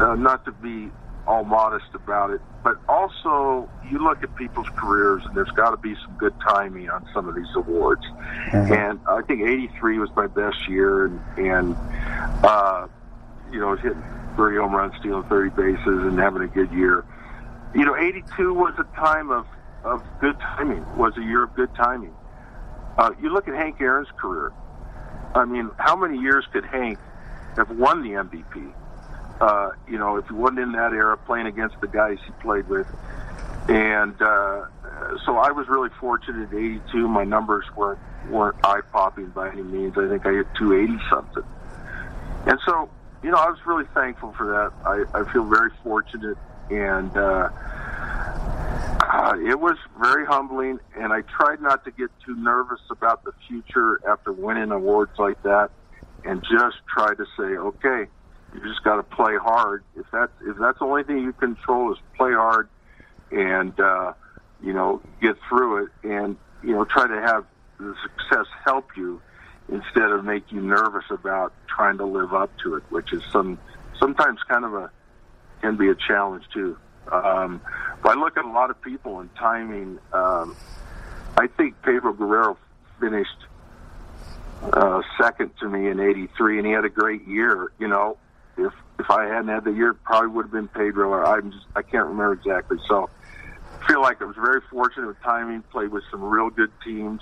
uh, 0.00 0.14
not 0.16 0.44
to 0.44 0.52
be 0.52 0.90
all 1.26 1.44
modest 1.44 1.86
about 1.94 2.30
it, 2.30 2.40
but 2.62 2.76
also 2.88 3.68
you 3.90 3.98
look 3.98 4.22
at 4.22 4.34
people's 4.36 4.68
careers, 4.76 5.22
and 5.24 5.34
there's 5.34 5.50
got 5.50 5.70
to 5.70 5.76
be 5.76 5.94
some 6.04 6.16
good 6.18 6.34
timing 6.46 6.90
on 6.90 7.06
some 7.14 7.28
of 7.28 7.34
these 7.34 7.48
awards. 7.56 8.04
Mm-hmm. 8.50 8.72
And 8.72 9.00
I 9.08 9.22
think 9.22 9.42
'83 9.42 9.98
was 9.98 10.10
my 10.16 10.26
best 10.26 10.68
year, 10.68 11.06
and 11.06 11.20
and 11.38 11.76
uh, 12.44 12.88
you 13.50 13.60
know, 13.60 13.76
hitting 13.76 14.02
30 14.36 14.56
home 14.58 14.74
runs, 14.74 14.94
stealing 15.00 15.22
30 15.28 15.50
bases, 15.50 15.78
and 15.86 16.18
having 16.18 16.42
a 16.42 16.48
good 16.48 16.70
year 16.72 17.04
you 17.74 17.84
know, 17.84 17.96
82 17.96 18.54
was 18.54 18.74
a 18.78 18.84
time 18.96 19.30
of, 19.30 19.46
of 19.82 20.02
good 20.20 20.38
timing, 20.38 20.84
was 20.96 21.16
a 21.16 21.22
year 21.22 21.42
of 21.42 21.54
good 21.54 21.74
timing. 21.74 22.14
Uh, 22.96 23.10
you 23.20 23.32
look 23.32 23.48
at 23.48 23.54
Hank 23.54 23.80
Aaron's 23.80 24.08
career. 24.16 24.52
I 25.34 25.44
mean, 25.44 25.70
how 25.78 25.96
many 25.96 26.18
years 26.18 26.46
could 26.52 26.64
Hank 26.64 26.98
have 27.56 27.70
won 27.70 28.02
the 28.02 28.10
MVP? 28.10 28.72
Uh, 29.40 29.70
you 29.88 29.98
know, 29.98 30.16
if 30.16 30.26
he 30.28 30.34
wasn't 30.34 30.60
in 30.60 30.72
that 30.72 30.92
era 30.92 31.16
playing 31.16 31.46
against 31.46 31.80
the 31.80 31.88
guys 31.88 32.18
he 32.24 32.32
played 32.40 32.68
with. 32.68 32.86
And 33.68 34.20
uh, 34.20 34.66
so 35.24 35.38
I 35.38 35.50
was 35.50 35.68
really 35.68 35.90
fortunate 36.00 36.48
at 36.48 36.54
82. 36.54 37.08
My 37.08 37.24
numbers 37.24 37.64
weren't, 37.76 37.98
weren't 38.30 38.56
eye 38.64 38.82
popping 38.92 39.28
by 39.28 39.50
any 39.50 39.62
means. 39.62 39.96
I 39.96 40.08
think 40.08 40.24
I 40.26 40.32
hit 40.32 40.46
280 40.58 41.02
something. 41.10 41.42
And 42.46 42.58
so, 42.66 42.90
you 43.22 43.30
know, 43.30 43.38
I 43.38 43.48
was 43.48 43.58
really 43.66 43.86
thankful 43.94 44.34
for 44.36 44.46
that. 44.46 44.72
I, 44.86 45.20
I 45.20 45.32
feel 45.32 45.44
very 45.44 45.70
fortunate 45.82 46.36
and 46.70 47.16
uh, 47.16 47.48
uh, 49.00 49.34
it 49.46 49.58
was 49.58 49.76
very 50.00 50.26
humbling. 50.26 50.80
And 50.96 51.12
I 51.12 51.22
tried 51.22 51.60
not 51.60 51.84
to 51.84 51.90
get 51.90 52.10
too 52.24 52.36
nervous 52.36 52.80
about 52.90 53.24
the 53.24 53.32
future 53.48 54.00
after 54.08 54.32
winning 54.32 54.70
awards 54.70 55.12
like 55.18 55.42
that, 55.42 55.70
and 56.24 56.42
just 56.42 56.76
try 56.88 57.14
to 57.14 57.24
say, 57.36 57.44
okay, 57.44 58.06
you 58.54 58.60
just 58.60 58.84
got 58.84 58.96
to 58.96 59.02
play 59.02 59.36
hard. 59.36 59.84
If 59.96 60.06
that's 60.12 60.32
if 60.42 60.56
that's 60.58 60.78
the 60.78 60.84
only 60.84 61.02
thing 61.02 61.18
you 61.18 61.32
control 61.32 61.92
is 61.92 61.98
play 62.16 62.32
hard, 62.32 62.68
and 63.30 63.78
uh, 63.78 64.12
you 64.62 64.72
know 64.72 65.02
get 65.20 65.36
through 65.48 65.84
it, 65.84 65.90
and 66.04 66.36
you 66.62 66.72
know 66.72 66.84
try 66.84 67.06
to 67.06 67.20
have 67.20 67.44
the 67.78 67.94
success 68.02 68.46
help 68.64 68.96
you 68.96 69.20
instead 69.68 70.10
of 70.10 70.24
make 70.24 70.52
you 70.52 70.60
nervous 70.60 71.04
about 71.10 71.52
trying 71.66 71.98
to 71.98 72.04
live 72.04 72.32
up 72.32 72.50
to 72.62 72.76
it, 72.76 72.84
which 72.90 73.12
is 73.12 73.22
some 73.32 73.58
sometimes 73.98 74.40
kind 74.48 74.64
of 74.64 74.74
a 74.74 74.90
can 75.60 75.76
be 75.76 75.88
a 75.88 75.94
challenge 75.94 76.44
too. 76.52 76.76
Um, 77.10 77.60
but 78.02 78.16
I 78.16 78.20
look 78.20 78.36
at 78.36 78.44
a 78.44 78.50
lot 78.50 78.70
of 78.70 78.80
people 78.82 79.20
and 79.20 79.34
timing. 79.34 79.98
Um, 80.12 80.56
I 81.36 81.48
think 81.48 81.80
Pedro 81.82 82.12
Guerrero 82.12 82.56
finished 83.00 83.46
uh, 84.72 85.02
second 85.20 85.50
to 85.60 85.68
me 85.68 85.88
in 85.88 85.98
'83, 85.98 86.58
and 86.58 86.66
he 86.66 86.72
had 86.72 86.84
a 86.84 86.88
great 86.88 87.26
year. 87.26 87.72
You 87.78 87.88
know, 87.88 88.16
if 88.56 88.72
if 88.98 89.10
I 89.10 89.24
hadn't 89.24 89.48
had 89.48 89.64
the 89.64 89.72
year, 89.72 89.94
probably 89.94 90.28
would 90.28 90.46
have 90.46 90.52
been 90.52 90.68
Pedro. 90.68 91.24
I'm 91.24 91.52
just 91.52 91.66
I 91.74 91.82
can't 91.82 92.06
remember 92.06 92.32
exactly. 92.32 92.78
So 92.88 93.10
I 93.82 93.86
feel 93.86 94.00
like 94.00 94.22
I 94.22 94.24
was 94.24 94.36
very 94.36 94.60
fortunate 94.70 95.06
with 95.06 95.20
timing. 95.22 95.62
Played 95.72 95.90
with 95.90 96.04
some 96.10 96.22
real 96.22 96.50
good 96.50 96.70
teams. 96.84 97.20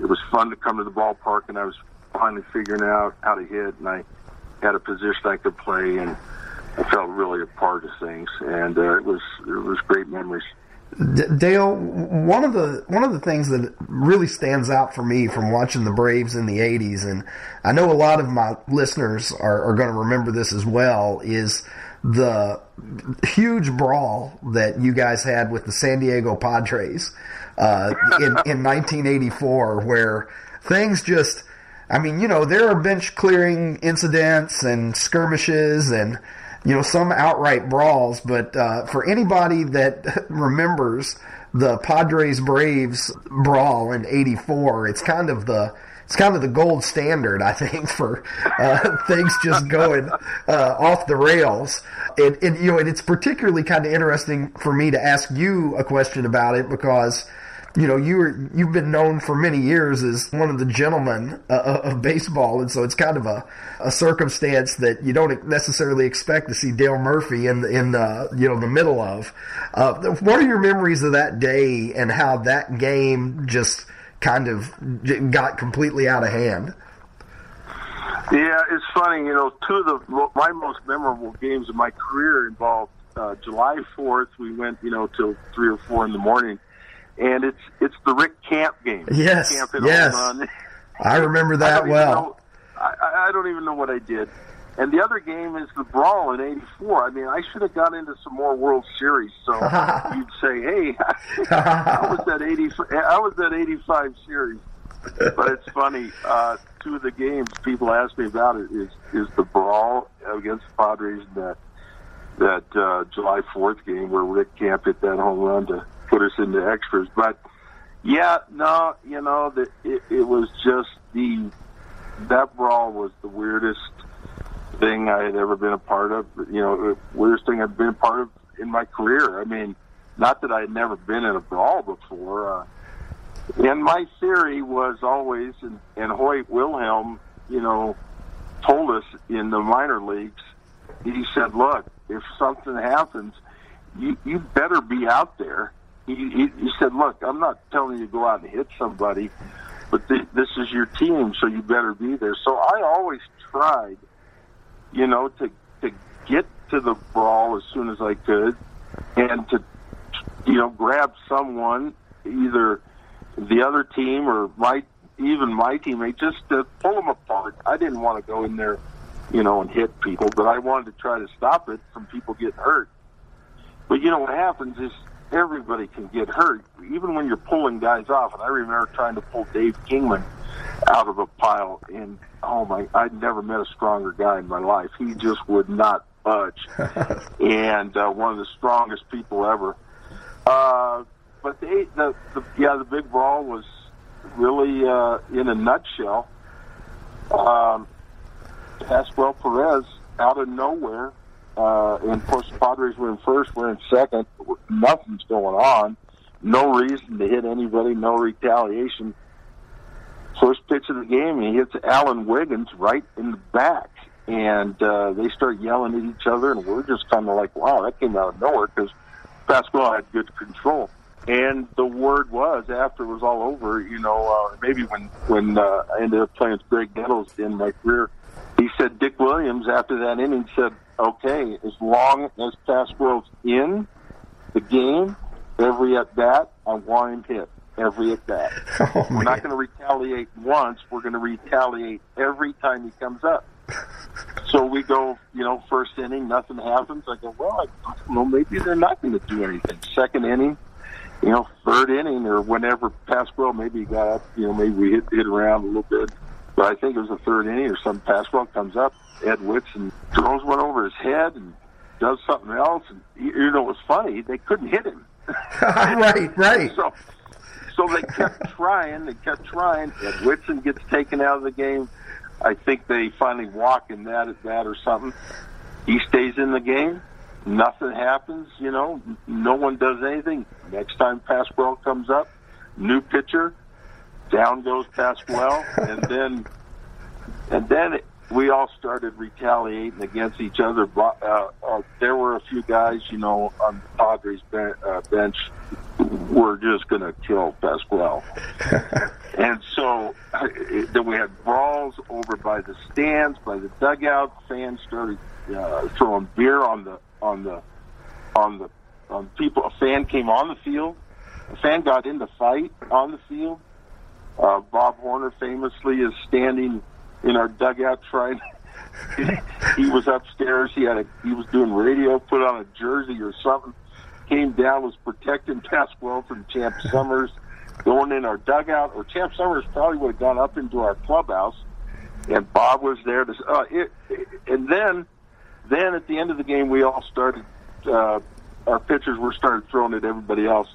It 0.00 0.06
was 0.06 0.18
fun 0.30 0.50
to 0.50 0.56
come 0.56 0.78
to 0.78 0.84
the 0.84 0.90
ballpark, 0.90 1.42
and 1.48 1.58
I 1.58 1.64
was 1.64 1.74
finally 2.12 2.42
figuring 2.52 2.82
out 2.82 3.14
how 3.22 3.34
to 3.34 3.44
hit, 3.44 3.78
and 3.78 3.88
I 3.88 4.04
had 4.62 4.74
a 4.74 4.80
position 4.80 5.22
I 5.24 5.36
could 5.36 5.56
play 5.58 5.98
and 5.98 6.16
I 6.78 6.82
felt 6.90 7.08
really 7.10 7.42
a 7.42 7.46
part 7.46 7.84
of 7.84 7.90
things, 8.00 8.28
and 8.40 8.76
uh, 8.78 8.96
it 8.96 9.04
was 9.04 9.20
it 9.40 9.50
was 9.50 9.78
great 9.86 10.08
memories. 10.08 10.44
D- 11.14 11.22
Dale, 11.38 11.74
one 11.74 12.42
of 12.42 12.52
the 12.52 12.84
one 12.88 13.04
of 13.04 13.12
the 13.12 13.20
things 13.20 13.48
that 13.48 13.74
really 13.88 14.26
stands 14.26 14.70
out 14.70 14.94
for 14.94 15.04
me 15.04 15.28
from 15.28 15.52
watching 15.52 15.84
the 15.84 15.92
Braves 15.92 16.34
in 16.34 16.46
the 16.46 16.58
'80s, 16.58 17.04
and 17.04 17.24
I 17.64 17.72
know 17.72 17.90
a 17.90 17.94
lot 17.94 18.20
of 18.20 18.28
my 18.28 18.56
listeners 18.68 19.32
are, 19.32 19.64
are 19.64 19.74
going 19.74 19.88
to 19.88 19.98
remember 19.98 20.32
this 20.32 20.52
as 20.52 20.66
well, 20.66 21.20
is 21.22 21.62
the 22.02 22.60
huge 23.24 23.70
brawl 23.72 24.38
that 24.52 24.80
you 24.80 24.92
guys 24.92 25.22
had 25.22 25.50
with 25.50 25.66
the 25.66 25.72
San 25.72 26.00
Diego 26.00 26.34
Padres 26.34 27.12
uh, 27.58 27.94
in, 28.18 28.24
in 28.46 28.62
1984, 28.64 29.84
where 29.84 30.28
things 30.62 31.02
just, 31.02 31.44
I 31.90 31.98
mean, 31.98 32.20
you 32.20 32.26
know, 32.26 32.44
there 32.44 32.68
are 32.68 32.80
bench 32.80 33.14
clearing 33.14 33.76
incidents 33.82 34.62
and 34.62 34.96
skirmishes 34.96 35.90
and 35.90 36.18
you 36.64 36.74
know, 36.74 36.82
some 36.82 37.12
outright 37.12 37.68
brawls, 37.68 38.20
but 38.20 38.54
uh, 38.54 38.86
for 38.86 39.08
anybody 39.08 39.64
that 39.64 40.26
remembers 40.30 41.16
the 41.54 41.78
Padres 41.78 42.40
Braves 42.40 43.12
brawl 43.26 43.92
in 43.92 44.06
'84, 44.06 44.88
it's 44.88 45.02
kind 45.02 45.30
of 45.30 45.46
the 45.46 45.74
it's 46.10 46.16
kind 46.16 46.34
of 46.34 46.42
the 46.42 46.48
gold 46.48 46.82
standard, 46.82 47.40
I 47.40 47.52
think, 47.52 47.88
for 47.96 48.24
uh, 48.58 48.96
things 49.06 49.32
just 49.44 49.68
going 49.68 50.10
uh, 50.48 50.76
off 50.76 51.06
the 51.06 51.14
rails. 51.14 51.82
And, 52.18 52.36
it, 52.42 52.60
you 52.60 52.72
know, 52.72 52.78
it's 52.78 53.00
particularly 53.00 53.62
kind 53.62 53.86
of 53.86 53.92
interesting 53.92 54.50
for 54.54 54.72
me 54.72 54.90
to 54.90 55.00
ask 55.00 55.30
you 55.30 55.76
a 55.76 55.84
question 55.84 56.26
about 56.26 56.56
it 56.56 56.68
because 56.68 57.26
you 57.76 57.86
know, 57.86 57.96
you 57.96 58.16
were, 58.16 58.50
you've 58.54 58.72
been 58.72 58.90
known 58.90 59.20
for 59.20 59.34
many 59.34 59.58
years 59.58 60.02
as 60.02 60.30
one 60.32 60.50
of 60.50 60.58
the 60.58 60.66
gentlemen 60.66 61.40
uh, 61.48 61.52
uh, 61.52 61.80
of 61.84 62.02
baseball, 62.02 62.60
and 62.60 62.70
so 62.70 62.82
it's 62.82 62.96
kind 62.96 63.16
of 63.16 63.26
a, 63.26 63.44
a 63.78 63.92
circumstance 63.92 64.74
that 64.76 65.02
you 65.04 65.12
don't 65.12 65.46
necessarily 65.46 66.04
expect 66.04 66.48
to 66.48 66.54
see 66.54 66.72
Dale 66.72 66.98
Murphy 66.98 67.46
in 67.46 67.60
the, 67.60 67.68
in 67.68 67.92
the 67.92 68.28
you 68.36 68.48
know 68.48 68.58
the 68.58 68.66
middle 68.66 69.00
of. 69.00 69.32
Uh, 69.72 69.94
what 70.16 70.40
are 70.40 70.46
your 70.46 70.58
memories 70.58 71.02
of 71.04 71.12
that 71.12 71.38
day 71.38 71.92
and 71.94 72.10
how 72.10 72.38
that 72.38 72.78
game 72.78 73.46
just 73.46 73.86
kind 74.20 74.48
of 74.48 74.72
got 75.30 75.56
completely 75.56 76.08
out 76.08 76.24
of 76.24 76.30
hand? 76.30 76.74
Yeah, 78.32 78.60
it's 78.70 78.84
funny. 78.94 79.26
You 79.26 79.34
know, 79.34 79.52
two 79.66 79.74
of 79.74 79.86
the 79.86 80.28
my 80.34 80.50
most 80.50 80.80
memorable 80.86 81.32
games 81.40 81.68
of 81.68 81.76
my 81.76 81.90
career 81.90 82.48
involved 82.48 82.92
uh, 83.16 83.36
July 83.36 83.78
Fourth. 83.96 84.28
We 84.38 84.52
went, 84.52 84.78
you 84.82 84.90
know, 84.90 85.06
till 85.06 85.36
three 85.54 85.68
or 85.68 85.78
four 85.78 86.04
in 86.04 86.12
the 86.12 86.18
morning, 86.18 86.58
and 87.20 87.44
it's 87.44 87.60
it's 87.80 87.94
the 88.06 88.14
Rick 88.14 88.42
Camp 88.42 88.74
game. 88.84 89.06
Yes, 89.12 89.54
Camp 89.54 89.70
hit 89.72 89.82
yes. 89.84 90.14
a 90.14 90.16
home 90.16 90.38
run. 90.40 90.48
I 91.00 91.16
remember 91.18 91.56
that 91.58 91.80
don't 91.80 91.88
well. 91.90 92.14
know- 92.14 92.36
I, 92.76 92.94
I 93.00 93.28
I 93.28 93.32
don't 93.32 93.48
even 93.48 93.64
know 93.64 93.74
what 93.74 93.90
I 93.90 93.98
did. 93.98 94.28
And 94.78 94.90
the 94.92 95.02
other 95.04 95.18
game 95.18 95.56
is 95.56 95.68
the 95.76 95.84
Brawl 95.84 96.32
in 96.32 96.40
'84. 96.40 97.06
I 97.06 97.10
mean, 97.10 97.26
I 97.26 97.42
should 97.52 97.60
have 97.60 97.74
got 97.74 97.92
into 97.92 98.14
some 98.24 98.34
more 98.34 98.56
World 98.56 98.86
Series. 98.98 99.32
So 99.44 99.52
you'd 100.14 100.26
say, 100.40 100.62
"Hey, 100.62 100.96
I 101.50 102.08
was 102.10 102.24
that 102.26 102.40
'80. 102.40 102.70
I 102.96 103.18
was 103.18 103.34
that 103.36 103.52
'85 103.52 104.14
series." 104.26 104.58
But 105.18 105.50
it's 105.52 105.68
funny. 105.72 106.10
Uh, 106.24 106.56
two 106.82 106.96
of 106.96 107.02
the 107.02 107.10
games 107.10 107.48
people 107.64 107.90
ask 107.90 108.16
me 108.16 108.26
about 108.26 108.56
it 108.56 108.70
is 108.70 108.88
is 109.12 109.26
the 109.36 109.42
Brawl 109.42 110.08
against 110.26 110.64
the 110.68 110.72
Padres 110.82 111.26
and 111.26 111.36
that 111.36 111.56
that 112.38 112.80
uh, 112.80 113.04
July 113.14 113.40
4th 113.54 113.84
game 113.84 114.10
where 114.10 114.24
Rick 114.24 114.56
Camp 114.56 114.86
hit 114.86 115.00
that 115.02 115.18
home 115.18 115.40
run 115.40 115.66
to 115.66 115.84
put 116.10 116.22
us 116.22 116.32
into 116.36 116.68
extras. 116.68 117.08
But 117.16 117.40
yeah, 118.02 118.38
no, 118.50 118.96
you 119.08 119.22
know, 119.22 119.50
the, 119.54 119.68
it, 119.84 120.02
it 120.10 120.22
was 120.22 120.50
just 120.62 120.90
the 121.14 121.50
that 122.28 122.54
brawl 122.56 122.92
was 122.92 123.12
the 123.22 123.28
weirdest 123.28 123.78
thing 124.78 125.08
I 125.08 125.24
had 125.24 125.36
ever 125.36 125.56
been 125.56 125.72
a 125.72 125.78
part 125.78 126.12
of. 126.12 126.26
You 126.36 126.60
know, 126.60 126.98
weirdest 127.14 127.46
thing 127.46 127.62
I've 127.62 127.76
been 127.76 127.88
a 127.88 127.92
part 127.94 128.20
of 128.20 128.28
in 128.58 128.70
my 128.70 128.84
career. 128.84 129.40
I 129.40 129.44
mean, 129.44 129.74
not 130.18 130.42
that 130.42 130.52
I 130.52 130.60
had 130.60 130.70
never 130.70 130.96
been 130.96 131.24
in 131.24 131.36
a 131.36 131.40
brawl 131.40 131.82
before. 131.82 132.60
Uh, 132.60 132.64
and 133.58 133.82
my 133.82 134.06
theory 134.20 134.60
was 134.62 134.98
always, 135.02 135.54
and, 135.62 135.80
and 135.96 136.12
Hoyt 136.12 136.48
Wilhelm, 136.50 137.18
you 137.48 137.60
know, 137.60 137.96
told 138.66 138.90
us 138.90 139.04
in 139.28 139.50
the 139.50 139.58
minor 139.58 140.00
leagues, 140.00 140.42
he 141.04 141.24
said, 141.34 141.54
look, 141.54 141.86
if 142.08 142.22
something 142.38 142.74
happens, 142.74 143.34
you, 143.98 144.16
you 144.24 144.38
better 144.38 144.80
be 144.80 145.06
out 145.08 145.38
there. 145.38 145.72
He, 146.16 146.30
he, 146.34 146.48
said, 146.78 146.94
look, 146.94 147.18
I'm 147.22 147.40
not 147.40 147.60
telling 147.72 147.98
you 147.98 148.06
to 148.06 148.12
go 148.12 148.26
out 148.26 148.42
and 148.42 148.50
hit 148.50 148.68
somebody, 148.78 149.32
but 149.90 150.06
th- 150.08 150.28
this 150.34 150.48
is 150.58 150.68
your 150.72 150.86
team, 150.86 151.32
so 151.40 151.46
you 151.46 151.62
better 151.62 151.94
be 151.94 152.16
there. 152.16 152.36
So 152.44 152.56
I 152.56 152.82
always 152.84 153.20
tried, 153.52 153.98
you 154.92 155.06
know, 155.06 155.28
to, 155.38 155.50
to 155.82 155.90
get 156.26 156.46
to 156.70 156.80
the 156.80 156.94
brawl 157.14 157.56
as 157.56 157.62
soon 157.74 157.90
as 157.90 157.98
I 158.00 158.14
could 158.14 158.56
and 159.16 159.48
to, 159.50 159.64
you 160.46 160.54
know, 160.54 160.70
grab 160.70 161.12
someone, 161.28 161.94
either 162.26 162.82
the 163.36 163.64
other 163.66 163.84
team 163.84 164.28
or 164.28 164.50
my 164.56 164.82
even 165.18 165.54
my 165.54 165.78
teammate, 165.78 166.18
just 166.18 166.38
to 166.50 166.64
pull 166.82 166.94
them 166.94 167.08
apart. 167.08 167.56
I 167.66 167.76
didn't 167.76 168.00
want 168.00 168.24
to 168.24 168.30
go 168.30 168.44
in 168.44 168.56
there, 168.56 168.80
you 169.30 169.42
know, 169.42 169.60
and 169.60 169.70
hit 169.70 170.00
people, 170.00 170.30
but 170.30 170.46
I 170.46 170.58
wanted 170.58 170.86
to 170.86 170.92
try 171.00 171.18
to 171.18 171.26
stop 171.36 171.68
it 171.68 171.80
from 171.92 172.06
people 172.06 172.34
getting 172.34 172.54
hurt. 172.56 172.88
But 173.88 174.00
you 174.02 174.10
know 174.10 174.20
what 174.20 174.30
happens 174.30 174.78
is 174.78 174.92
everybody 175.32 175.86
can 175.86 176.08
get 176.08 176.28
hurt, 176.28 176.64
even 176.92 177.14
when 177.14 177.26
you're 177.26 177.36
pulling 177.36 177.78
guys 177.78 178.08
off. 178.08 178.34
And 178.34 178.42
I 178.42 178.48
remember 178.48 178.88
trying 178.94 179.14
to 179.14 179.20
pull 179.20 179.46
Dave 179.52 179.76
Kingman 179.86 180.24
out 180.88 181.08
of 181.08 181.18
a 181.18 181.26
pile, 181.26 181.80
and 181.92 182.18
oh 182.42 182.64
my, 182.64 182.86
I'd 182.94 183.20
never 183.20 183.42
met 183.42 183.60
a 183.60 183.66
stronger 183.74 184.12
guy 184.12 184.38
in 184.38 184.48
my 184.48 184.58
life. 184.58 184.90
He 184.98 185.14
just 185.14 185.46
would 185.48 185.68
not 185.68 186.06
budge, 186.24 186.66
and 187.40 187.96
uh, 187.96 188.10
one 188.10 188.32
of 188.32 188.38
the 188.38 188.46
strongest 188.56 189.08
people 189.10 189.46
ever. 189.46 189.76
Uh, 190.46 191.04
but 191.42 191.60
the, 191.60 191.86
the, 191.96 192.14
the 192.34 192.44
yeah, 192.58 192.76
the 192.76 192.84
big 192.84 193.10
brawl 193.10 193.44
was 193.44 193.64
really 194.36 194.86
uh, 194.86 195.18
in 195.32 195.48
a 195.48 195.54
nutshell. 195.54 196.28
Um, 197.30 197.86
Pascual 198.80 199.34
Perez 199.34 199.84
out 200.18 200.38
of 200.38 200.48
nowhere, 200.48 201.12
uh, 201.56 201.96
and 201.96 202.12
of 202.12 202.26
course 202.26 202.48
the 202.50 202.58
Padres 202.58 202.96
were 202.96 203.10
in 203.10 203.16
first, 203.18 203.54
we're 203.54 203.70
in 203.70 203.78
second. 203.92 204.26
Nothing's 204.68 205.24
going 205.24 205.56
on. 205.56 205.96
No 206.42 206.72
reason 206.74 207.18
to 207.18 207.28
hit 207.28 207.44
anybody. 207.44 207.94
No 207.94 208.16
retaliation. 208.16 209.14
First 210.40 210.60
pitch 210.68 210.84
of 210.88 210.96
the 210.96 211.04
game, 211.04 211.40
he 211.42 211.54
hits 211.54 211.74
Alan 211.84 212.24
Wiggins 212.24 212.68
right 212.74 213.04
in 213.18 213.32
the 213.32 213.36
back, 213.36 213.90
and 214.26 214.80
uh, 214.82 215.12
they 215.12 215.28
start 215.28 215.60
yelling 215.60 215.94
at 215.94 216.16
each 216.16 216.26
other, 216.26 216.52
and 216.52 216.64
we're 216.64 216.82
just 216.82 217.08
kind 217.10 217.28
of 217.28 217.36
like, 217.36 217.54
"Wow, 217.54 217.82
that 217.82 218.00
came 218.00 218.16
out 218.16 218.34
of 218.34 218.40
nowhere," 218.40 218.68
because 218.68 218.90
Pascual 219.46 219.92
had 219.92 220.10
good 220.12 220.34
control. 220.36 220.88
And 221.28 221.68
the 221.76 221.84
word 221.84 222.30
was 222.30 222.70
after 222.70 223.02
it 223.02 223.08
was 223.08 223.22
all 223.22 223.42
over, 223.42 223.80
you 223.82 223.98
know, 223.98 224.50
uh, 224.52 224.56
maybe 224.62 224.84
when 224.84 225.02
when 225.26 225.58
uh, 225.58 225.82
I 225.94 226.02
ended 226.02 226.20
up 226.20 226.34
playing 226.34 226.52
with 226.52 226.70
Graig 226.70 226.96
Nettles 226.96 227.38
in 227.38 227.56
my 227.56 227.72
career, 227.72 228.08
he 228.58 228.68
said 228.78 228.98
Dick 228.98 229.18
Williams 229.18 229.68
after 229.68 229.98
that 229.98 230.18
inning 230.18 230.48
said, 230.56 230.72
"Okay, 231.00 231.58
as 231.64 231.72
long 231.80 232.30
as 232.38 232.54
Pascual's 232.66 233.24
in 233.44 233.86
the 234.52 234.60
game, 234.60 235.16
every 235.58 235.96
at 235.96 236.14
bat, 236.14 236.50
I 236.66 236.74
want 236.74 237.12
him 237.14 237.36
hit 237.36 237.48
every 237.78 238.12
at 238.12 238.26
bat. 238.26 238.52
Oh, 238.80 239.06
We're 239.10 239.16
man. 239.16 239.24
not 239.24 239.42
going 239.42 239.50
to 239.50 239.56
retaliate 239.56 240.28
once. 240.42 240.78
We're 240.90 241.00
going 241.02 241.12
to 241.14 241.18
retaliate 241.18 242.00
every 242.16 242.52
time 242.54 242.84
he 242.84 242.90
comes 243.00 243.24
up." 243.24 243.44
So 244.50 244.64
we 244.66 244.82
go, 244.82 245.16
you 245.32 245.44
know, 245.44 245.62
first 245.70 245.92
inning, 245.96 246.26
nothing 246.26 246.58
happens. 246.58 247.04
I 247.06 247.14
go, 247.16 247.32
well, 247.38 247.68
I 247.86 247.92
don't 247.94 248.10
know, 248.14 248.24
maybe 248.24 248.58
they're 248.58 248.74
not 248.74 249.00
going 249.00 249.18
to 249.18 249.24
do 249.26 249.44
anything. 249.44 249.78
Second 249.94 250.24
inning, 250.24 250.56
you 251.22 251.28
know, 251.28 251.46
third 251.64 251.88
inning 251.88 252.26
or 252.26 252.40
whenever 252.40 252.90
Pasquale 252.90 253.52
maybe 253.52 253.84
got 253.84 254.08
up, 254.08 254.26
you 254.36 254.48
know, 254.48 254.52
maybe 254.54 254.70
we 254.70 254.90
hit, 254.90 255.04
hit 255.12 255.26
around 255.26 255.62
a 255.62 255.66
little 255.68 255.84
bit. 255.84 256.10
But 256.60 256.72
I 256.72 256.74
think 256.74 256.94
it 256.94 257.00
was 257.00 257.08
the 257.08 257.16
third 257.24 257.46
inning 257.46 257.70
or 257.70 257.78
something. 257.82 258.04
Pasquale 258.04 258.46
comes 258.48 258.76
up, 258.76 258.92
Ed 259.24 259.40
Whitson 259.40 259.90
throws 260.14 260.44
one 260.44 260.60
over 260.60 260.84
his 260.84 260.92
head 260.92 261.34
and 261.34 261.54
does 262.00 262.18
something 262.26 262.50
else. 262.50 262.82
And 262.90 263.00
you 263.16 263.32
you 263.32 263.50
know, 263.50 263.62
it 263.62 263.68
was 263.68 263.78
funny. 263.88 264.20
They 264.20 264.36
couldn't 264.36 264.68
hit 264.68 264.84
him. 264.84 265.06
right, 265.62 266.36
right. 266.36 266.70
So, 266.76 266.92
so 267.74 267.86
they 267.94 268.02
kept 268.02 268.46
trying. 268.50 269.06
They 269.06 269.14
kept 269.14 269.46
trying. 269.46 269.90
Ed 270.04 270.26
Whitson 270.26 270.60
gets 270.60 270.80
taken 270.90 271.22
out 271.22 271.38
of 271.38 271.44
the 271.44 271.50
game. 271.50 271.88
I 272.44 272.52
think 272.52 272.86
they 272.88 273.08
finally 273.18 273.46
walk 273.46 273.90
in 273.90 274.04
that 274.04 274.28
at 274.28 274.42
that 274.42 274.66
or 274.66 274.76
something. 274.84 275.14
He 275.86 275.98
stays 276.08 276.34
in 276.36 276.52
the 276.52 276.60
game. 276.60 277.00
Nothing 277.46 277.92
happens. 277.92 278.48
You 278.58 278.70
know, 278.70 279.00
no 279.26 279.54
one 279.54 279.78
does 279.78 280.04
anything. 280.04 280.44
Next 280.70 280.98
time 280.98 281.20
Pasquale 281.20 281.76
comes 281.82 282.10
up, 282.10 282.28
new 282.76 283.00
pitcher, 283.00 283.54
down 284.30 284.62
goes 284.62 284.86
Pasquale, 284.94 285.64
and 285.76 286.02
then 286.04 286.46
and 287.50 287.68
then 287.68 287.94
it, 287.94 288.04
we 288.30 288.50
all 288.50 288.70
started 288.78 289.14
retaliating 289.16 290.00
against 290.02 290.40
each 290.40 290.60
other. 290.60 290.88
Uh, 290.96 291.48
uh, 291.66 291.82
there 291.98 292.14
were 292.14 292.36
a 292.36 292.40
few 292.40 292.62
guys, 292.62 293.00
you 293.10 293.18
know, 293.18 293.52
on 293.60 293.80
the 293.80 293.88
Padres 293.98 294.40
ben- 294.50 294.74
uh, 294.86 295.00
bench 295.10 295.36
were 296.30 296.56
just 296.56 296.86
going 296.88 297.02
to 297.02 297.12
kill 297.26 297.56
Pasquale. 297.60 298.22
and 299.38 299.60
so 299.74 300.14
uh, 300.32 300.48
then 300.92 301.06
we 301.06 301.16
had 301.16 301.44
brawls 301.44 301.94
over 302.08 302.36
by 302.36 302.60
the 302.60 302.76
stands, 302.92 303.38
by 303.44 303.58
the 303.58 303.68
dugout. 303.80 304.32
Fans 304.48 304.80
started 304.86 305.18
uh, 305.54 305.88
throwing 305.98 306.28
beer 306.36 306.62
on 306.62 306.84
the 306.84 306.98
on 307.20 307.42
the 307.42 307.62
on 308.36 308.58
the 308.58 308.70
on 309.10 309.26
people. 309.36 309.64
A 309.64 309.70
fan 309.70 310.04
came 310.04 310.30
on 310.30 310.48
the 310.48 310.56
field. 310.56 310.96
A 311.52 311.56
fan 311.56 311.82
got 311.82 312.06
in 312.06 312.18
the 312.18 312.28
fight 312.38 312.70
on 312.90 313.10
the 313.10 313.18
field. 313.28 313.60
Uh, 314.38 314.60
Bob 314.60 314.98
Horner 314.98 315.32
famously 315.38 315.96
is 315.96 316.12
standing 316.28 316.82
in 317.22 317.36
our 317.36 317.48
dugout 317.48 318.00
trying. 318.10 318.40
he 319.76 319.88
was 319.88 320.06
upstairs. 320.08 320.70
He 320.74 320.84
had 320.84 320.98
a 320.98 321.06
he 321.22 321.32
was 321.32 321.46
doing 321.46 321.72
radio. 321.72 322.18
Put 322.18 322.42
on 322.42 322.60
a 322.60 322.78
jersey 322.78 323.20
or 323.20 323.32
something. 323.42 323.74
Came 324.28 324.52
down 324.52 324.82
was 324.82 324.94
protecting 325.04 325.60
Pasquale 325.60 326.22
from 326.28 326.46
Champ 326.52 326.74
Summers 326.90 327.30
going 327.84 328.12
in 328.12 328.24
our 328.24 328.36
dugout. 328.38 328.92
Or 328.94 329.04
Champ 329.04 329.32
Summers 329.36 329.64
probably 329.72 329.98
would 329.98 330.12
have 330.12 330.20
gone 330.20 330.38
up 330.38 330.56
into 330.56 330.80
our 330.80 330.94
clubhouse. 330.94 331.56
And 332.28 332.50
Bob 332.52 332.82
was 332.82 332.98
there 333.04 333.24
to. 333.24 333.34
Uh, 333.46 333.64
it, 333.70 333.92
and 334.46 334.68
then, 334.68 335.06
then 335.68 335.94
at 335.94 336.06
the 336.06 336.18
end 336.18 336.30
of 336.30 336.36
the 336.36 336.44
game, 336.44 336.68
we 336.68 336.82
all 336.82 337.02
started. 337.10 337.44
Uh, 337.84 338.20
our 338.66 338.78
pitchers 338.78 339.18
were 339.18 339.32
started 339.32 339.68
throwing 339.70 339.94
at 339.94 340.04
everybody 340.04 340.46
else. 340.46 340.68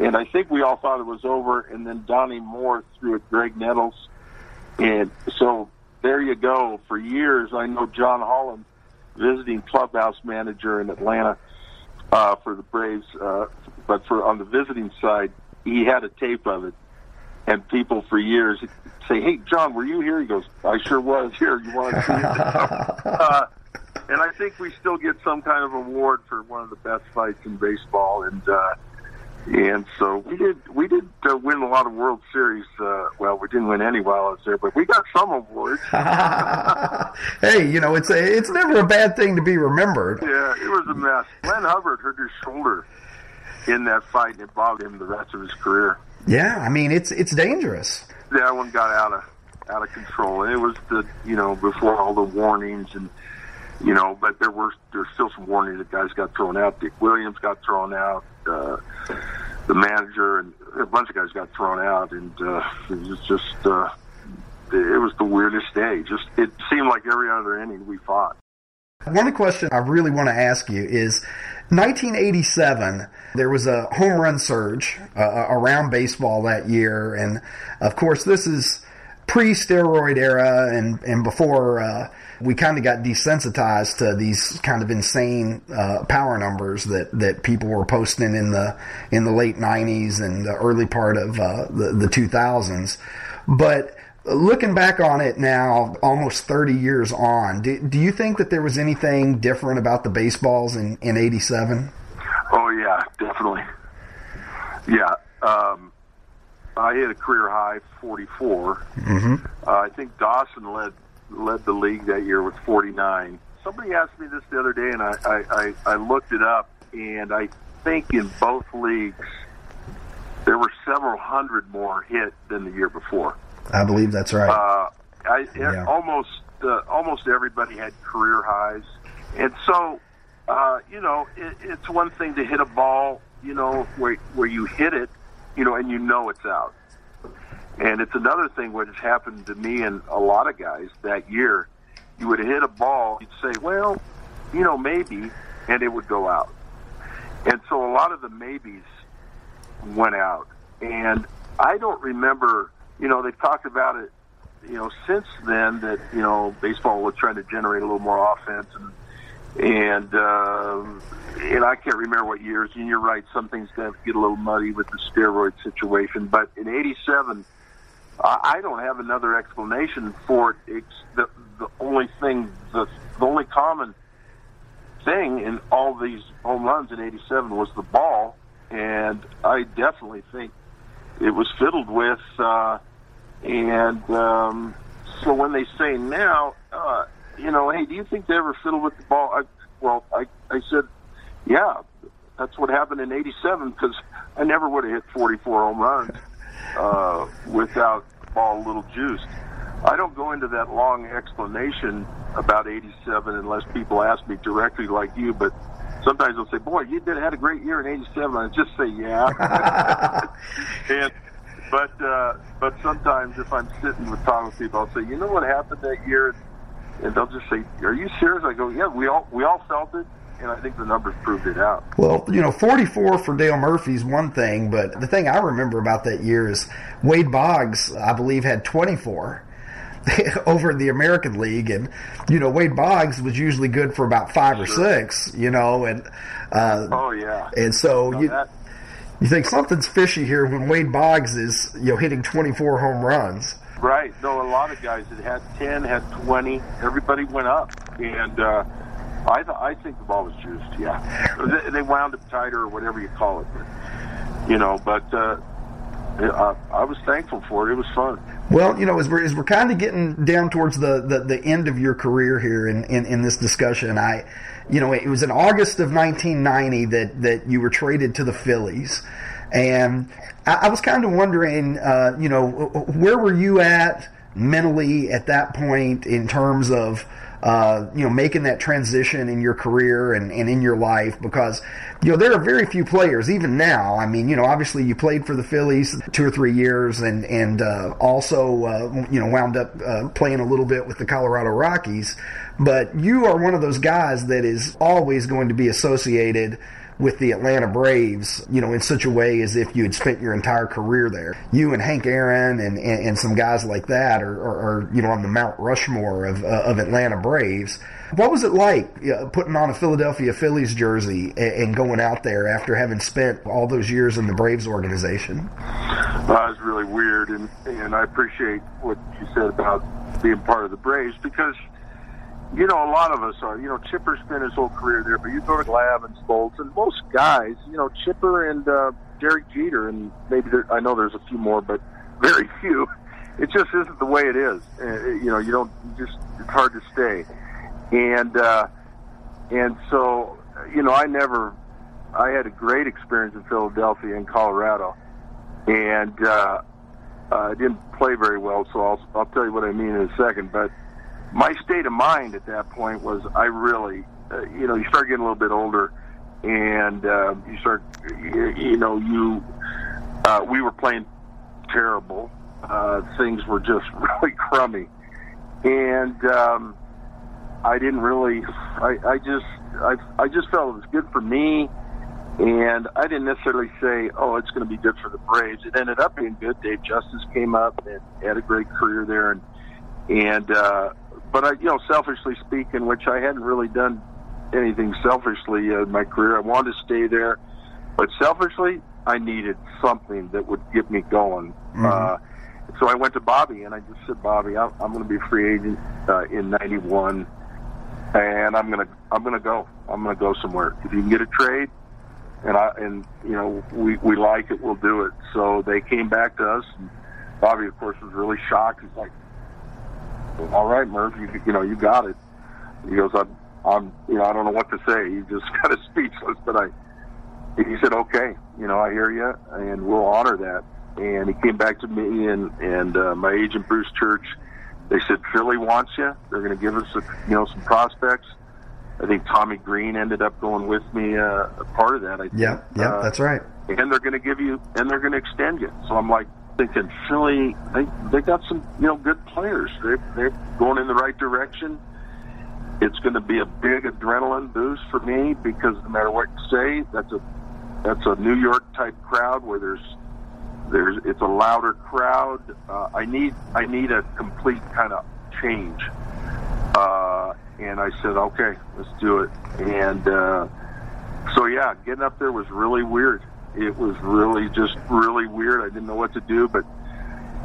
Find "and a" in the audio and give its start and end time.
60.38-60.86, 139.82-140.18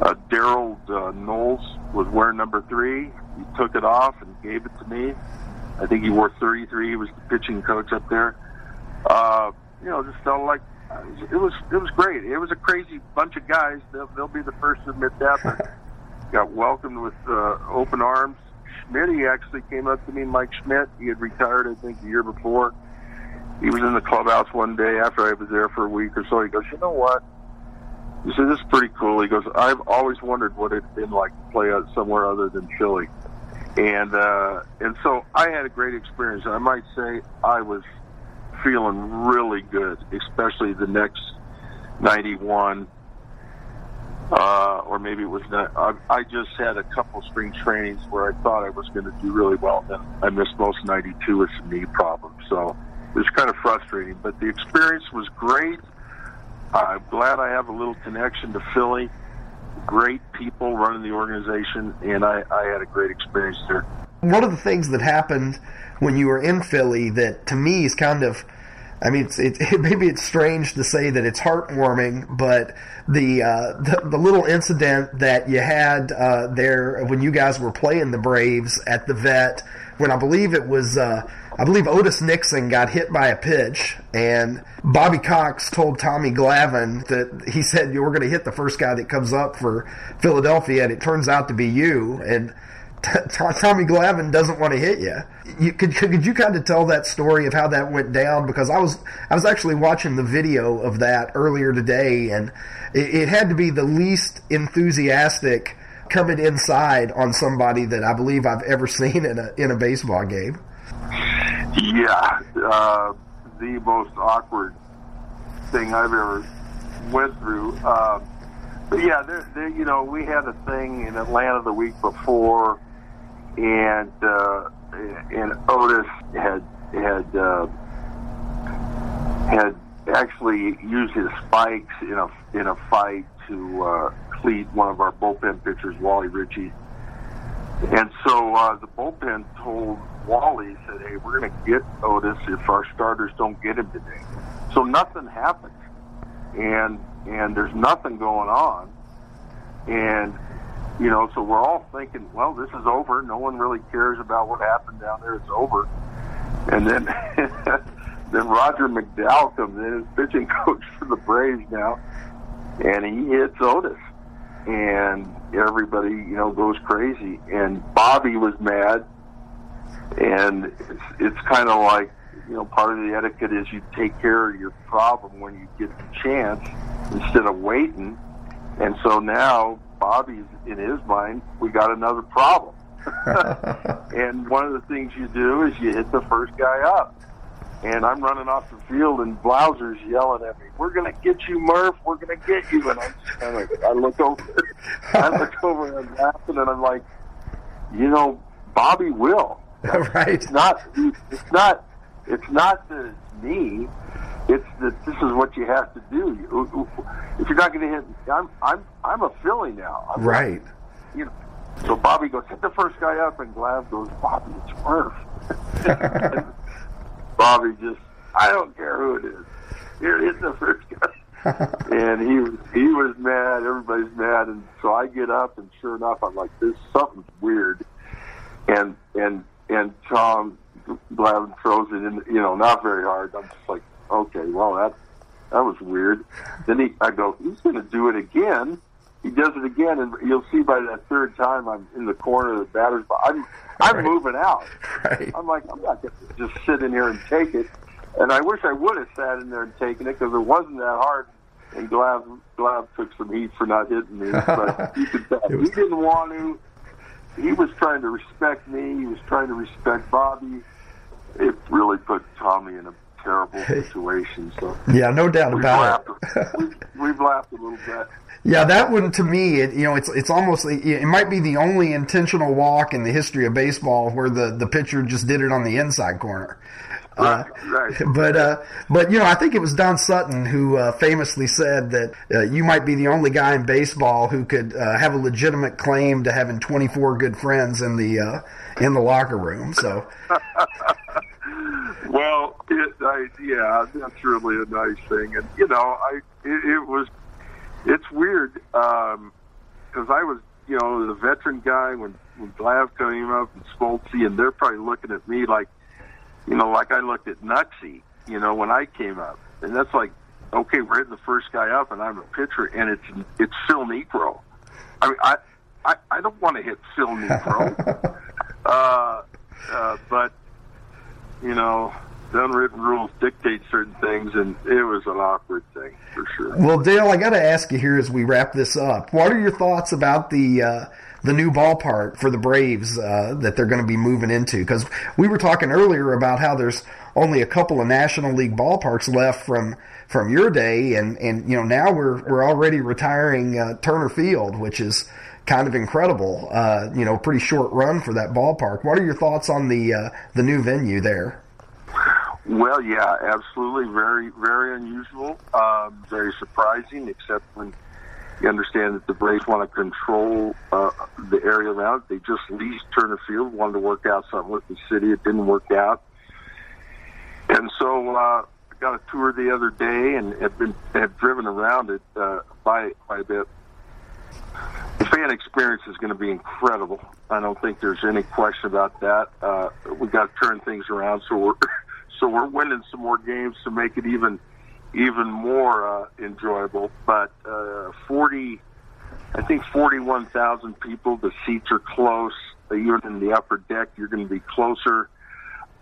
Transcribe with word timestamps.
uh, 0.02 0.14
Darold 0.30 0.78
uh, 0.90 1.12
Knowles 1.12 1.60
was 1.94 2.06
wearing 2.08 2.36
number 2.36 2.64
three. 2.68 3.04
He 3.04 3.56
took 3.56 3.74
it 3.74 3.84
off 3.84 4.14
and 4.20 4.34
gave 4.42 4.66
it 4.66 4.72
to 4.78 4.88
me. 4.88 5.14
I 5.80 5.86
think 5.86 6.04
he 6.04 6.10
wore 6.10 6.30
33. 6.38 6.90
He 6.90 6.96
was 6.96 7.08
the 7.08 7.38
pitching 7.38 7.62
coach 7.62 7.92
up 7.92 8.08
there. 8.08 8.36
Uh, 9.06 9.52
you 9.82 9.88
know, 9.88 10.02
just 10.02 10.22
felt 10.22 10.44
like 10.44 10.60
it 11.30 11.36
was 11.36 11.52
it 11.72 11.76
was 11.76 11.90
great. 11.96 12.24
It 12.24 12.38
was 12.38 12.50
a 12.50 12.56
crazy 12.56 13.00
bunch 13.14 13.36
of 13.36 13.48
guys. 13.48 13.80
They'll, 13.92 14.10
they'll 14.14 14.28
be 14.28 14.42
the 14.42 14.52
first 14.60 14.84
to 14.84 14.90
admit 14.90 15.18
that. 15.18 15.40
But 15.42 15.70
got 16.32 16.52
welcomed 16.52 16.98
with 16.98 17.14
uh, 17.26 17.58
open 17.70 18.02
arms. 18.02 18.36
Schmidt, 18.88 19.10
he 19.10 19.26
actually 19.26 19.62
came 19.70 19.86
up 19.86 20.04
to 20.06 20.12
me. 20.12 20.24
Mike 20.24 20.50
Schmidt, 20.62 20.88
he 20.98 21.08
had 21.08 21.20
retired, 21.20 21.66
I 21.66 21.74
think, 21.80 22.00
the 22.02 22.08
year 22.08 22.22
before. 22.22 22.74
He 23.62 23.70
was 23.70 23.80
in 23.82 23.94
the 23.94 24.00
clubhouse 24.00 24.52
one 24.52 24.74
day 24.74 24.98
after 24.98 25.22
I 25.22 25.34
was 25.34 25.48
there 25.48 25.68
for 25.68 25.86
a 25.86 25.88
week 25.88 26.16
or 26.16 26.26
so. 26.28 26.42
He 26.42 26.48
goes, 26.48 26.64
"You 26.72 26.78
know 26.78 26.90
what?" 26.90 27.22
He 28.24 28.32
said, 28.34 28.48
"This 28.48 28.58
is 28.58 28.66
pretty 28.68 28.92
cool." 28.98 29.22
He 29.22 29.28
goes, 29.28 29.44
"I've 29.54 29.80
always 29.86 30.20
wondered 30.20 30.56
what 30.56 30.72
it'd 30.72 30.94
been 30.96 31.10
like 31.10 31.30
to 31.30 31.52
play 31.52 31.72
out 31.72 31.86
somewhere 31.94 32.26
other 32.26 32.48
than 32.48 32.68
Philly. 32.76 33.06
And 33.76 34.14
uh, 34.14 34.62
and 34.80 34.96
so 35.04 35.24
I 35.34 35.50
had 35.50 35.64
a 35.64 35.68
great 35.68 35.94
experience. 35.94 36.44
I 36.44 36.58
might 36.58 36.82
say 36.96 37.22
I 37.44 37.60
was 37.60 37.82
feeling 38.64 38.98
really 39.26 39.62
good, 39.62 39.98
especially 40.12 40.72
the 40.72 40.86
next 40.86 41.22
91. 42.00 42.88
Uh, 44.30 44.82
or 44.86 44.98
maybe 44.98 45.22
it 45.22 45.30
was 45.30 45.42
not. 45.50 45.76
I, 45.76 45.94
I 46.08 46.22
just 46.24 46.50
had 46.58 46.78
a 46.78 46.82
couple 46.82 47.22
spring 47.22 47.52
trainings 47.52 48.00
where 48.10 48.32
I 48.32 48.42
thought 48.42 48.64
I 48.64 48.70
was 48.70 48.88
going 48.88 49.04
to 49.04 49.14
do 49.22 49.30
really 49.30 49.56
well, 49.56 49.84
and 49.88 50.02
I 50.24 50.30
missed 50.30 50.58
most 50.58 50.84
92 50.84 51.36
with 51.36 51.50
some 51.58 51.70
knee 51.70 51.84
problems. 51.86 52.42
So 52.48 52.76
it 53.14 53.18
was 53.18 53.28
kind 53.30 53.50
of 53.50 53.56
frustrating, 53.56 54.18
but 54.22 54.38
the 54.40 54.48
experience 54.48 55.04
was 55.12 55.28
great. 55.36 55.78
I'm 56.72 57.04
glad 57.10 57.38
I 57.38 57.50
have 57.50 57.68
a 57.68 57.72
little 57.72 57.94
connection 57.96 58.52
to 58.54 58.60
Philly. 58.72 59.10
Great 59.86 60.20
people 60.32 60.76
running 60.76 61.02
the 61.02 61.10
organization, 61.10 61.94
and 62.02 62.24
I, 62.24 62.42
I 62.50 62.64
had 62.64 62.80
a 62.80 62.86
great 62.86 63.10
experience 63.10 63.58
there. 63.68 63.82
One 64.20 64.44
of 64.44 64.50
the 64.50 64.56
things 64.56 64.88
that 64.90 65.02
happened 65.02 65.58
when 65.98 66.16
you 66.16 66.28
were 66.28 66.40
in 66.40 66.62
Philly 66.62 67.10
that 67.10 67.46
to 67.48 67.56
me 67.56 67.84
is 67.84 67.94
kind 67.94 68.22
of 68.22 68.44
I 69.02 69.10
mean, 69.10 69.24
it's, 69.26 69.38
it, 69.38 69.56
it, 69.60 69.80
maybe 69.80 70.06
it's 70.08 70.22
strange 70.22 70.74
to 70.74 70.84
say 70.84 71.10
that 71.10 71.24
it's 71.24 71.40
heartwarming, 71.40 72.36
but 72.36 72.74
the 73.08 73.42
uh, 73.42 73.72
the, 73.82 74.08
the, 74.10 74.16
little 74.16 74.44
incident 74.44 75.18
that 75.18 75.48
you 75.48 75.58
had 75.58 76.12
uh, 76.12 76.46
there 76.48 77.04
when 77.06 77.20
you 77.20 77.32
guys 77.32 77.58
were 77.58 77.72
playing 77.72 78.12
the 78.12 78.18
Braves 78.18 78.80
at 78.86 79.06
the 79.06 79.14
vet, 79.14 79.62
when 80.02 80.10
I 80.10 80.16
believe 80.16 80.52
it 80.52 80.66
was, 80.66 80.98
uh, 80.98 81.22
I 81.56 81.64
believe 81.64 81.86
Otis 81.86 82.20
Nixon 82.20 82.68
got 82.68 82.90
hit 82.90 83.12
by 83.12 83.28
a 83.28 83.36
pitch, 83.36 83.96
and 84.12 84.62
Bobby 84.82 85.18
Cox 85.18 85.70
told 85.70 86.00
Tommy 86.00 86.32
Glavine 86.32 87.06
that 87.06 87.48
he 87.48 87.62
said 87.62 87.94
you 87.94 88.02
were 88.02 88.10
going 88.10 88.22
to 88.22 88.28
hit 88.28 88.44
the 88.44 88.52
first 88.52 88.80
guy 88.80 88.94
that 88.94 89.08
comes 89.08 89.32
up 89.32 89.54
for 89.54 89.88
Philadelphia, 90.18 90.82
and 90.82 90.92
it 90.92 91.00
turns 91.00 91.28
out 91.28 91.46
to 91.48 91.54
be 91.54 91.68
you, 91.68 92.20
and 92.26 92.52
Tommy 93.02 93.84
Glavine 93.84 94.32
doesn't 94.32 94.58
want 94.58 94.72
to 94.72 94.78
hit 94.78 94.98
you. 94.98 95.16
you 95.58 95.72
could, 95.72 95.94
could 95.94 96.26
you 96.26 96.34
kind 96.34 96.56
of 96.56 96.64
tell 96.64 96.84
that 96.86 97.06
story 97.06 97.46
of 97.46 97.52
how 97.52 97.68
that 97.68 97.92
went 97.92 98.12
down? 98.12 98.46
Because 98.46 98.68
I 98.68 98.80
was 98.80 98.98
I 99.30 99.34
was 99.36 99.44
actually 99.44 99.76
watching 99.76 100.16
the 100.16 100.24
video 100.24 100.80
of 100.80 100.98
that 100.98 101.30
earlier 101.36 101.72
today, 101.72 102.30
and 102.30 102.50
it, 102.92 103.14
it 103.14 103.28
had 103.28 103.48
to 103.50 103.54
be 103.54 103.70
the 103.70 103.84
least 103.84 104.40
enthusiastic 104.50 105.76
coming 106.12 106.38
inside 106.38 107.10
on 107.12 107.32
somebody 107.32 107.86
that 107.86 108.04
I 108.04 108.14
believe 108.14 108.46
I've 108.46 108.62
ever 108.62 108.86
seen 109.00 109.24
in 109.24 109.38
a 109.38 109.50
in 109.56 109.70
a 109.70 109.76
baseball 109.76 110.24
game. 110.24 110.58
Yeah, 111.82 112.40
uh, 112.64 113.12
the 113.58 113.80
most 113.84 114.12
awkward 114.16 114.74
thing 115.70 115.94
I've 115.94 116.04
ever 116.04 116.46
went 117.10 117.36
through. 117.38 117.76
Uh, 117.78 118.20
but 118.90 119.00
yeah, 119.02 119.22
there, 119.22 119.68
you 119.70 119.84
know, 119.84 120.04
we 120.04 120.24
had 120.24 120.44
a 120.46 120.52
thing 120.66 121.06
in 121.06 121.16
Atlanta 121.16 121.62
the 121.62 121.72
week 121.72 121.98
before 122.02 122.78
and 123.56 124.12
uh, 124.22 124.68
and 124.92 125.52
Otis 125.68 126.06
had 126.32 126.62
had 126.92 127.36
uh, 127.36 127.66
had 129.48 129.74
actually 130.14 130.78
used 130.82 131.14
his 131.14 131.28
spikes 131.46 131.94
in 132.02 132.14
a 132.14 132.28
in 132.54 132.66
a 132.66 132.74
fight 132.88 133.26
to 133.52 133.84
uh, 133.84 134.14
cleat 134.40 134.66
one 134.72 134.88
of 134.88 135.00
our 135.00 135.12
bullpen 135.12 135.62
pitchers, 135.62 135.94
Wally 136.00 136.28
Ritchie. 136.28 136.72
And 137.90 138.10
so 138.26 138.54
uh, 138.54 138.76
the 138.76 138.86
bullpen 138.86 139.44
told 139.62 139.98
Wally, 140.26 140.76
said, 140.86 141.00
"Hey, 141.00 141.16
we're 141.16 141.40
going 141.40 141.50
to 141.50 141.70
get 141.70 141.82
Otis 142.02 142.38
if 142.48 142.68
our 142.68 142.84
starters 142.94 143.32
don't 143.36 143.60
get 143.62 143.78
him 143.78 143.90
today." 143.90 144.20
So 144.72 144.84
nothing 144.84 145.26
happened, 145.26 145.74
and 146.56 146.98
and 147.26 147.56
there's 147.56 147.74
nothing 147.74 148.18
going 148.18 148.48
on, 148.48 148.92
and 149.88 150.32
you 151.00 151.10
know, 151.10 151.28
so 151.34 151.42
we're 151.42 151.58
all 151.58 151.88
thinking, 151.92 152.32
well, 152.32 152.54
this 152.54 152.68
is 152.68 152.86
over. 152.86 153.22
No 153.22 153.38
one 153.38 153.58
really 153.58 153.80
cares 153.90 154.20
about 154.20 154.48
what 154.48 154.60
happened 154.60 155.00
down 155.00 155.20
there. 155.20 155.34
It's 155.34 155.50
over. 155.50 155.88
And 156.70 156.86
then 156.86 157.04
then 158.32 158.48
Roger 158.48 158.88
McDowell 158.88 159.56
comes 159.56 159.76
in, 159.78 160.00
as 160.00 160.06
pitching 160.16 160.46
coach 160.64 160.82
for 160.98 161.06
the 161.06 161.16
Braves 161.16 161.64
now, 161.72 161.98
and 162.80 163.04
he 163.04 163.28
hits 163.28 163.56
Otis, 163.60 163.98
and 164.66 165.28
everybody 165.54 166.10
you 166.10 166.36
know 166.36 166.50
goes 166.50 166.76
crazy. 166.84 167.40
And 167.52 167.82
Bobby 167.94 168.36
was 168.36 168.54
mad, 168.60 169.04
and 170.18 170.64
it's 170.64 171.02
it's 171.20 171.40
kind 171.48 171.68
of 171.68 171.80
like 171.82 172.10
you 172.48 172.54
know 172.54 172.64
part 172.64 172.98
of 172.98 173.04
the 173.04 173.14
etiquette 173.16 173.52
is 173.52 173.72
you 173.72 173.82
take 173.96 174.18
care 174.20 174.50
of 174.50 174.58
your 174.58 174.70
problem 174.86 175.40
when 175.40 175.54
you 175.54 175.68
get 175.78 175.96
the 175.96 176.04
chance 176.22 176.66
instead 177.12 177.46
of 177.46 177.58
waiting. 177.58 178.18
And 178.80 178.96
so 179.02 179.18
now 179.18 179.78
Bobby's 180.00 180.44
in 180.66 180.78
his 180.78 180.98
mind, 181.06 181.42
we 181.60 181.68
got 181.68 181.90
another 181.90 182.22
problem. 182.22 182.74
and 184.16 184.48
one 184.48 184.66
of 184.66 184.72
the 184.72 184.82
things 184.88 185.12
you 185.16 185.28
do 185.28 185.62
is 185.64 185.78
you 185.78 185.92
hit 185.92 186.10
the 186.12 186.22
first 186.22 186.56
guy 186.56 186.80
up. 186.80 187.20
And 187.84 188.06
I'm 188.06 188.20
running 188.22 188.48
off 188.48 188.70
the 188.70 188.76
field, 188.88 189.20
and 189.20 189.36
Blauser's 189.42 189.98
yelling 190.08 190.44
at 190.44 190.58
me, 190.60 190.66
"We're 190.78 190.90
going 190.90 191.12
to 191.12 191.18
get 191.20 191.48
you, 191.48 191.58
Murph. 191.58 191.96
We're 192.04 192.14
going 192.16 192.38
to 192.40 192.46
get 192.46 192.70
you." 192.70 192.88
And 192.88 193.00
I'm 193.00 193.14
kind 193.40 193.56
of, 193.56 193.70
I 193.84 193.92
look 193.92 194.20
over, 194.20 194.64
I 195.14 195.28
look 195.36 195.64
over, 195.64 195.86
and 195.98 196.08
I'm 196.08 196.14
laughing, 196.14 196.58
and 196.58 196.70
I'm 196.70 196.80
like, 196.80 197.02
you 197.92 198.08
know, 198.08 198.40
Bobby 198.74 199.10
will. 199.10 199.58
right. 200.14 200.28
It's 200.28 200.50
not. 200.50 200.80
It's 201.32 201.52
not. 201.52 201.84
It's 202.28 202.48
not 202.50 202.88
the 202.88 203.12
me. 203.42 203.88
It's 204.48 204.64
that 204.80 205.04
this 205.04 205.16
is 205.16 205.32
what 205.32 205.56
you 205.56 205.66
have 205.66 205.92
to 205.94 206.00
do. 206.10 206.86
If 207.40 207.48
you're 207.48 207.56
not 207.56 207.72
going 207.72 207.88
to 207.88 207.94
hit, 207.96 208.04
I'm 208.32 208.48
I'm 208.62 208.84
I'm 209.02 209.22
a 209.22 209.30
Philly 209.42 209.72
now. 209.72 210.04
I'm 210.14 210.22
Right. 210.22 210.62
you 211.16 211.24
know. 211.24 211.32
So 211.86 211.96
Bobby 211.96 212.28
goes, 212.28 212.44
hit 212.48 212.60
the 212.60 212.70
first 212.70 213.00
guy 213.00 213.16
up, 213.16 213.40
and 213.40 213.52
Glav 213.54 213.90
goes, 213.90 214.08
Bobby, 214.20 214.52
it's 214.68 214.78
Murph. 214.84 215.14
Bobby 217.42 217.74
just, 217.80 217.98
I 218.36 218.50
don't 218.50 218.76
care 218.76 218.96
who 218.98 219.16
it 219.16 219.24
is. 219.24 219.44
Here, 219.98 220.24
hit 220.24 220.40
the 220.40 220.52
first 220.52 220.86
guy. 220.90 221.12
and 221.90 222.20
he 222.20 222.38
was 222.38 222.56
he 222.72 222.84
was 222.84 223.16
mad. 223.18 223.64
Everybody's 223.64 224.16
mad, 224.16 224.46
and 224.46 224.62
so 224.80 224.94
I 224.94 225.08
get 225.08 225.28
up, 225.28 225.58
and 225.58 225.68
sure 225.80 225.96
enough, 225.96 226.22
I'm 226.22 226.36
like, 226.36 226.50
this 226.60 226.76
something's 226.92 227.26
weird. 227.40 227.84
And 228.68 228.94
and 229.16 229.44
and 229.68 229.92
Tom 230.08 230.56
Glavine 231.12 231.60
throws 231.60 231.88
it 231.90 231.96
in, 231.96 232.22
you 232.26 232.40
know, 232.40 232.54
not 232.54 232.80
very 232.80 233.02
hard. 233.02 233.34
I'm 233.34 233.42
just 233.42 233.68
like, 233.68 233.82
okay, 234.08 234.46
well 234.46 234.74
that 234.74 234.94
that 235.50 235.64
was 235.64 235.80
weird. 235.80 236.24
Then 236.68 236.78
he, 236.78 236.92
I 237.00 237.10
go, 237.10 237.34
he's 237.42 237.60
going 237.60 237.74
to 237.74 237.82
do 237.82 238.08
it 238.08 238.14
again. 238.14 238.80
He 239.22 239.30
does 239.30 239.52
it 239.56 239.64
again, 239.64 240.00
and 240.00 240.12
you'll 240.26 240.44
see 240.50 240.62
by 240.62 240.80
that 240.90 241.06
third 241.08 241.36
time 241.36 241.68
I'm 241.68 241.86
in 241.96 242.06
the 242.06 242.14
corner 242.14 242.54
of 242.54 242.58
the 242.60 242.64
batter's 242.66 243.04
box. 243.06 243.22
I'm 243.28 243.46
I'm 243.80 243.96
Right. 243.96 244.04
moving 244.04 244.34
out. 244.36 244.64
Right. 245.04 245.32
I'm 245.34 245.46
like, 245.46 245.64
I'm 245.72 245.80
not 245.82 246.02
going 246.02 246.12
to 246.36 246.46
just 246.46 246.64
sit 246.66 246.82
in 246.82 246.92
here 246.92 247.08
and 247.08 247.18
take 247.28 247.54
it. 247.54 247.66
And 248.18 248.30
I 248.32 248.40
wish 248.40 248.60
I 248.64 248.72
would 248.72 248.96
have 248.98 249.08
sat 249.16 249.38
in 249.38 249.50
there 249.50 249.62
and 249.62 249.72
taken 249.78 250.06
it 250.06 250.18
because 250.18 250.32
it 250.34 250.38
wasn't 250.46 250.78
that 250.78 250.98
hard. 251.02 251.26
And 251.76 251.88
Glav 251.88 252.24
Glav 252.56 252.86
took 252.96 253.08
some 253.16 253.32
heat 253.32 253.50
for 253.56 253.66
not 253.66 253.88
hitting 253.90 254.18
me, 254.18 254.30
but 254.30 254.92
you 254.96 255.06
could 255.06 255.28
was- 255.30 255.42
he 255.68 255.74
didn't 255.74 255.96
want 255.96 256.32
to. 256.32 256.58
He 257.40 257.52
was 257.52 257.70
trying 257.78 258.02
to 258.02 258.10
respect 258.10 258.68
me. 258.68 258.98
He 259.00 259.06
was 259.06 259.18
trying 259.26 259.48
to 259.48 259.54
respect 259.54 260.10
Bobby. 260.10 260.60
It 261.40 261.54
really 261.70 261.96
put 261.96 262.22
Tommy 262.38 262.76
in 262.76 262.86
a 262.86 262.92
terrible 263.22 263.64
situation. 263.64 264.52
So 264.58 264.76
Yeah, 264.92 265.10
no 265.10 265.28
doubt 265.28 265.54
we've 265.54 265.64
about 265.64 266.04
it. 266.06 266.46
we've, 266.58 266.76
we've 266.98 267.20
laughed 267.20 267.52
a 267.52 267.56
little 267.56 267.78
bit. 267.86 268.06
Yeah, 268.44 268.64
that 268.64 268.90
one 268.90 269.12
to 269.12 269.22
me, 269.22 269.60
it, 269.60 269.72
you 269.72 269.84
know, 269.84 269.94
it's 269.94 270.08
it's 270.08 270.28
almost 270.28 270.66
it 270.66 271.04
might 271.04 271.30
be 271.30 271.38
the 271.38 271.56
only 271.56 271.92
intentional 271.92 272.54
walk 272.54 272.92
in 272.92 273.04
the 273.04 273.12
history 273.12 273.46
of 273.46 273.54
baseball 273.54 274.10
where 274.10 274.28
the 274.28 274.56
the 274.56 274.66
pitcher 274.66 275.02
just 275.02 275.28
did 275.28 275.40
it 275.42 275.52
on 275.52 275.62
the 275.62 275.76
inside 275.76 276.18
corner. 276.18 276.58
Uh, 277.16 277.44
Right, 277.66 277.92
right. 278.00 278.02
but 278.14 278.36
uh, 278.36 278.62
but 278.90 279.10
you 279.10 279.18
know, 279.18 279.26
I 279.26 279.34
think 279.34 279.54
it 279.54 279.60
was 279.60 279.74
Don 279.74 279.98
Sutton 279.98 280.46
who 280.46 280.76
uh, 280.76 280.92
famously 280.92 281.46
said 281.46 281.90
that 281.90 282.14
uh, 282.34 282.40
you 282.40 282.64
might 282.64 282.84
be 282.84 282.94
the 282.94 283.08
only 283.08 283.30
guy 283.30 283.54
in 283.54 283.64
baseball 283.64 284.28
who 284.28 284.44
could 284.44 284.74
uh, 284.74 284.98
have 284.98 285.14
a 285.14 285.18
legitimate 285.18 285.78
claim 285.78 286.24
to 286.24 286.32
having 286.32 286.58
24 286.58 287.18
good 287.18 287.36
friends 287.36 287.82
in 287.82 287.96
the 287.96 288.18
uh, 288.18 288.40
in 288.80 288.94
the 288.94 289.00
locker 289.00 289.38
room. 289.38 289.74
So 289.74 290.08
Well, 292.08 292.56
it, 292.70 292.94
I, 293.00 293.28
yeah, 293.42 293.86
that's 293.94 294.24
really 294.24 294.56
a 294.56 294.66
nice 294.66 294.98
thing, 295.08 295.36
and 295.36 295.48
you 295.56 295.68
know, 295.68 295.98
I 296.00 296.20
it, 296.44 296.64
it 296.64 296.86
was 296.86 297.08
it's 297.86 298.10
weird 298.10 298.54
because 298.54 300.08
I 300.08 300.22
was 300.22 300.38
you 300.68 300.78
know 300.78 301.06
the 301.06 301.14
veteran 301.14 301.60
guy 301.64 301.94
when 301.94 302.14
when 302.36 302.52
Glav 302.56 302.96
came 302.96 303.30
up 303.30 303.50
and 303.54 303.64
Smoltzy, 303.78 304.26
and 304.26 304.38
they're 304.38 304.52
probably 304.52 304.78
looking 304.78 305.10
at 305.10 305.26
me 305.28 305.46
like 305.46 305.68
you 306.46 306.54
know 306.54 306.70
like 306.70 306.92
I 306.92 307.00
looked 307.00 307.28
at 307.28 307.40
Knucksie, 307.42 308.02
you 308.28 308.38
know, 308.38 308.54
when 308.54 308.70
I 308.70 308.86
came 308.86 309.18
up, 309.18 309.38
and 309.60 309.74
that's 309.74 309.92
like 309.94 310.12
okay, 310.52 310.80
we're 310.80 310.98
hitting 310.98 311.10
the 311.10 311.16
first 311.18 311.50
guy 311.52 311.70
up, 311.70 311.92
and 311.92 312.02
I'm 312.02 312.18
a 312.18 312.22
pitcher, 312.22 312.66
and 312.66 312.90
it's 312.90 313.26
it's 313.38 313.54
Phil 313.66 313.84
Niekro. 313.84 314.40
I 315.00 315.08
mean, 315.08 315.16
I 315.22 315.36
I, 315.84 315.96
I 316.10 316.20
don't 316.20 316.40
want 316.40 316.56
to 316.56 316.62
hit 316.62 316.78
Phil 316.94 317.08
Niekro, 317.08 318.18
uh, 318.66 319.22
uh, 319.70 319.96
but 320.08 320.32
you 321.42 321.54
know, 321.54 321.92
the 322.32 322.44
unwritten 322.44 322.80
rules 322.80 323.10
dictate 323.20 323.60
certain 323.70 323.94
things, 323.94 324.34
and 324.34 324.56
it 324.64 324.82
was 324.82 325.02
an 325.06 325.18
awkward 325.18 325.62
thing 325.74 325.94
for 326.14 326.26
sure. 326.36 326.56
Well, 326.56 326.78
Dale, 326.78 327.08
I 327.08 327.16
got 327.16 327.30
to 327.30 327.42
ask 327.42 327.70
you 327.70 327.78
here 327.78 327.98
as 327.98 328.10
we 328.10 328.24
wrap 328.24 328.52
this 328.52 328.76
up. 328.76 329.12
What 329.12 329.32
are 329.32 329.38
your 329.38 329.56
thoughts 329.56 329.92
about 329.92 330.30
the 330.30 330.62
uh, 330.62 330.84
the 331.22 331.32
new 331.32 331.50
ballpark 331.50 332.16
for 332.16 332.30
the 332.30 332.38
Braves 332.38 332.98
uh, 332.98 333.36
that 333.40 333.56
they're 333.56 333.66
going 333.66 333.82
to 333.82 333.86
be 333.86 333.98
moving 333.98 334.30
into? 334.30 334.58
Because 334.58 334.86
we 335.18 335.28
were 335.28 335.38
talking 335.38 335.70
earlier 335.70 336.14
about 336.14 336.40
how 336.40 336.54
there's 336.54 336.82
only 337.14 337.42
a 337.42 337.46
couple 337.46 337.80
of 337.80 337.86
National 337.86 338.32
League 338.32 338.56
ballparks 338.56 339.12
left 339.12 339.44
from 339.44 339.76
from 340.08 340.30
your 340.30 340.50
day, 340.50 340.94
and 340.94 341.18
and 341.18 341.48
you 341.48 341.56
know 341.56 341.64
now 341.64 341.92
we're 341.92 342.22
we're 342.22 342.44
already 342.44 342.80
retiring 342.80 343.58
uh, 343.58 343.76
Turner 343.82 344.08
Field, 344.08 344.56
which 344.56 344.80
is 344.80 345.06
kind 345.46 345.66
of 345.66 345.74
incredible. 345.74 346.48
Uh, 346.52 346.90
you 346.94 347.04
know, 347.04 347.16
pretty 347.16 347.40
short 347.40 347.72
run 347.72 348.00
for 348.00 348.12
that 348.14 348.30
ballpark. 348.30 348.84
What 348.84 348.98
are 348.98 349.04
your 349.04 349.14
thoughts 349.14 349.48
on 349.48 349.68
the 349.68 349.94
uh, 349.94 350.10
the 350.34 350.42
new 350.42 350.62
venue 350.62 351.00
there? 351.00 351.42
Well, 352.44 352.80
yeah, 352.80 353.16
absolutely, 353.22 353.92
very, 353.92 354.30
very 354.30 354.74
unusual, 354.76 355.38
um, 355.54 356.04
very 356.10 356.32
surprising. 356.38 357.08
Except 357.08 357.44
when 357.54 357.72
you 358.40 358.48
understand 358.48 358.96
that 358.96 359.06
the 359.06 359.14
Braves 359.14 359.46
want 359.46 359.68
to 359.68 359.74
control 359.74 360.56
uh, 360.72 360.90
the 361.30 361.40
area 361.44 361.70
around. 361.70 362.02
it. 362.02 362.08
They 362.08 362.18
just 362.18 362.42
leased 362.50 362.84
Turner 362.98 363.18
Field, 363.28 363.52
wanted 363.52 363.74
to 363.74 363.78
work 363.78 364.06
out 364.06 364.24
something 364.30 364.50
with 364.50 364.66
the 364.68 364.76
city. 364.88 365.12
It 365.12 365.22
didn't 365.22 365.46
work 365.46 365.70
out, 365.70 366.02
and 367.48 367.70
so 367.78 368.16
uh, 368.16 368.18
I 368.18 368.44
got 368.80 368.94
a 368.94 369.00
tour 369.10 369.32
the 369.32 369.54
other 369.54 369.70
day 369.70 370.16
and 370.16 370.40
have 370.42 370.58
been 370.58 370.74
have 370.94 371.16
driven 371.18 371.46
around 371.46 371.90
it 371.90 372.02
uh, 372.16 372.40
by 372.64 372.92
by 373.08 373.20
a 373.20 373.24
bit. 373.24 373.46
The 374.98 375.06
fan 375.06 375.30
experience 375.30 375.82
is 375.88 375.96
going 375.96 376.12
to 376.12 376.18
be 376.18 376.30
incredible. 376.30 377.00
I 377.30 377.40
don't 377.40 377.60
think 377.60 377.80
there's 377.80 378.04
any 378.04 378.22
question 378.22 378.66
about 378.66 379.00
that. 379.00 379.28
Uh, 379.40 379.70
we 379.98 380.06
got 380.08 380.32
to 380.32 380.46
turn 380.46 380.60
things 380.60 380.84
around, 380.90 381.22
so 381.28 381.36
we're 381.36 381.54
so 382.20 382.28
we're 382.28 382.46
winning 382.46 382.82
some 382.90 383.00
more 383.00 383.18
games 383.18 383.56
to 383.64 383.70
make 383.70 383.96
it 383.96 384.06
even 384.06 384.38
even 384.94 385.28
more 385.28 385.86
uh, 385.86 386.06
enjoyable. 386.18 386.90
But 387.06 387.32
uh, 387.44 387.92
40, 388.06 388.60
I 389.34 389.42
think 389.42 389.64
41,000 389.72 390.78
people. 390.80 391.16
The 391.16 391.32
seats 391.46 391.70
are 391.70 391.78
close. 391.78 392.34
Even 392.70 393.00
in 393.04 393.20
the 393.20 393.32
upper 393.32 393.58
deck, 393.68 393.88
you're 393.96 394.08
going 394.08 394.26
to 394.26 394.32
be 394.32 394.40
closer. 394.40 395.08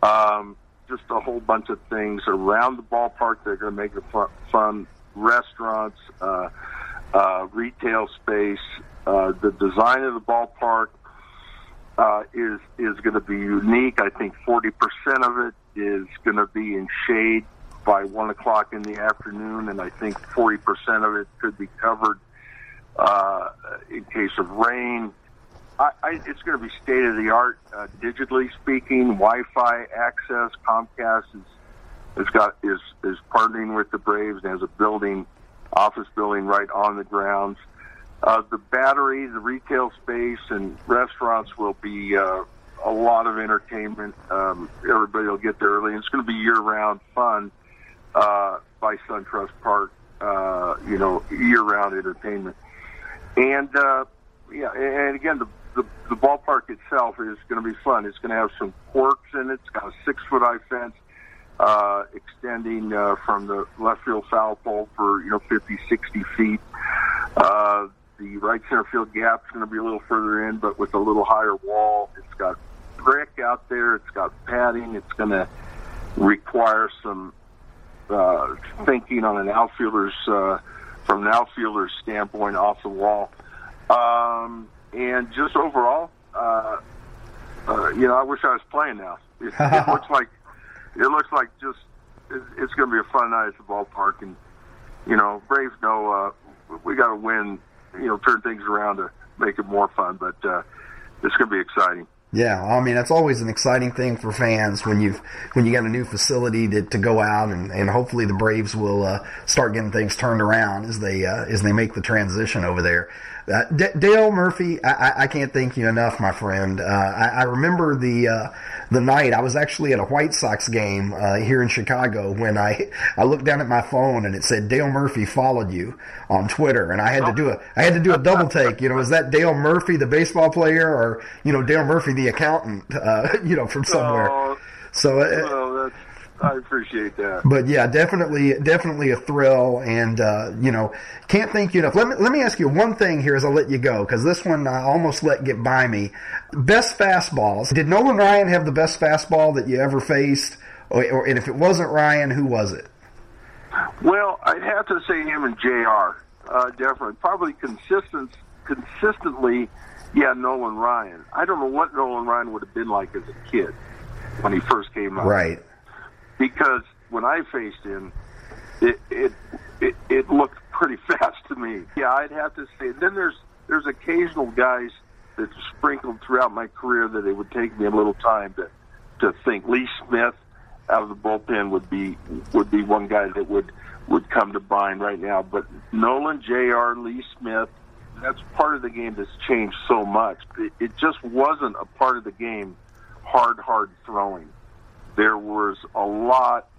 Um, 0.02 0.56
just 0.88 1.02
a 1.10 1.20
whole 1.20 1.40
bunch 1.40 1.68
of 1.68 1.78
things 1.88 2.22
around 2.26 2.76
the 2.76 2.82
ballpark. 2.82 3.36
They're 3.44 3.56
going 3.56 3.76
to 3.76 3.82
make 3.82 3.94
it 3.94 4.02
fun. 4.12 4.28
fun. 4.50 4.86
Restaurants, 5.14 5.98
uh, 6.20 6.50
uh, 7.12 7.46
retail 7.52 8.08
space, 8.22 8.58
uh, 9.06 9.32
the 9.42 9.52
design 9.52 10.04
of 10.04 10.14
the 10.14 10.20
ballpark 10.20 10.88
uh, 11.98 12.22
is 12.32 12.60
is 12.78 12.98
going 13.02 13.14
to 13.14 13.20
be 13.20 13.34
unique. 13.34 14.00
I 14.00 14.10
think 14.10 14.34
40% 14.46 14.70
of 15.22 15.46
it 15.46 15.54
is 15.78 16.06
going 16.24 16.36
to 16.36 16.46
be 16.46 16.74
in 16.74 16.86
shade 17.06 17.44
by 17.84 18.04
one 18.04 18.30
o'clock 18.30 18.68
in 18.72 18.82
the 18.82 18.96
afternoon, 18.96 19.68
and 19.68 19.80
I 19.80 19.90
think 19.98 20.16
40% 20.36 20.58
of 21.06 21.16
it 21.16 21.28
could 21.40 21.58
be 21.58 21.68
covered 21.80 22.20
uh, 22.96 23.48
in 23.90 24.04
case 24.12 24.32
of 24.38 24.48
rain. 24.50 25.12
I, 25.78 25.90
I, 26.02 26.20
it's 26.26 26.42
going 26.42 26.58
to 26.58 26.62
be 26.62 26.70
state 26.82 27.04
of 27.04 27.16
the 27.16 27.30
art, 27.32 27.58
uh, 27.76 27.86
digitally 28.02 28.48
speaking. 28.60 29.16
Wi-Fi 29.18 29.84
access. 29.96 30.50
Comcast 30.68 31.24
is 31.34 31.46
has 32.16 32.26
got 32.32 32.56
is 32.62 32.80
is 33.04 33.16
partnering 33.34 33.76
with 33.76 33.90
the 33.90 33.98
Braves 33.98 34.40
and 34.42 34.52
has 34.52 34.62
a 34.62 34.68
building, 34.78 35.26
office 35.72 36.08
building 36.14 36.46
right 36.46 36.70
on 36.70 36.96
the 36.96 37.04
grounds. 37.04 37.58
Uh, 38.22 38.42
the 38.50 38.58
battery, 38.58 39.26
the 39.26 39.38
retail 39.38 39.90
space, 40.02 40.38
and 40.50 40.76
restaurants 40.86 41.56
will 41.56 41.76
be 41.80 42.16
uh, 42.16 42.42
a 42.84 42.90
lot 42.90 43.26
of 43.26 43.38
entertainment. 43.38 44.14
Um, 44.30 44.70
everybody 44.82 45.26
will 45.26 45.38
get 45.38 45.58
there 45.58 45.70
early. 45.70 45.92
And 45.92 46.00
it's 46.00 46.08
going 46.08 46.24
to 46.24 46.30
be 46.30 46.38
year-round 46.38 47.00
fun 47.14 47.50
uh, 48.14 48.58
by 48.80 48.96
SunTrust 49.08 49.50
Park. 49.62 49.92
Uh, 50.20 50.76
you 50.86 50.98
know, 50.98 51.22
year-round 51.30 51.96
entertainment, 51.96 52.54
and 53.38 53.74
uh, 53.74 54.04
yeah, 54.52 54.70
and 54.70 55.16
again, 55.16 55.38
the, 55.38 55.48
the 55.74 55.82
the 56.10 56.14
ballpark 56.14 56.68
itself 56.68 57.18
is 57.18 57.38
going 57.48 57.64
to 57.64 57.66
be 57.66 57.74
fun. 57.82 58.04
It's 58.04 58.18
going 58.18 58.28
to 58.28 58.36
have 58.36 58.50
some 58.58 58.74
quirks 58.92 59.32
in 59.32 59.48
it. 59.48 59.54
It's 59.54 59.70
got 59.70 59.84
a 59.84 59.92
six-foot 60.04 60.42
high 60.42 60.58
fence. 60.68 60.92
Uh, 61.60 62.04
extending 62.14 62.92
uh, 62.92 63.16
from 63.26 63.46
the 63.46 63.66
left 63.78 64.02
field 64.04 64.24
foul 64.30 64.56
pole 64.56 64.88
for 64.96 65.22
you 65.22 65.30
know 65.30 65.38
50, 65.40 65.78
60 65.88 66.22
feet. 66.36 66.60
Uh, 67.36 67.86
the 68.18 68.38
right 68.38 68.62
center 68.68 68.84
field 68.84 69.12
gap 69.12 69.42
is 69.44 69.52
going 69.52 69.64
to 69.64 69.70
be 69.70 69.76
a 69.76 69.82
little 69.82 70.02
further 70.08 70.48
in, 70.48 70.56
but 70.56 70.78
with 70.78 70.94
a 70.94 70.98
little 70.98 71.24
higher 71.24 71.56
wall. 71.56 72.08
It's 72.16 72.34
got 72.38 72.58
brick 72.96 73.38
out 73.42 73.68
there. 73.68 73.96
It's 73.96 74.10
got 74.10 74.32
padding. 74.46 74.94
It's 74.94 75.12
going 75.12 75.30
to 75.30 75.46
require 76.16 76.88
some 77.02 77.34
uh, 78.08 78.56
thinking 78.86 79.24
on 79.24 79.36
an 79.36 79.50
outfielder's 79.50 80.14
uh, 80.26 80.58
from 81.04 81.26
an 81.26 81.32
outfielder's 81.32 81.92
standpoint 82.02 82.56
off 82.56 82.82
the 82.82 82.88
wall. 82.88 83.30
Um, 83.90 84.68
and 84.94 85.30
just 85.34 85.56
overall, 85.56 86.10
uh, 86.34 86.78
uh, 87.68 87.88
you 87.90 88.08
know, 88.08 88.14
I 88.14 88.22
wish 88.22 88.40
I 88.44 88.52
was 88.52 88.62
playing 88.70 88.96
now. 88.96 89.18
It, 89.40 89.52
it 89.58 89.88
looks 89.88 90.08
like 90.08 90.28
it 90.96 91.08
looks 91.08 91.28
like 91.32 91.48
just 91.60 91.78
it's 92.30 92.72
going 92.74 92.90
to 92.90 92.92
be 92.92 92.98
a 92.98 93.12
fun 93.12 93.30
night 93.30 93.48
at 93.48 93.56
the 93.56 93.64
ballpark, 93.64 94.22
and 94.22 94.36
you 95.06 95.16
know, 95.16 95.42
Braves 95.48 95.74
know 95.82 96.12
uh, 96.12 96.76
we 96.84 96.94
got 96.94 97.08
to 97.08 97.16
win. 97.16 97.58
You 97.94 98.06
know, 98.06 98.18
turn 98.18 98.40
things 98.42 98.62
around 98.62 98.98
to 98.98 99.10
make 99.38 99.58
it 99.58 99.66
more 99.66 99.88
fun, 99.96 100.16
but 100.16 100.36
uh, 100.44 100.62
it's 101.24 101.34
going 101.36 101.50
to 101.50 101.56
be 101.56 101.60
exciting. 101.60 102.06
Yeah, 102.32 102.62
I 102.62 102.80
mean 102.80 102.94
that's 102.94 103.10
always 103.10 103.40
an 103.40 103.48
exciting 103.48 103.90
thing 103.90 104.16
for 104.16 104.30
fans 104.30 104.86
when 104.86 105.00
you've 105.00 105.20
when 105.54 105.66
you 105.66 105.72
got 105.72 105.84
a 105.84 105.88
new 105.88 106.04
facility 106.04 106.68
to, 106.68 106.82
to 106.82 106.98
go 106.98 107.18
out 107.18 107.48
and, 107.48 107.72
and 107.72 107.90
hopefully 107.90 108.24
the 108.24 108.34
Braves 108.34 108.76
will 108.76 109.02
uh, 109.02 109.26
start 109.46 109.74
getting 109.74 109.90
things 109.90 110.14
turned 110.14 110.40
around 110.40 110.84
as 110.84 111.00
they 111.00 111.26
uh, 111.26 111.44
as 111.46 111.62
they 111.62 111.72
make 111.72 111.94
the 111.94 112.00
transition 112.00 112.64
over 112.64 112.82
there. 112.82 113.08
Uh, 113.50 113.64
D- 113.74 113.86
Dale 113.98 114.30
Murphy, 114.30 114.82
I, 114.84 115.24
I, 115.24 115.26
can't 115.26 115.52
thank 115.52 115.76
you 115.76 115.88
enough, 115.88 116.20
my 116.20 116.30
friend. 116.30 116.80
Uh, 116.80 116.84
I, 116.84 117.28
I, 117.28 117.42
remember 117.44 117.96
the 117.96 118.28
uh, 118.28 118.48
the 118.90 119.00
night 119.00 119.32
I 119.32 119.40
was 119.40 119.56
actually 119.56 119.92
at 119.92 119.98
a 119.98 120.04
White 120.04 120.34
Sox 120.34 120.68
game 120.68 121.12
uh, 121.12 121.36
here 121.36 121.60
in 121.60 121.68
Chicago 121.68 122.32
when 122.32 122.56
I 122.56 122.90
I 123.16 123.24
looked 123.24 123.44
down 123.44 123.60
at 123.60 123.66
my 123.66 123.82
phone 123.82 124.24
and 124.24 124.34
it 124.34 124.44
said 124.44 124.68
Dale 124.68 124.88
Murphy 124.88 125.24
followed 125.24 125.72
you 125.72 125.98
on 126.28 126.48
Twitter, 126.48 126.92
and 126.92 127.00
I 127.00 127.10
had 127.10 127.26
to 127.26 127.32
do 127.32 127.50
a 127.50 127.60
I 127.76 127.82
had 127.82 127.94
to 127.94 128.00
do 128.00 128.14
a 128.14 128.18
double 128.18 128.48
take. 128.48 128.80
You 128.80 128.88
know, 128.88 128.98
is 128.98 129.08
that 129.08 129.30
Dale 129.30 129.54
Murphy, 129.54 129.96
the 129.96 130.06
baseball 130.06 130.50
player, 130.50 130.88
or 130.88 131.22
you 131.42 131.52
know 131.52 131.62
Dale 131.62 131.84
Murphy, 131.84 132.12
the 132.12 132.28
accountant? 132.28 132.84
Uh, 132.94 133.28
you 133.44 133.56
know, 133.56 133.66
from 133.66 133.84
somewhere. 133.84 134.30
Oh, 134.30 134.58
so. 134.92 135.20
Uh, 135.20 135.42
well, 135.42 135.69
I 136.42 136.56
appreciate 136.56 137.16
that. 137.16 137.42
But 137.44 137.66
yeah, 137.66 137.86
definitely, 137.86 138.54
definitely 138.60 139.10
a 139.10 139.16
thrill, 139.16 139.80
and 139.80 140.20
uh, 140.20 140.52
you 140.58 140.72
know, 140.72 140.92
can't 141.28 141.50
thank 141.50 141.74
you 141.74 141.80
enough. 141.80 141.94
Let 141.94 142.08
me 142.08 142.14
let 142.18 142.32
me 142.32 142.42
ask 142.42 142.58
you 142.58 142.68
one 142.68 142.94
thing 142.96 143.22
here 143.22 143.36
as 143.36 143.44
I 143.44 143.48
let 143.48 143.68
you 143.68 143.78
go 143.78 144.04
because 144.04 144.24
this 144.24 144.44
one 144.44 144.66
I 144.66 144.82
almost 144.82 145.22
let 145.22 145.44
get 145.44 145.62
by 145.62 145.86
me. 145.86 146.12
Best 146.52 146.98
fastballs. 146.98 147.74
Did 147.74 147.88
Nolan 147.88 148.16
Ryan 148.16 148.48
have 148.48 148.64
the 148.64 148.72
best 148.72 148.98
fastball 148.98 149.54
that 149.56 149.68
you 149.68 149.80
ever 149.80 150.00
faced? 150.00 150.56
Or, 150.88 151.04
or 151.10 151.26
and 151.26 151.38
if 151.38 151.46
it 151.46 151.54
wasn't 151.54 151.90
Ryan, 151.90 152.30
who 152.30 152.46
was 152.46 152.72
it? 152.72 152.86
Well, 154.02 154.40
I'd 154.42 154.62
have 154.62 154.86
to 154.86 155.00
say 155.06 155.22
him 155.22 155.44
and 155.44 155.58
J.R. 155.60 156.22
Uh, 156.48 156.70
definitely, 156.70 157.14
probably 157.20 157.52
consistent, 157.52 158.30
consistently. 158.64 159.68
Yeah, 160.12 160.32
Nolan 160.32 160.76
Ryan. 160.76 161.24
I 161.32 161.44
don't 161.44 161.60
know 161.60 161.66
what 161.66 161.94
Nolan 161.94 162.26
Ryan 162.26 162.52
would 162.52 162.62
have 162.62 162.74
been 162.74 162.88
like 162.88 163.14
as 163.14 163.22
a 163.28 163.50
kid 163.50 163.72
when 164.40 164.52
he 164.52 164.58
first 164.60 164.92
came 164.92 165.18
out. 165.18 165.26
Right 165.26 165.60
because 166.40 166.82
when 167.10 167.24
I 167.24 167.42
faced 167.52 167.84
him, 167.84 168.12
it 168.80 168.98
it 169.10 169.32
it, 169.80 169.94
it 170.08 170.30
looked 170.30 170.58
pretty 170.72 170.96
fast 171.06 171.36
to 171.48 171.54
me. 171.54 171.82
Yeah, 171.96 172.12
I'd 172.12 172.32
have 172.32 172.56
to 172.56 172.66
say. 172.80 172.90
Then 172.90 173.14
there's 173.14 173.36
there's 173.68 173.86
occasional 173.86 174.46
guys 174.46 174.90
that 175.36 175.50
sprinkled 175.76 176.20
throughout 176.26 176.52
my 176.52 176.66
career 176.66 177.06
that 177.06 177.26
it 177.26 177.34
would 177.34 177.50
take 177.52 177.78
me 177.78 177.86
a 177.86 177.90
little 177.90 178.14
time 178.14 178.54
to 178.54 178.68
to 179.20 179.34
think. 179.44 179.68
Lee 179.68 179.86
Smith 180.08 180.34
out 180.88 181.02
of 181.02 181.08
the 181.10 181.14
bullpen 181.14 181.70
would 181.70 181.88
be 181.88 182.16
would 182.52 182.70
be 182.70 182.82
one 182.82 183.06
guy 183.06 183.28
that 183.28 183.48
would 183.48 183.70
would 184.08 184.28
come 184.30 184.54
to 184.54 184.60
mind 184.70 185.00
right 185.00 185.20
now. 185.20 185.42
But 185.42 185.66
Nolan, 185.92 186.42
J.R., 186.42 186.96
Lee 186.96 187.22
Smith, 187.38 187.68
that's 188.22 188.40
part 188.54 188.74
of 188.74 188.82
the 188.82 188.90
game 188.90 189.14
that's 189.14 189.30
changed 189.46 189.76
so 189.86 190.04
much. 190.04 190.38
It, 190.58 190.72
it 190.80 190.92
just 190.96 191.22
wasn't 191.22 191.76
a 191.78 191.84
part 191.84 192.16
of 192.16 192.24
the 192.24 192.32
game. 192.32 192.76
Hard, 193.22 193.60
hard 193.60 193.90
throwing 194.04 194.48
there 195.20 195.36
was 195.36 195.76
a 195.94 196.06
lot 196.06 196.70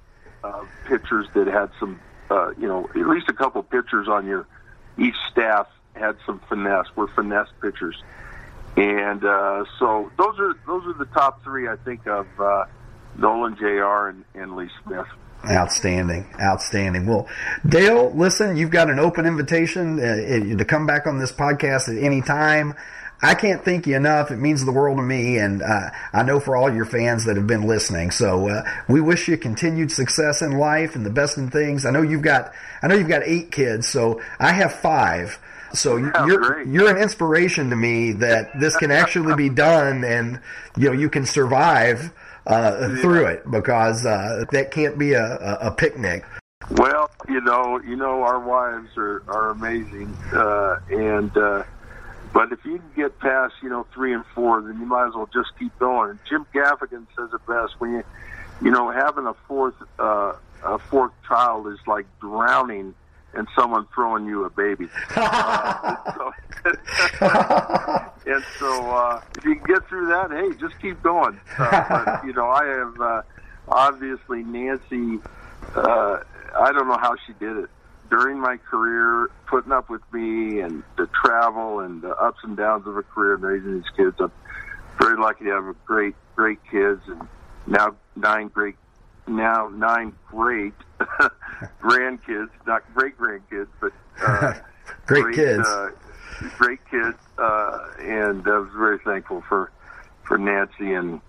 of 0.44 0.68
pitchers 0.88 1.28
that 1.36 1.46
had 1.46 1.70
some, 1.80 2.00
uh, 2.32 2.50
you 2.60 2.68
know, 2.68 2.90
at 2.90 3.08
least 3.08 3.30
a 3.30 3.34
couple 3.34 3.62
pitchers 3.62 4.08
on 4.08 4.26
your 4.26 4.48
each 4.98 5.16
staff 5.32 5.68
had 5.96 6.18
some 6.26 6.42
finesse. 6.50 6.88
Were 6.96 7.08
finesse 7.10 7.50
pitchers, 7.62 8.02
and 8.76 9.24
uh, 9.24 9.64
so 9.78 10.12
those 10.18 10.40
are 10.40 10.56
those 10.66 10.88
are 10.88 10.94
the 10.98 11.06
top 11.14 11.44
three 11.44 11.68
I 11.68 11.76
think 11.76 12.08
of 12.08 12.26
uh, 12.40 12.66
Nolan 13.16 13.58
J.R. 13.58 14.10
and, 14.10 14.26
and 14.34 14.56
Lee 14.56 14.70
Smith. 14.84 15.06
Outstanding, 15.48 16.34
outstanding. 16.42 17.06
Well, 17.06 17.28
Dale, 17.68 18.12
listen, 18.16 18.58
you've 18.58 18.72
got 18.72 18.90
an 18.90 18.98
open 18.98 19.28
invitation 19.28 20.00
uh, 20.00 20.58
to 20.58 20.66
come 20.66 20.88
back 20.88 21.06
on 21.06 21.20
this 21.20 21.32
podcast 21.32 21.96
at 21.96 22.04
any 22.04 22.22
time. 22.22 22.74
I 23.22 23.36
can't 23.36 23.64
thank 23.64 23.86
you 23.86 23.96
enough. 23.96 24.32
It 24.32 24.38
means 24.38 24.66
the 24.66 24.72
world 24.72 24.98
to 24.98 25.04
me, 25.04 25.38
and 25.38 25.62
uh, 25.62 25.90
I 26.12 26.24
know 26.24 26.40
for 26.40 26.56
all 26.56 26.74
your 26.74 26.86
fans 26.86 27.26
that 27.26 27.38
have 27.38 27.48
been 27.48 27.68
listening. 27.68 28.12
So 28.12 28.50
uh, 28.50 28.64
we 28.88 29.00
wish 29.00 29.28
you 29.28 29.38
continued 29.38 29.92
success 29.92 30.42
in 30.42 30.58
life 30.58 30.96
and 30.96 31.06
the 31.06 31.12
best 31.12 31.38
in 31.38 31.50
things. 31.52 31.86
I 31.86 31.92
know 31.92 32.02
you've 32.02 32.24
got 32.24 32.52
I 32.82 32.88
know 32.88 32.96
you've 32.96 33.08
got 33.08 33.24
eight 33.24 33.52
kids, 33.52 33.88
so 33.88 34.22
I 34.40 34.54
have 34.54 34.74
five. 34.74 35.40
So 35.74 35.98
yeah, 35.98 36.26
you're 36.26 36.40
great. 36.40 36.68
you're 36.68 36.90
an 36.90 37.02
inspiration 37.02 37.70
to 37.70 37.76
me 37.76 38.14
that 38.14 38.60
this 38.60 38.76
can 38.76 38.92
actually 38.92 39.36
be 39.36 39.50
done, 39.50 40.04
and 40.04 40.40
you 40.76 40.88
know 40.88 40.94
you 40.94 41.10
can 41.10 41.26
survive 41.26 42.12
uh, 42.48 42.78
yeah. 42.82 43.02
through 43.02 43.26
it 43.26 43.50
because 43.50 44.06
uh, 44.06 44.46
that 44.52 44.72
can't 44.72 44.98
be 44.98 45.14
a, 45.14 45.24
a, 45.24 45.68
a 45.68 45.72
picnic. 45.72 46.26
Well, 46.72 47.10
you 47.28 47.42
know, 47.42 47.80
you 47.82 47.96
know, 47.96 48.24
our 48.24 48.40
wives 48.40 48.98
are 48.98 49.24
are 49.28 49.50
amazing, 49.52 50.16
uh, 50.34 50.80
and 50.90 51.36
uh, 51.38 51.64
but 52.34 52.52
if 52.52 52.64
you 52.64 52.78
can 52.78 52.92
get 52.96 53.20
past, 53.20 53.56
you 53.62 53.70
know, 53.70 53.86
three 53.94 54.14
and 54.14 54.26
four, 54.34 54.62
then 54.62 54.80
you 54.80 54.86
might 54.86 55.08
as 55.08 55.14
well 55.14 55.30
just 55.34 55.50
keep 55.60 55.78
going. 55.80 56.12
And 56.12 56.20
Jim 56.28 56.46
Gaffigan 56.54 57.06
says 57.16 57.30
it 57.34 57.46
best 57.46 57.80
when 57.80 57.94
you, 57.94 58.04
you 58.62 58.72
know, 58.72 58.92
having 58.92 59.26
a 59.26 59.34
fourth, 59.48 59.76
uh, 60.00 60.34
a 60.64 60.80
fourth 60.80 61.12
child 61.28 61.68
is 61.68 61.80
like 61.88 62.06
drowning 62.20 62.94
and 63.34 63.48
someone 63.56 63.88
throwing 63.94 64.26
you 64.26 64.46
a 64.46 64.50
baby. 64.50 64.88
uh, 65.16 65.96
and 66.64 66.78
so, 67.20 67.22
and 68.26 68.44
so 68.60 68.92
uh, 68.92 69.22
if 69.38 69.46
you 69.46 69.56
can 69.56 69.66
get 69.66 69.88
through 69.88 70.08
that, 70.08 70.32
hey, 70.32 70.58
just 70.60 70.80
keep 70.82 71.02
going. 71.02 71.40
Uh, 71.58 72.06
but, 72.06 72.24
you 72.26 72.34
know, 72.34 72.50
I 72.50 72.66
have 72.66 73.02
uh, 73.02 73.22
obviously 73.68 74.44
Nancy. 74.44 75.20
Uh, 75.76 76.20
I 76.58 76.72
don't 76.72 76.88
know 76.88 76.98
how 76.98 77.16
she 77.26 77.34
did 77.34 77.58
it 77.58 77.70
during 78.12 78.40
my 78.40 78.58
career, 78.58 79.32
putting 79.48 79.72
up 79.72 79.90
with 79.90 80.02
me 80.12 80.60
and 80.60 80.84
the 80.98 81.08
travel 81.08 81.80
and 81.80 82.02
the 82.02 82.12
ups 82.18 82.40
and 82.44 82.58
downs 82.58 82.86
of 82.86 82.98
a 82.98 83.04
career 83.04 83.36
and 83.36 83.44
raising 83.44 83.76
these 83.76 83.90
kids. 83.96 84.18
I'm 84.20 84.32
very 85.00 85.18
lucky 85.18 85.46
to 85.46 85.52
have 85.52 85.76
great, 85.86 86.14
great 86.36 86.60
kids 86.70 87.02
and 87.08 87.28
now 87.66 87.96
nine 88.16 88.50
great, 88.50 88.76
now 89.28 89.70
nine 89.70 90.14
great 90.28 90.74
grandkids, 91.82 92.50
not 92.68 92.84
great 92.94 93.18
grandkids, 93.18 93.70
but 93.80 93.94
uh, 94.22 94.54
great, 95.06 95.24
great, 95.24 95.36
kids. 95.36 95.68
Uh, 95.68 95.92
great 96.58 96.80
kids, 96.90 97.18
uh, 97.38 97.80
and 98.00 98.46
I 98.46 98.58
was 98.58 98.70
very 98.76 99.00
thankful 99.00 99.42
for 99.48 99.72
for 100.24 100.38
Nancy, 100.38 100.94
and 100.94 101.22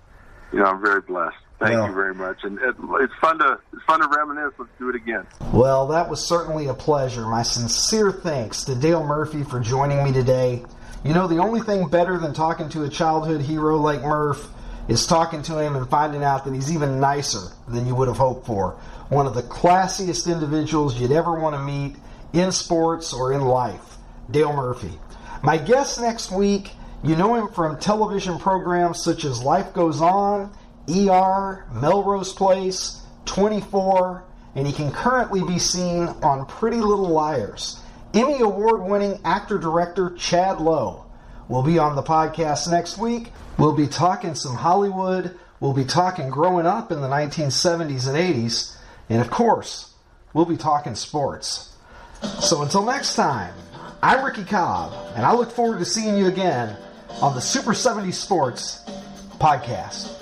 you 0.52 0.59
know 0.59 0.65
I'm 0.65 0.81
very 0.81 1.01
blessed. 1.01 1.36
Thank 1.62 1.74
well, 1.74 1.86
you 1.86 1.94
very 1.94 2.14
much, 2.14 2.43
and 2.43 2.59
it, 2.59 2.74
it's 3.01 3.14
fun 3.20 3.39
to 3.39 3.56
it's 3.72 3.82
fun 3.84 4.01
to 4.01 4.09
reminisce. 4.09 4.52
Let's 4.59 4.72
do 4.80 4.89
it 4.89 4.97
again. 4.97 5.24
Well, 5.52 5.86
that 5.89 6.10
was 6.10 6.26
certainly 6.26 6.66
a 6.66 6.74
pleasure. 6.74 7.24
My 7.24 7.44
sincere 7.44 8.10
thanks 8.10 8.64
to 8.64 8.74
Dale 8.74 9.05
Murphy 9.05 9.44
for 9.44 9.60
joining 9.60 10.02
me 10.02 10.12
today. 10.12 10.64
You 11.05 11.14
know, 11.14 11.28
the 11.28 11.39
only 11.39 11.60
thing 11.60 11.86
better 11.89 12.18
than 12.18 12.34
talking 12.34 12.68
to 12.70 12.82
a 12.82 12.89
childhood 12.89 13.43
hero 13.43 13.76
like 13.76 14.02
Murph 14.02 14.48
is 14.89 15.06
talking 15.06 15.43
to 15.43 15.59
him 15.60 15.76
and 15.76 15.89
finding 15.89 16.24
out 16.24 16.44
that 16.44 16.52
he's 16.52 16.72
even 16.72 16.98
nicer 16.98 17.52
than 17.68 17.86
you 17.86 17.94
would 17.94 18.09
have 18.09 18.18
hoped 18.18 18.44
for. 18.44 18.72
One 19.09 19.28
of 19.28 19.34
the 19.34 19.43
classiest 19.43 20.32
individuals 20.32 21.01
you'd 21.01 21.12
ever 21.12 21.39
want 21.39 21.55
to 21.55 21.62
meet 21.62 21.94
in 22.32 22.51
sports 22.51 23.12
or 23.12 23.32
in 23.32 23.43
life, 23.43 23.98
Dale 24.28 24.52
Murphy. 24.52 24.98
My 25.44 25.59
guest 25.59 26.01
next 26.01 26.32
week, 26.32 26.72
you 27.05 27.14
know 27.14 27.36
him 27.36 27.48
from 27.48 27.78
television 27.78 28.40
programs 28.40 29.02
such 29.05 29.24
as 29.24 29.40
Life 29.40 29.72
Goes 29.74 30.01
On 30.01 30.52
ER, 30.88 31.64
Melrose 31.72 32.32
Place, 32.32 33.02
24, 33.26 34.24
and 34.54 34.66
he 34.66 34.72
can 34.72 34.90
currently 34.90 35.42
be 35.44 35.59
seen 35.59 36.09
on 36.22 36.46
Pretty 36.46 36.78
Little 36.78 37.09
Liars. 37.09 37.78
Emmy 38.14 38.40
Award 38.40 38.82
winning 38.82 39.20
actor 39.24 39.59
director 39.59 40.10
Chad 40.18 40.60
Lowe 40.60 41.04
will 41.48 41.62
be 41.62 41.78
on 41.78 41.96
the 41.96 42.02
podcast 42.02 42.70
next 42.70 42.98
week. 42.98 43.32
We'll 43.59 43.74
be 43.74 43.86
talking 43.86 44.34
some 44.34 44.56
Hollywood. 44.56 45.38
We'll 45.60 45.72
be 45.72 45.84
talking 45.84 46.28
growing 46.28 46.66
up 46.66 46.90
in 46.90 47.00
the 47.00 47.09
1970s 47.09 48.09
and 48.09 48.16
80s. 48.16 48.76
And 49.09 49.20
of 49.20 49.30
course, 49.30 49.94
we'll 50.34 50.44
be 50.44 50.56
talking 50.56 50.94
sports. 50.94 51.74
So 52.40 52.62
until 52.62 52.84
next 52.84 53.14
time, 53.14 53.54
I'm 54.02 54.24
Ricky 54.24 54.44
Cobb, 54.44 54.92
and 55.14 55.24
I 55.24 55.32
look 55.32 55.52
forward 55.52 55.78
to 55.78 55.84
seeing 55.84 56.16
you 56.16 56.26
again 56.26 56.76
on 57.20 57.34
the 57.34 57.40
Super 57.40 57.74
70 57.74 58.10
Sports 58.12 58.82
podcast. 59.38 60.22